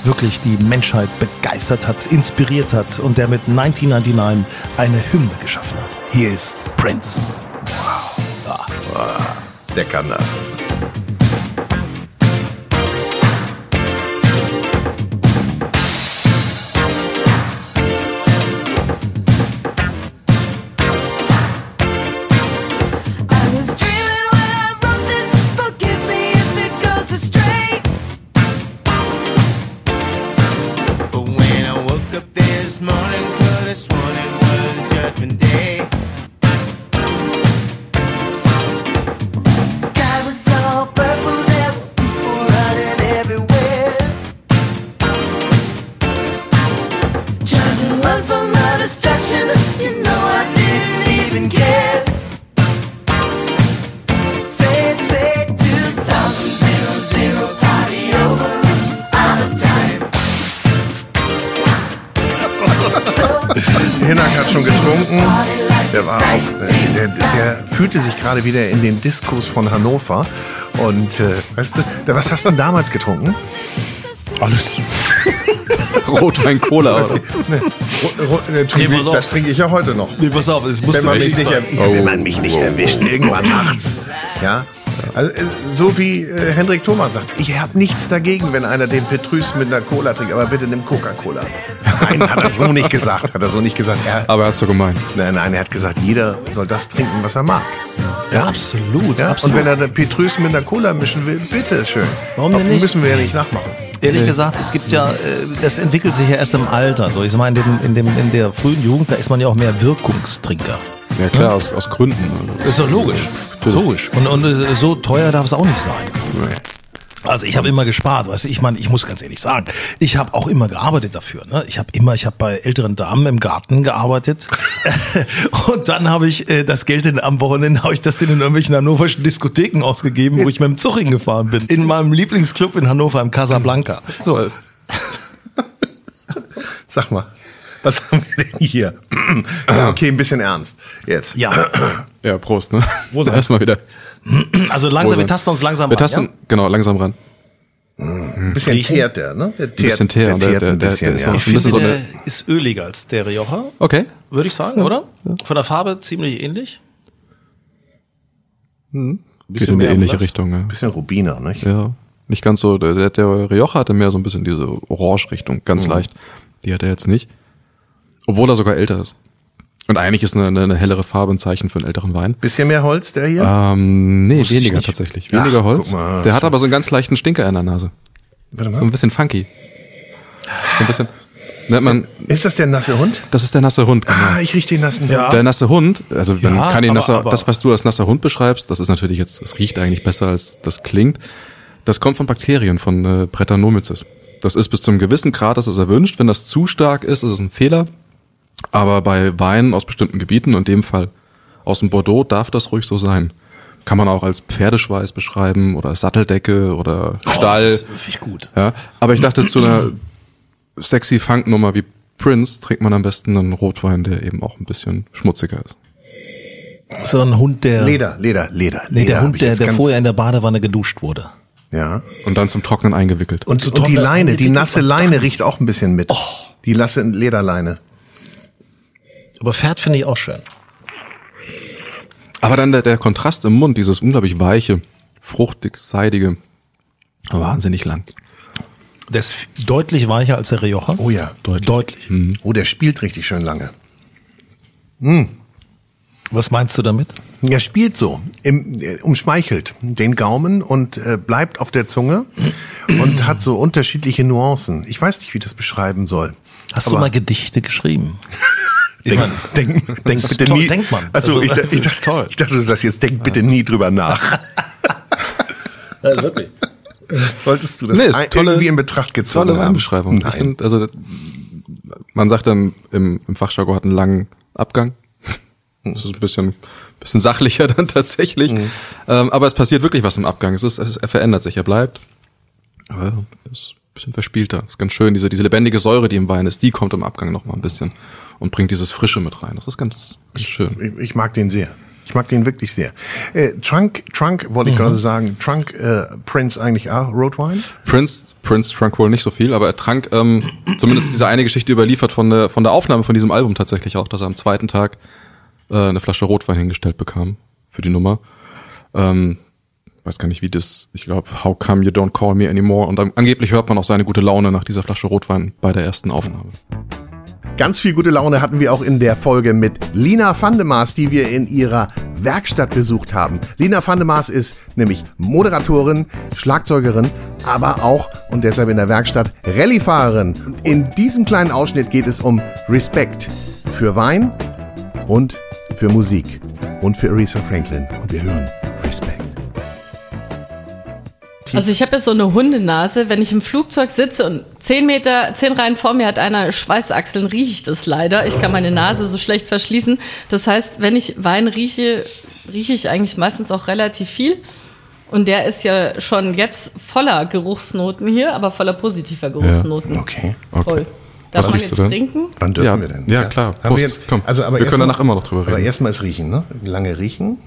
[0.08, 4.46] wirklich die Menschheit begeistert hat, inspiriert hat und der mit 1999
[4.78, 6.00] eine Hymne geschaffen hat.
[6.12, 7.22] Hier ist Prince.
[9.76, 10.40] Der kann das.
[64.08, 65.22] Hinak hat schon getrunken.
[65.94, 70.26] Der war auch, äh, der, der fühlte sich gerade wieder in den Diskos von Hannover.
[70.80, 71.76] Und äh, weißt
[72.06, 73.36] du, was hast du denn damals getrunken?
[74.40, 74.82] Alles.
[76.08, 77.06] Rotwein, Cola.
[77.06, 77.20] Oder?
[77.48, 80.10] Nee, ro- ro- äh, trinke ich- das trinke ich ja heute noch.
[80.18, 81.66] Nee, pass auf, es muss wenn man, mich richtig nicht, sein.
[81.80, 83.94] er- wenn man mich nicht erwischt, irgendwann nachts.
[84.42, 84.66] Ja?
[85.14, 85.44] Also, äh,
[85.74, 89.68] so wie äh, Hendrik Thomas sagt, ich habe nichts dagegen, wenn einer den Petrus mit
[89.68, 91.42] einer Cola trinkt, aber bitte nimm Coca-Cola.
[92.02, 93.34] Nein, hat er so nicht gesagt.
[93.34, 94.00] Hat er so nicht gesagt.
[94.06, 94.98] Er, Aber er hat so gemeint.
[95.16, 97.64] Nein, nein, er hat gesagt, jeder soll das trinken, was er mag.
[98.32, 99.30] Ja, absolut, Ja?
[99.32, 99.56] absolut.
[99.56, 102.04] Und wenn er den Petrus mit einer Cola mischen will, bitte schön.
[102.36, 102.82] Warum denn nicht?
[102.82, 103.72] Müssen wir ja nicht nachmachen.
[104.02, 105.16] Ehrlich gesagt, es gibt ja, äh,
[105.62, 107.10] das entwickelt sich ja erst im Alter.
[107.10, 109.40] So, ich sag mal, in, dem, in, dem, in der frühen Jugend, da ist man
[109.42, 110.78] ja auch mehr Wirkungstrinker.
[111.20, 112.16] Ja klar, aus, aus Gründen.
[112.68, 113.22] Ist doch logisch.
[113.66, 114.10] Logisch.
[114.14, 116.06] Und, und äh, so teuer darf es auch nicht sein.
[117.24, 119.66] Also ich habe immer gespart, weißt du, ich meine, ich muss ganz ehrlich sagen,
[120.00, 121.46] ich habe auch immer gearbeitet dafür.
[121.46, 121.66] Ne?
[121.68, 124.48] Ich habe immer, ich habe bei älteren Damen im Garten gearbeitet
[125.68, 128.76] und dann habe ich äh, das Geld in, am Wochenende habe ich das in irgendwelchen
[128.76, 131.66] hannoverschen Diskotheken ausgegeben, wo ich mit dem Zug hingefahren bin.
[131.66, 134.02] In meinem Lieblingsclub in Hannover im Casablanca.
[134.24, 134.48] So.
[136.88, 137.28] Sag mal,
[137.88, 138.94] was haben wir denn hier?
[139.70, 140.80] ja, okay, ein bisschen ernst.
[141.06, 141.36] Jetzt.
[141.38, 142.06] Ja.
[142.24, 142.82] Ja, Prost, ne?
[143.12, 143.36] Wohlsein.
[143.36, 143.78] Erstmal wieder.
[144.70, 145.18] Also langsam, Wohlsein.
[145.24, 146.30] wir tasten uns langsam Wir ran, tasten, ja?
[146.48, 147.14] genau, langsam ran.
[148.00, 148.96] Ein bisschen Riechen?
[148.96, 149.54] teert der, ne?
[149.58, 151.32] Der Ein bisschen teer, der und der- teert der- ein der- bisschen, der ist ja.
[151.32, 153.64] auch Ich ein bisschen finde, so der ist öliger als der Rioja.
[153.80, 154.06] Okay.
[154.30, 155.06] Würde ich sagen, oder?
[155.46, 156.80] Von der Farbe ziemlich ähnlich.
[158.92, 159.20] Hm.
[159.48, 160.22] Bisschen Geht in eine ähnliche Blass.
[160.22, 160.60] Richtung, ja.
[160.60, 161.64] Bisschen Rubiner, nicht?
[161.64, 161.92] Ja.
[162.28, 165.86] Nicht ganz so, der, der- der Rioja hatte mehr so ein bisschen diese Orange-Richtung, ganz
[165.88, 165.94] Mhm.
[165.94, 166.14] leicht.
[166.66, 167.30] Die hat er jetzt nicht.
[168.28, 169.16] Obwohl er sogar älter ist.
[169.88, 172.34] Und eigentlich ist eine, eine, hellere Farbe ein Zeichen für einen älteren Wein.
[172.36, 173.42] Bisschen mehr Holz, der hier?
[173.44, 175.30] Ähm, nee, Wusste weniger tatsächlich.
[175.32, 175.92] Ach, Weniger Holz.
[175.92, 176.22] guck mal.
[176.24, 177.92] der hat aber so einen ganz leichten Stinker in der Nase.
[178.52, 178.78] Warte mal.
[178.80, 179.46] So ein bisschen funky.
[180.78, 181.08] So ein bisschen.
[181.70, 183.22] Nennt man, Ist das der nasse Hund?
[183.32, 184.06] das ist der nasse Hund.
[184.06, 184.18] Genau.
[184.18, 185.34] Ah, ich rieche den nassen Hund.
[185.34, 188.06] Der nasse Hund, also man Ja, kann ihn aber- nasser, das, was du als nasser
[188.08, 191.18] Hund beschreibst, das ist natürlich jetzt, das riecht eigentlich besser als das klingt.
[191.86, 194.06] Das kommt von Bakterien, von äh, Brettanomyces.
[194.42, 196.20] Das ist bis zum gewissen Grad, das ist erwünscht.
[196.20, 197.86] Wenn das zu stark ist, ist es ein Fehler.
[198.72, 201.10] Aber bei Weinen aus bestimmten Gebieten, und in dem Fall
[201.66, 203.32] aus dem Bordeaux, darf das ruhig so sein.
[203.86, 207.64] Kann man auch als Pferdeschweiß beschreiben oder Satteldecke oder Stall.
[207.64, 208.50] Oh, das finde ich gut.
[208.56, 209.92] Ja, aber ich dachte, zu einer
[210.78, 211.84] sexy Funknummer wie
[212.18, 215.78] Prince trinkt man am besten einen Rotwein, der eben auch ein bisschen schmutziger ist.
[217.04, 217.84] So ein Hund, der.
[217.84, 218.84] Leder, Leder, Leder.
[218.90, 221.30] Nee, Leder der hab Hund, der, der vorher in der Badewanne geduscht wurde.
[221.72, 222.02] Ja.
[222.26, 223.46] Und dann zum Trocknen eingewickelt.
[223.46, 224.80] Und, So und die Leine, die und nasse.
[224.80, 226.12] Leine riecht auch ein bisschen mit.
[226.66, 227.80] Die nasse Lederleine.
[229.40, 230.42] Aber Pferd finde ich auch schön.
[232.42, 234.82] Aber dann der, der Kontrast im Mund, dieses unglaublich weiche,
[235.22, 236.38] fruchtig, seidige,
[237.30, 238.04] wahnsinnig lang.
[239.10, 240.96] Der ist deutlich weicher als der Rioja.
[240.98, 241.32] Oh ja.
[241.44, 242.10] Deutlich.
[242.44, 243.72] Oh, der spielt richtig schön lange.
[246.32, 247.14] Was meinst du damit?
[247.42, 252.26] Er spielt so, im, äh, umschmeichelt den Gaumen und äh, bleibt auf der Zunge
[252.88, 254.86] und hat so unterschiedliche Nuancen.
[254.88, 256.34] Ich weiß nicht, wie ich das beschreiben soll.
[256.74, 258.20] Hast Aber du mal Gedichte geschrieben?
[259.10, 260.68] Denk, meine, denk, denk bitte nie.
[260.68, 261.10] denkt man.
[261.14, 262.28] Achso, Also, ich, das ich, dachte, toll.
[262.30, 264.40] ich dachte, du sagst jetzt, denk bitte nie drüber nach.
[266.04, 266.50] Ja, wirklich.
[267.44, 269.76] Solltest du das Nee, ein, tolle- irgendwie in Betracht gezogen Tolle haben?
[269.76, 270.88] Ich find, also
[272.14, 274.94] man sagt dann im, im Fachjargon hat einen langen Abgang.
[275.84, 276.54] Das ist ein bisschen,
[277.00, 278.54] bisschen sachlicher dann tatsächlich.
[278.54, 278.70] Mhm.
[279.08, 280.54] Ähm, aber es passiert wirklich was im Abgang.
[280.54, 282.00] Es ist, es, er verändert sich, er bleibt.
[282.90, 284.64] Aber er ist ein bisschen verspielter.
[284.68, 285.14] ist ganz schön.
[285.14, 287.62] Diese, diese lebendige Säure, die im Wein ist, die kommt im Abgang noch mal ein
[287.62, 287.92] bisschen
[288.40, 289.54] und bringt dieses Frische mit rein.
[289.56, 290.78] Das ist ganz, ganz schön.
[290.98, 291.68] Ich, ich mag den sehr.
[292.06, 292.94] Ich mag den wirklich sehr.
[293.34, 294.82] Äh, Trunk, Trunk wollte ich Mhm.
[294.82, 295.38] gerade sagen.
[295.40, 297.62] Trunk äh, Prince eigentlich auch Rotwein?
[297.86, 301.74] Prince, Prince trank wohl nicht so viel, aber er trank ähm, zumindest diese eine Geschichte
[301.74, 304.70] überliefert von der, von der Aufnahme von diesem Album tatsächlich auch, dass er am zweiten
[304.70, 304.98] Tag
[305.70, 307.36] äh, eine Flasche Rotwein hingestellt bekam
[307.70, 308.20] für die Nummer.
[308.94, 309.40] Ähm,
[310.08, 313.00] weiß gar nicht, wie das, ich glaube, How Come You Don't Call Me Anymore und
[313.00, 316.12] an, angeblich hört man auch seine gute Laune nach dieser Flasche Rotwein bei der ersten
[316.12, 316.52] Aufnahme.
[317.58, 321.28] Ganz viel gute Laune hatten wir auch in der Folge mit Lina Vandemaas, die wir
[321.30, 323.40] in ihrer Werkstatt besucht haben.
[323.58, 326.06] Lina Vandemaas ist nämlich Moderatorin,
[326.36, 327.10] Schlagzeugerin,
[327.46, 330.36] aber auch und deshalb in der Werkstatt Rallyefahrerin.
[330.64, 332.40] In diesem kleinen Ausschnitt geht es um
[332.70, 333.30] Respekt
[333.74, 334.32] für Wein
[335.08, 335.36] und
[335.76, 336.40] für Musik
[336.82, 337.88] und für Aretha Franklin.
[338.02, 338.48] Und wir hören
[338.84, 339.37] Respekt.
[341.54, 343.10] Also ich habe jetzt so eine Hundenase.
[343.10, 347.26] Wenn ich im Flugzeug sitze und zehn Meter, zehn Reihen vor mir hat einer Schweißachseln,
[347.28, 348.26] rieche ich das leider.
[348.28, 350.00] Ich kann meine Nase so schlecht verschließen.
[350.30, 352.06] Das heißt, wenn ich Wein rieche,
[352.52, 354.38] rieche ich eigentlich meistens auch relativ viel.
[355.10, 359.98] Und der ist ja schon jetzt voller Geruchsnoten hier, aber voller positiver Geruchsnoten.
[359.98, 360.36] Okay.
[360.66, 360.86] Toll.
[361.32, 361.88] Darf Was man jetzt du denn?
[361.90, 362.20] trinken?
[362.40, 363.04] Wann dürfen Ja, wir denn?
[363.08, 363.48] ja, klar.
[363.48, 363.82] Haben wir Prost.
[363.82, 365.66] jetzt, Komm, also aber wir können mal- danach immer noch drüber Aber reden.
[365.66, 366.44] erstmal ist riechen, ne?
[366.64, 367.38] Lange riechen.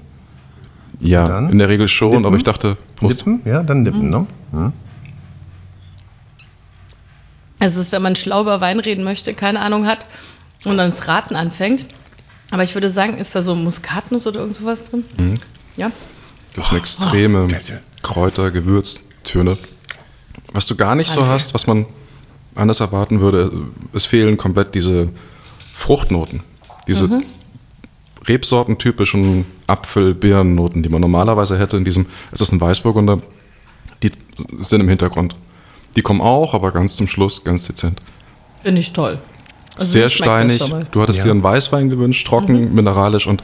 [0.99, 1.49] Ja, dann?
[1.49, 2.25] in der Regel schon, Nippen?
[2.25, 3.25] aber ich dachte, Prost.
[3.25, 3.41] Nippen?
[3.45, 4.25] Ja, dann nippen, ne?
[4.51, 4.73] Hm.
[7.59, 10.05] Also es ist, wenn man schlau über Wein reden möchte, keine Ahnung hat
[10.65, 11.85] und dann das Raten anfängt.
[12.49, 15.03] Aber ich würde sagen, ist da so Muskatnuss oder irgend sowas drin?
[15.17, 15.35] Mhm.
[15.77, 15.91] Ja.
[16.55, 17.47] Das sind extreme
[18.01, 19.57] Kräuter, Gewürztöne.
[20.53, 21.33] Was du gar nicht so Wahnsinn.
[21.33, 21.85] hast, was man
[22.55, 23.51] anders erwarten würde,
[23.93, 25.09] es fehlen komplett diese
[25.77, 26.41] Fruchtnoten.
[26.87, 27.23] Diese Mhm.
[28.27, 33.19] Rebsortentypischen Apfel-Birnennoten, die man normalerweise hätte in diesem, es ist ein Weißburgunder,
[34.03, 34.11] die
[34.59, 35.35] sind im Hintergrund.
[35.95, 38.01] Die kommen auch, aber ganz zum Schluss, ganz dezent.
[38.63, 39.19] Finde ich toll.
[39.77, 40.61] Also Sehr steinig.
[40.91, 41.25] Du hattest Ja.
[41.25, 42.75] dir einen Weißwein gewünscht, trocken, Mhm.
[42.75, 43.41] mineralisch und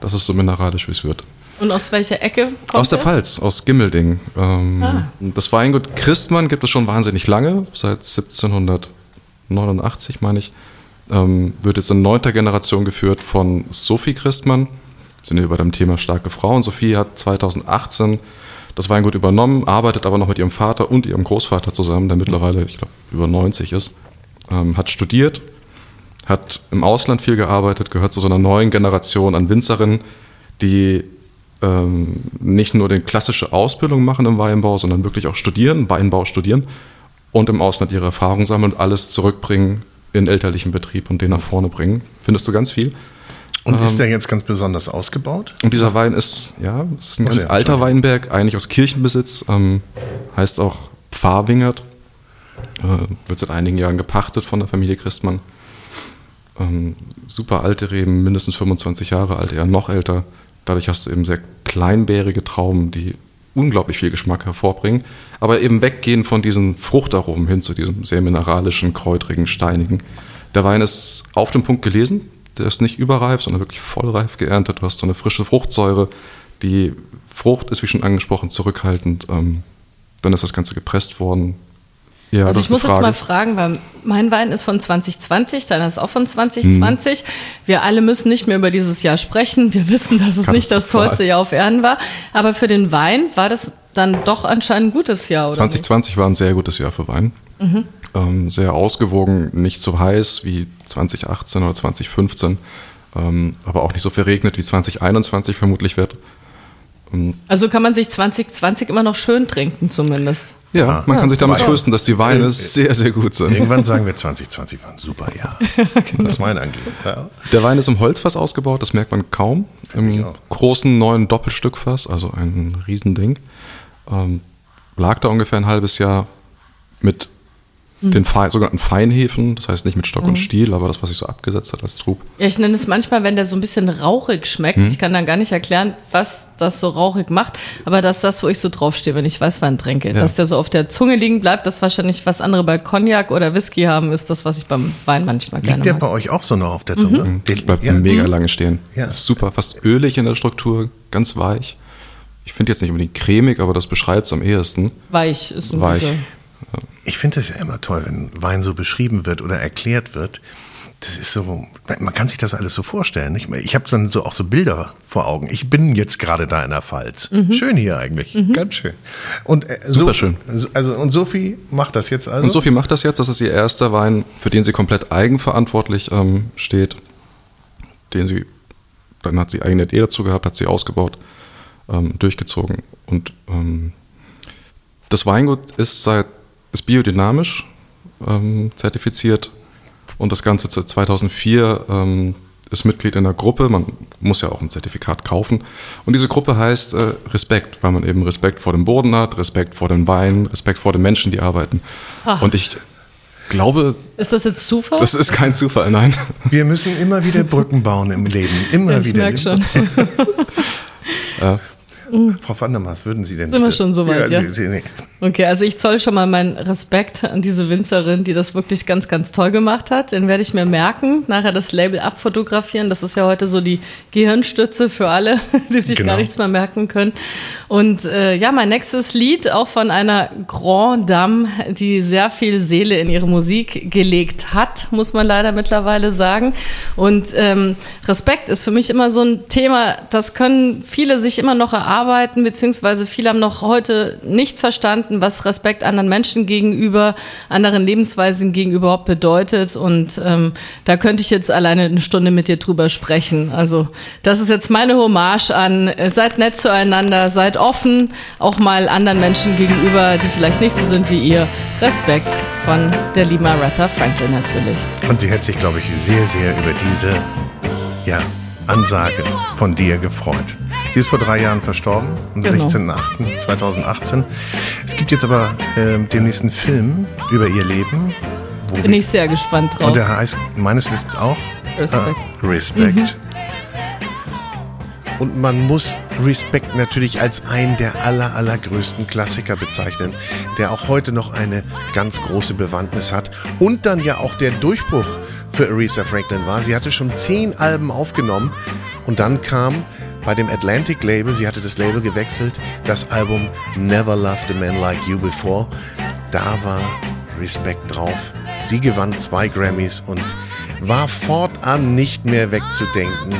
[0.00, 1.24] das ist so mineralisch, wie es wird.
[1.60, 3.06] Und aus welcher Ecke kommt Aus der der?
[3.06, 4.20] Pfalz, aus Gimmelding.
[4.36, 5.08] Ähm, Ah.
[5.20, 10.52] Das Weingut Christmann gibt es schon wahnsinnig lange, seit 1789 meine ich.
[11.12, 14.66] Ähm, wird jetzt in neunter Generation geführt von Sophie Christmann.
[15.22, 16.62] Sind wir bei dem Thema starke Frauen.
[16.62, 18.18] Sophie hat 2018
[18.74, 22.64] das Weingut übernommen, arbeitet aber noch mit ihrem Vater und ihrem Großvater zusammen, der mittlerweile,
[22.64, 23.94] ich glaube, über 90 ist.
[24.50, 25.42] Ähm, hat studiert,
[26.24, 30.00] hat im Ausland viel gearbeitet, gehört zu so einer neuen Generation an Winzerinnen,
[30.62, 31.04] die
[31.60, 36.66] ähm, nicht nur die klassische Ausbildung machen im Weinbau, sondern wirklich auch studieren, Weinbau studieren
[37.32, 39.82] und im Ausland ihre Erfahrungen sammeln und alles zurückbringen
[40.12, 42.02] in elterlichen Betrieb und den nach vorne bringen.
[42.22, 42.92] Findest du ganz viel.
[43.64, 45.54] Und ist Ähm, der jetzt ganz besonders ausgebaut?
[45.62, 47.78] und dieser Wein ist, ja, es ist ein ganz alter.
[47.80, 49.82] Weinberg, eigentlich aus Kirchenbesitz, ähm,
[50.36, 51.84] heißt auch Pfarrwingert,
[52.82, 55.38] äh, wird seit einigen Jahren gepachtet von der Familie Christmann.
[56.58, 56.96] Ähm,
[57.28, 60.24] super alte Reben, mindestens 25 Jahre alt, eher noch älter.
[60.64, 63.14] Dadurch hast du eben sehr kleinbärige Trauben, die
[63.54, 65.04] unglaublich viel Geschmack hervorbringen,
[65.40, 69.98] aber eben weggehen von diesen Fruchtaromen hin zu diesem sehr mineralischen, kräutrigen, steinigen.
[70.54, 74.80] Der Wein ist auf den Punkt gelesen, der ist nicht überreif, sondern wirklich vollreif geerntet.
[74.80, 76.08] Du hast so eine frische Fruchtsäure.
[76.62, 76.92] Die
[77.34, 79.26] Frucht ist, wie schon angesprochen, zurückhaltend.
[79.30, 79.62] Ähm,
[80.20, 81.54] dann ist das Ganze gepresst worden.
[82.32, 83.54] Ja, also ich muss jetzt mal Frage.
[83.54, 87.22] fragen, weil mein Wein ist von 2020, deiner ist auch von 2020.
[87.22, 87.26] Mhm.
[87.66, 89.74] Wir alle müssen nicht mehr über dieses Jahr sprechen.
[89.74, 91.98] Wir wissen, dass es nicht das tollste Jahr auf Erden war.
[92.32, 95.56] Aber für den Wein war das dann doch anscheinend ein gutes Jahr, oder?
[95.58, 97.32] 2020 war ein sehr gutes Jahr für Wein.
[97.58, 97.72] nicht?
[97.72, 97.84] Mhm.
[98.14, 102.58] Ähm, sehr ausgewogen, nicht so heiß wie 2018 oder 2015,
[103.16, 106.16] ähm, aber auch nicht so verregnet wie 2021 vermutlich wird.
[107.12, 110.54] Ähm, Also kann man sich 2020 immer noch schön trinken, zumindest.
[110.72, 113.52] Ja, man kann sich damit trösten, dass die Weine sehr, sehr gut sind.
[113.52, 115.58] Irgendwann sagen wir 2020 war ein super Jahr.
[115.76, 116.24] Genau.
[116.28, 116.82] Was Wein angeht.
[117.04, 117.28] Ja.
[117.52, 119.66] Der Wein ist im Holzfass ausgebaut, das merkt man kaum.
[119.94, 123.38] Im großen neuen Doppelstückfass, also ein Riesending.
[124.10, 124.40] Ähm,
[124.96, 126.26] lag da ungefähr ein halbes Jahr
[127.00, 127.28] mit.
[128.02, 130.30] Den Fein, sogenannten Feinhefen, das heißt nicht mit Stock Mhm.
[130.30, 132.20] und Stiel, aber das, was sich so abgesetzt hat als Trub.
[132.38, 134.78] Ja, ich nenne es manchmal, wenn der so ein bisschen rauchig schmeckt.
[134.78, 134.88] Mhm.
[134.88, 138.42] Ich kann dann gar nicht erklären, was das so rauchig macht, aber das ist das,
[138.42, 140.08] wo ich so draufstehe, wenn ich Weißwein trinke.
[140.08, 140.14] Ja.
[140.14, 143.54] Dass der so auf der Zunge liegen bleibt, das wahrscheinlich, was andere bei Cognac oder
[143.54, 146.00] Whisky haben, ist das, was ich beim Wein manchmal gerne Liegt der mag.
[146.00, 147.24] bei euch auch so noch auf der Zunge?
[147.24, 147.42] Mhm.
[147.46, 147.92] Das bleibt Ja.
[147.92, 148.28] mega Mhm.
[148.30, 148.80] lange stehen.
[148.96, 149.06] Ja.
[149.06, 151.76] Das ist super, fast ölig in der Struktur, ganz weich.
[152.44, 154.90] Ich finde jetzt nicht unbedingt cremig, aber das beschreibt es am ehesten.
[155.10, 156.02] Weich ist ein Weich.
[156.02, 156.14] guter.
[157.04, 160.40] Ich finde es ja immer toll, wenn Wein so beschrieben wird oder erklärt wird.
[161.00, 161.66] Das ist so,
[161.98, 163.32] man kann sich das alles so vorstellen.
[163.32, 163.48] Nicht?
[163.50, 165.48] Ich habe dann so auch so Bilder vor Augen.
[165.50, 167.28] Ich bin jetzt gerade da in der Pfalz.
[167.32, 167.50] Mhm.
[167.52, 168.52] Schön hier eigentlich, Mhm.
[168.52, 168.92] ganz schön.
[169.42, 170.36] Und äh, Super Sophie- schön.
[170.74, 172.44] Also und Sophie macht das jetzt also.
[172.44, 173.18] Und Sophie macht das jetzt.
[173.18, 176.94] Das ist ihr erster Wein, für den sie komplett eigenverantwortlich ähm, steht.
[178.14, 178.46] Den sie,
[179.22, 181.18] dann hat sie eigene Idee dazu gehabt, hat sie ausgebaut,
[181.88, 182.84] ähm, durchgezogen.
[183.06, 183.92] Und ähm,
[185.08, 186.26] das Weingut ist seit
[186.72, 187.66] ist biodynamisch
[188.26, 189.50] ähm, zertifiziert
[190.18, 192.34] und das Ganze seit 2004 ähm,
[192.70, 193.68] ist Mitglied in einer Gruppe.
[193.68, 193.84] Man
[194.20, 195.62] muss ja auch ein Zertifikat kaufen.
[196.06, 199.74] Und diese Gruppe heißt äh, Respekt, weil man eben Respekt vor dem Boden hat, Respekt
[199.74, 201.82] vor den Weinen, Respekt vor den Menschen, die arbeiten.
[202.24, 202.38] Ah.
[202.40, 202.76] Und ich
[203.50, 204.98] glaube, Ist das jetzt Zufall?
[205.00, 206.14] das ist kein Zufall, nein.
[206.48, 208.54] Wir müssen immer wieder Brücken bauen im Leben.
[208.72, 209.18] Immer Ja, ich wieder.
[209.24, 209.62] merk schon.
[211.40, 211.58] Ja.
[212.40, 213.76] Frau van der Maas, würden Sie denn Sind wir bitte?
[213.76, 214.40] schon so weit, ja?
[214.40, 214.82] Sie, Sie, nee.
[215.24, 219.06] Okay, also ich zoll schon mal meinen Respekt an diese Winzerin, die das wirklich ganz,
[219.06, 220.10] ganz toll gemacht hat.
[220.10, 222.88] Den werde ich mir merken, nachher das Label abfotografieren.
[222.88, 223.78] Das ist ja heute so die
[224.10, 225.38] Gehirnstütze für alle,
[225.72, 226.10] die sich Genau.
[226.14, 227.12] gar nichts mehr merken können.
[227.68, 232.98] Und äh, ja, mein nächstes Lied, auch von einer Grand Dame, die sehr viel Seele
[232.98, 236.52] in ihre Musik gelegt hat, muss man leider mittlerweile sagen.
[236.96, 237.76] Und ähm,
[238.08, 242.42] Respekt ist für mich immer so ein Thema, das können viele sich immer noch erarbeiten,
[242.42, 247.14] beziehungsweise viele haben noch heute nicht verstanden, Eigenschaften, was Respekt anderen Menschen gegenüber,
[247.48, 249.76] anderen Lebensweisen gegenüber überhaupt bedeutet.
[249.76, 250.52] Und ähm,
[250.84, 253.52] da könnte ich jetzt alleine eine Stunde mit dir drüber sprechen.
[253.52, 253.86] Also
[254.22, 259.20] das ist jetzt meine Hommage an, äh, seid nett zueinander, seid offen, auch mal anderen
[259.20, 261.46] Menschen gegenüber, die vielleicht nicht so sind wie ihr.
[261.80, 262.30] Respekt
[262.64, 264.78] von der lieben Aretha Franklin natürlich.
[265.08, 267.10] Und sie hätte sich, glaube ich, sehr, sehr über diese
[268.06, 268.20] ja,
[268.66, 269.24] Ansage
[269.56, 270.56] von dir gefreut.
[270.92, 272.66] Sie ist vor drei Jahren verstorben, am Genau.
[272.66, 274.24] 16.08.2018.
[274.86, 278.14] Es gibt jetzt aber ähm, demnächst einen Film über ihr Leben.
[278.82, 279.88] Bin ich sehr gespannt drauf.
[279.88, 281.36] Und der heißt meines Wissens auch
[281.78, 282.16] Respect.
[282.42, 282.96] Äh, Respect.
[282.96, 283.08] Mhm.
[285.18, 290.14] Und man muss Respect natürlich als einen der aller, allergrößten Klassiker bezeichnen,
[290.58, 291.62] der auch heute noch eine
[291.94, 293.30] ganz große Bewandtnis hat.
[293.60, 295.06] Und dann ja auch der Durchbruch
[295.52, 296.60] für Aretha Franklin war.
[296.62, 298.52] Sie hatte schon zehn Alben aufgenommen
[299.06, 299.74] und dann kam
[300.24, 304.80] bei dem Atlantic Label, sie hatte das Label gewechselt, das Album Never Loved a Man
[304.80, 305.66] Like You Before.
[306.30, 306.80] Da war
[307.40, 308.32] Respect drauf.
[308.68, 310.22] Sie gewann zwei Grammys und
[310.80, 313.34] war fortan nicht mehr wegzudenken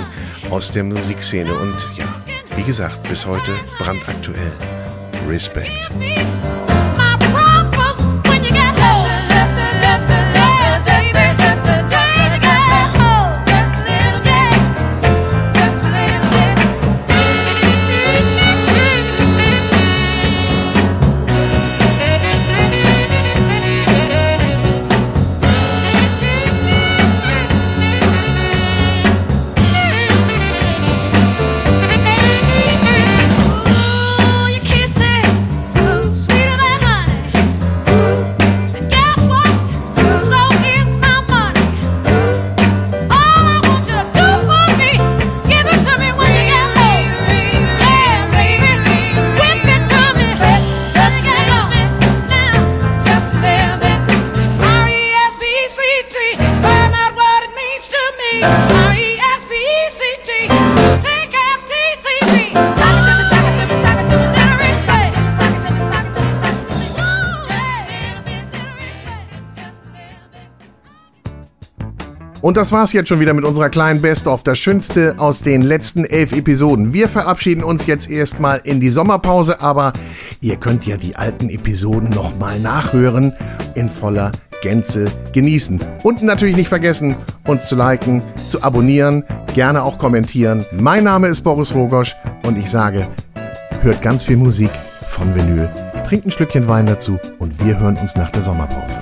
[0.51, 1.53] aus der Musikszene.
[1.53, 2.05] Und ja,
[2.57, 4.53] wie gesagt, bis heute brandaktuell.
[5.29, 5.91] Respect.
[72.43, 76.05] Und das war's jetzt schon wieder mit unserer kleinen Best-of, das Schönste aus den letzten
[76.05, 76.93] elf Episoden.
[76.93, 79.93] Wir verabschieden uns jetzt erstmal in die Sommerpause, aber
[80.41, 83.33] ihr könnt ja die alten Episoden nochmal nachhören
[83.77, 85.81] in voller Gänze genießen.
[86.03, 87.15] Und natürlich nicht vergessen,
[87.47, 89.23] uns zu liken, zu abonnieren,
[89.55, 90.67] gerne auch kommentieren.
[90.73, 93.07] Mein Name ist Boris Rogosch und ich sage,
[93.83, 94.71] hört ganz viel Musik
[95.07, 95.69] von Vinyl,
[96.05, 99.02] trinkt ein Stückchen Wein dazu und wir hören uns nach der Sommerpause.